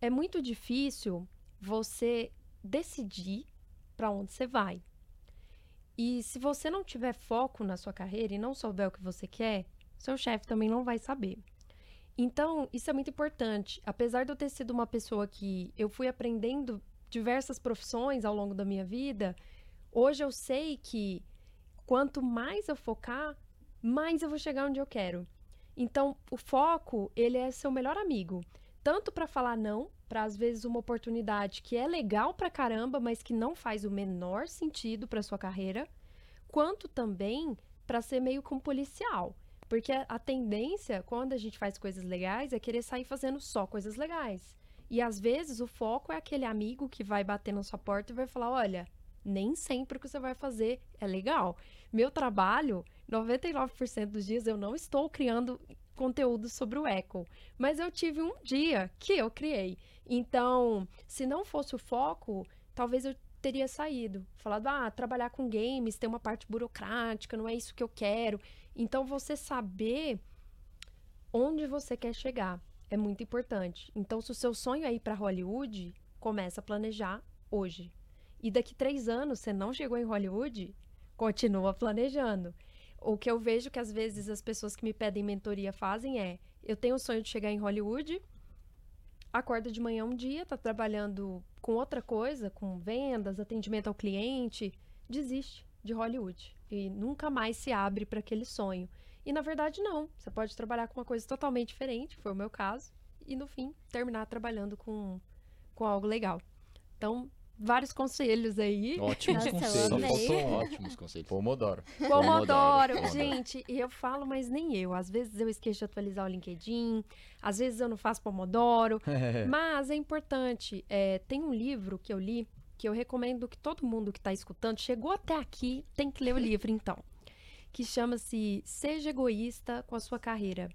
É 0.00 0.10
muito 0.10 0.40
difícil 0.42 1.26
você 1.60 2.30
decidir 2.62 3.46
para 3.96 4.10
onde 4.10 4.32
você 4.32 4.46
vai. 4.46 4.82
E 5.96 6.22
se 6.22 6.38
você 6.38 6.70
não 6.70 6.84
tiver 6.84 7.12
foco 7.12 7.64
na 7.64 7.76
sua 7.76 7.92
carreira 7.92 8.34
e 8.34 8.38
não 8.38 8.54
souber 8.54 8.88
o 8.88 8.90
que 8.90 9.02
você 9.02 9.26
quer, 9.26 9.66
seu 9.98 10.16
chefe 10.16 10.46
também 10.46 10.68
não 10.68 10.84
vai 10.84 10.98
saber. 10.98 11.38
Então, 12.16 12.68
isso 12.72 12.88
é 12.90 12.92
muito 12.92 13.10
importante. 13.10 13.80
Apesar 13.84 14.24
de 14.24 14.32
eu 14.32 14.36
ter 14.36 14.48
sido 14.48 14.70
uma 14.70 14.86
pessoa 14.86 15.26
que 15.26 15.72
eu 15.76 15.88
fui 15.88 16.06
aprendendo 16.08 16.80
diversas 17.10 17.58
profissões 17.58 18.24
ao 18.24 18.34
longo 18.34 18.54
da 18.54 18.64
minha 18.64 18.84
vida, 18.84 19.34
hoje 19.90 20.22
eu 20.22 20.30
sei 20.30 20.76
que 20.76 21.22
quanto 21.86 22.22
mais 22.22 22.68
eu 22.68 22.76
focar, 22.76 23.36
mais 23.80 24.22
eu 24.22 24.28
vou 24.28 24.38
chegar 24.38 24.66
onde 24.66 24.80
eu 24.80 24.86
quero. 24.86 25.26
Então, 25.80 26.16
o 26.28 26.36
foco, 26.36 27.08
ele 27.14 27.38
é 27.38 27.52
seu 27.52 27.70
melhor 27.70 27.96
amigo. 27.96 28.44
Tanto 28.82 29.12
para 29.12 29.28
falar 29.28 29.56
não, 29.56 29.88
para 30.08 30.24
às 30.24 30.36
vezes 30.36 30.64
uma 30.64 30.80
oportunidade 30.80 31.62
que 31.62 31.76
é 31.76 31.86
legal 31.86 32.34
pra 32.34 32.50
caramba, 32.50 32.98
mas 32.98 33.22
que 33.22 33.32
não 33.32 33.54
faz 33.54 33.84
o 33.84 33.90
menor 33.90 34.48
sentido 34.48 35.06
para 35.06 35.22
sua 35.22 35.38
carreira, 35.38 35.86
quanto 36.48 36.88
também 36.88 37.56
para 37.86 38.02
ser 38.02 38.18
meio 38.18 38.42
como 38.42 38.60
policial. 38.60 39.36
Porque 39.68 39.92
a 39.92 40.18
tendência, 40.18 41.00
quando 41.04 41.32
a 41.32 41.36
gente 41.36 41.56
faz 41.56 41.78
coisas 41.78 42.02
legais, 42.02 42.52
é 42.52 42.58
querer 42.58 42.82
sair 42.82 43.04
fazendo 43.04 43.38
só 43.38 43.64
coisas 43.64 43.94
legais. 43.94 44.56
E 44.90 45.00
às 45.00 45.20
vezes 45.20 45.60
o 45.60 45.66
foco 45.68 46.10
é 46.10 46.16
aquele 46.16 46.44
amigo 46.44 46.88
que 46.88 47.04
vai 47.04 47.22
bater 47.22 47.52
na 47.52 47.62
sua 47.62 47.78
porta 47.78 48.12
e 48.12 48.16
vai 48.16 48.26
falar: 48.26 48.50
olha, 48.50 48.88
nem 49.24 49.54
sempre 49.54 49.96
o 49.96 50.00
que 50.00 50.08
você 50.08 50.18
vai 50.18 50.34
fazer 50.34 50.80
é 50.98 51.06
legal. 51.06 51.56
Meu 51.92 52.10
trabalho, 52.10 52.84
99% 53.10 54.06
dos 54.10 54.26
dias 54.26 54.46
eu 54.46 54.56
não 54.56 54.74
estou 54.74 55.08
criando 55.08 55.60
conteúdo 55.96 56.48
sobre 56.48 56.78
o 56.78 56.86
Echo, 56.86 57.26
mas 57.56 57.78
eu 57.78 57.90
tive 57.90 58.22
um 58.22 58.34
dia 58.42 58.90
que 58.98 59.14
eu 59.14 59.30
criei. 59.30 59.78
Então, 60.06 60.86
se 61.06 61.26
não 61.26 61.44
fosse 61.44 61.74
o 61.74 61.78
foco, 61.78 62.46
talvez 62.74 63.04
eu 63.04 63.16
teria 63.40 63.66
saído, 63.66 64.26
falado: 64.36 64.66
"Ah, 64.66 64.90
trabalhar 64.90 65.30
com 65.30 65.48
games 65.48 65.98
tem 65.98 66.08
uma 66.08 66.20
parte 66.20 66.46
burocrática, 66.48 67.36
não 67.36 67.48
é 67.48 67.54
isso 67.54 67.74
que 67.74 67.82
eu 67.82 67.88
quero". 67.88 68.40
Então, 68.76 69.04
você 69.04 69.36
saber 69.36 70.20
onde 71.32 71.66
você 71.66 71.96
quer 71.96 72.14
chegar 72.14 72.60
é 72.90 72.96
muito 72.96 73.22
importante. 73.22 73.90
Então, 73.94 74.20
se 74.20 74.30
o 74.30 74.34
seu 74.34 74.54
sonho 74.54 74.86
é 74.86 74.92
ir 74.92 75.00
para 75.00 75.14
Hollywood, 75.14 75.94
começa 76.20 76.60
a 76.60 76.62
planejar 76.62 77.22
hoje. 77.50 77.92
E 78.42 78.50
daqui 78.50 78.74
três 78.74 79.08
anos 79.08 79.40
você 79.40 79.52
não 79.52 79.72
chegou 79.72 79.98
em 79.98 80.04
Hollywood, 80.04 80.74
continua 81.16 81.74
planejando. 81.74 82.54
O 83.00 83.16
que 83.16 83.30
eu 83.30 83.38
vejo 83.38 83.70
que 83.70 83.78
às 83.78 83.92
vezes 83.92 84.28
as 84.28 84.42
pessoas 84.42 84.74
que 84.74 84.84
me 84.84 84.92
pedem 84.92 85.22
mentoria 85.22 85.72
fazem 85.72 86.20
é: 86.20 86.38
eu 86.62 86.76
tenho 86.76 86.96
o 86.96 86.98
sonho 86.98 87.22
de 87.22 87.28
chegar 87.28 87.50
em 87.50 87.58
Hollywood, 87.58 88.20
acorda 89.32 89.70
de 89.70 89.80
manhã 89.80 90.04
um 90.04 90.14
dia, 90.14 90.44
tá 90.44 90.56
trabalhando 90.56 91.42
com 91.60 91.72
outra 91.72 92.02
coisa, 92.02 92.50
com 92.50 92.78
vendas, 92.78 93.38
atendimento 93.38 93.88
ao 93.88 93.94
cliente, 93.94 94.72
desiste 95.08 95.66
de 95.82 95.92
Hollywood 95.92 96.56
e 96.70 96.90
nunca 96.90 97.30
mais 97.30 97.56
se 97.56 97.72
abre 97.72 98.04
para 98.04 98.18
aquele 98.20 98.44
sonho. 98.44 98.88
E 99.24 99.32
na 99.32 99.40
verdade 99.40 99.82
não, 99.82 100.08
você 100.16 100.30
pode 100.30 100.56
trabalhar 100.56 100.88
com 100.88 100.98
uma 101.00 101.04
coisa 101.04 101.26
totalmente 101.26 101.68
diferente, 101.68 102.16
foi 102.16 102.32
o 102.32 102.36
meu 102.36 102.50
caso, 102.50 102.92
e 103.26 103.36
no 103.36 103.46
fim 103.46 103.74
terminar 103.90 104.26
trabalhando 104.26 104.76
com 104.76 105.20
com 105.74 105.84
algo 105.84 106.08
legal. 106.08 106.42
Então, 106.96 107.30
vários 107.58 107.92
conselhos 107.92 108.58
aí. 108.58 108.98
Ótimos 109.00 109.44
Nossa, 109.44 109.58
conselhos. 109.58 109.92
amei. 109.92 110.44
Ótimos 110.44 110.96
conselhos. 110.96 111.28
Pomodoro. 111.28 111.82
Pomodoro, 111.98 112.94
Pomodoro. 112.94 113.12
gente, 113.12 113.64
e 113.68 113.78
eu 113.80 113.88
falo, 113.88 114.24
mas 114.24 114.48
nem 114.48 114.76
eu. 114.76 114.94
Às 114.94 115.10
vezes 115.10 115.40
eu 115.40 115.48
esqueço 115.48 115.80
de 115.80 115.84
atualizar 115.84 116.24
o 116.24 116.28
LinkedIn, 116.28 117.04
às 117.42 117.58
vezes 117.58 117.80
eu 117.80 117.88
não 117.88 117.96
faço 117.96 118.22
Pomodoro, 118.22 119.00
mas 119.48 119.90
é 119.90 119.94
importante. 119.94 120.84
É, 120.88 121.18
tem 121.26 121.42
um 121.42 121.52
livro 121.52 121.98
que 121.98 122.12
eu 122.12 122.18
li 122.18 122.46
que 122.78 122.88
eu 122.88 122.92
recomendo 122.92 123.48
que 123.48 123.58
todo 123.58 123.84
mundo 123.84 124.12
que 124.12 124.20
está 124.20 124.32
escutando, 124.32 124.78
chegou 124.78 125.10
até 125.10 125.34
aqui, 125.34 125.84
tem 125.96 126.12
que 126.12 126.22
ler 126.22 126.32
o 126.32 126.38
livro 126.38 126.70
então, 126.70 126.96
que 127.72 127.84
chama-se 127.84 128.62
Seja 128.64 129.10
Egoísta 129.10 129.84
com 129.88 129.96
a 129.96 130.00
Sua 130.00 130.18
Carreira. 130.18 130.68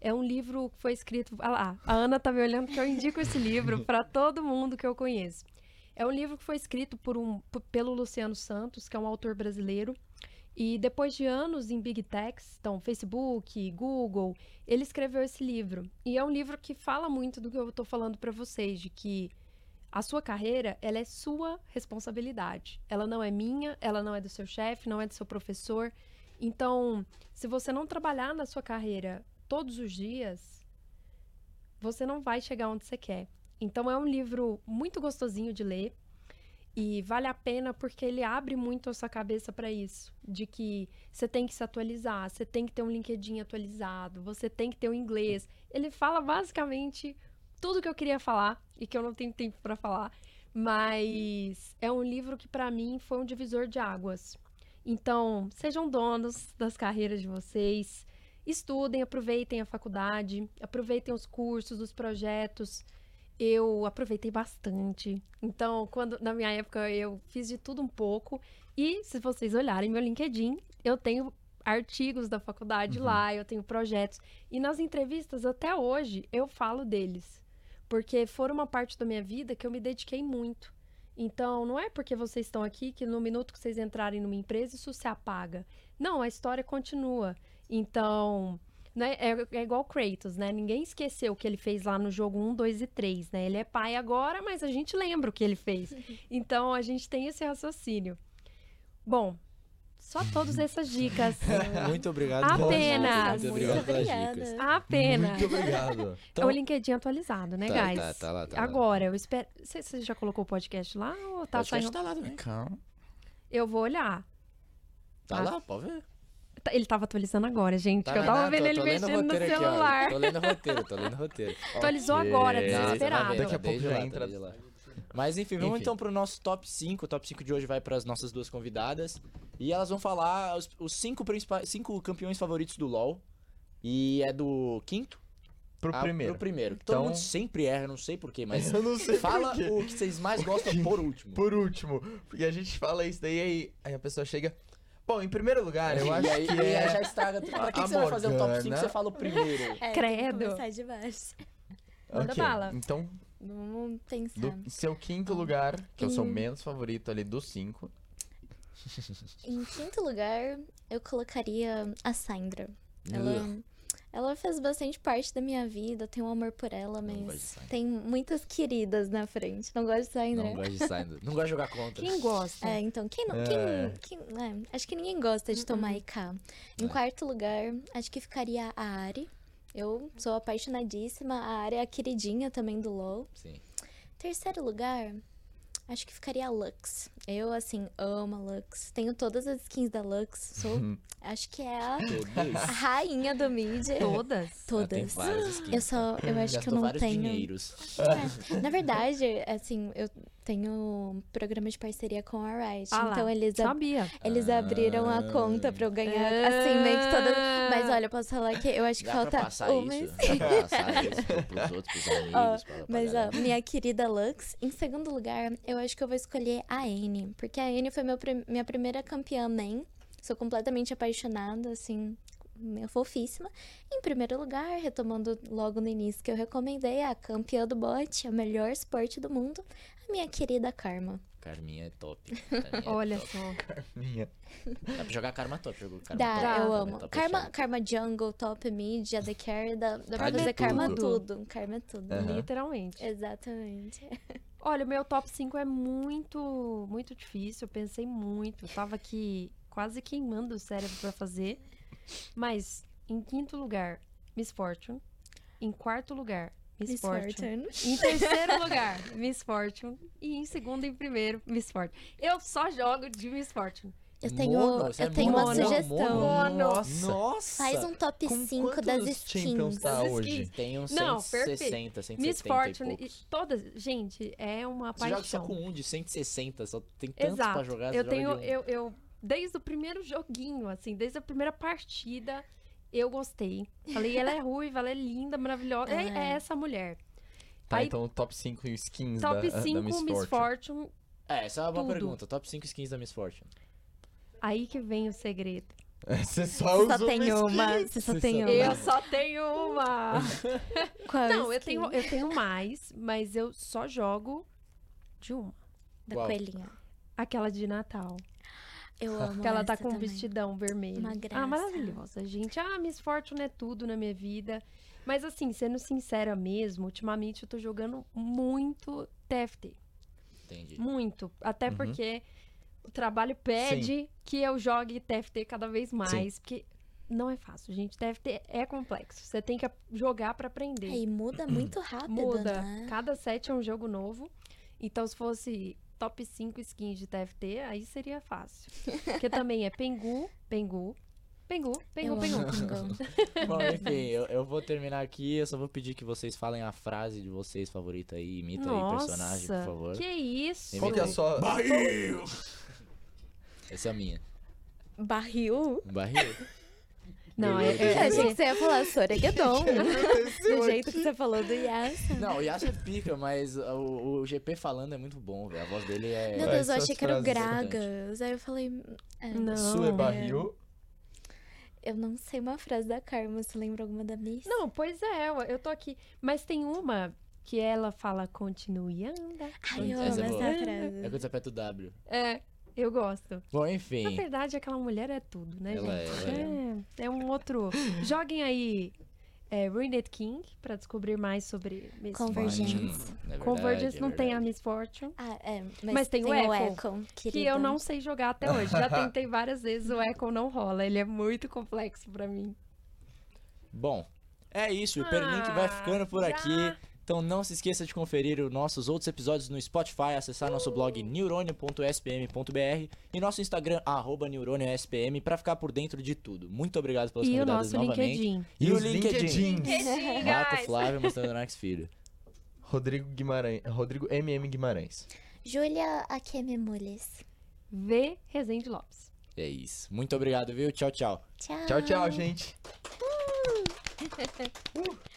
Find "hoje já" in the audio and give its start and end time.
398.50-398.88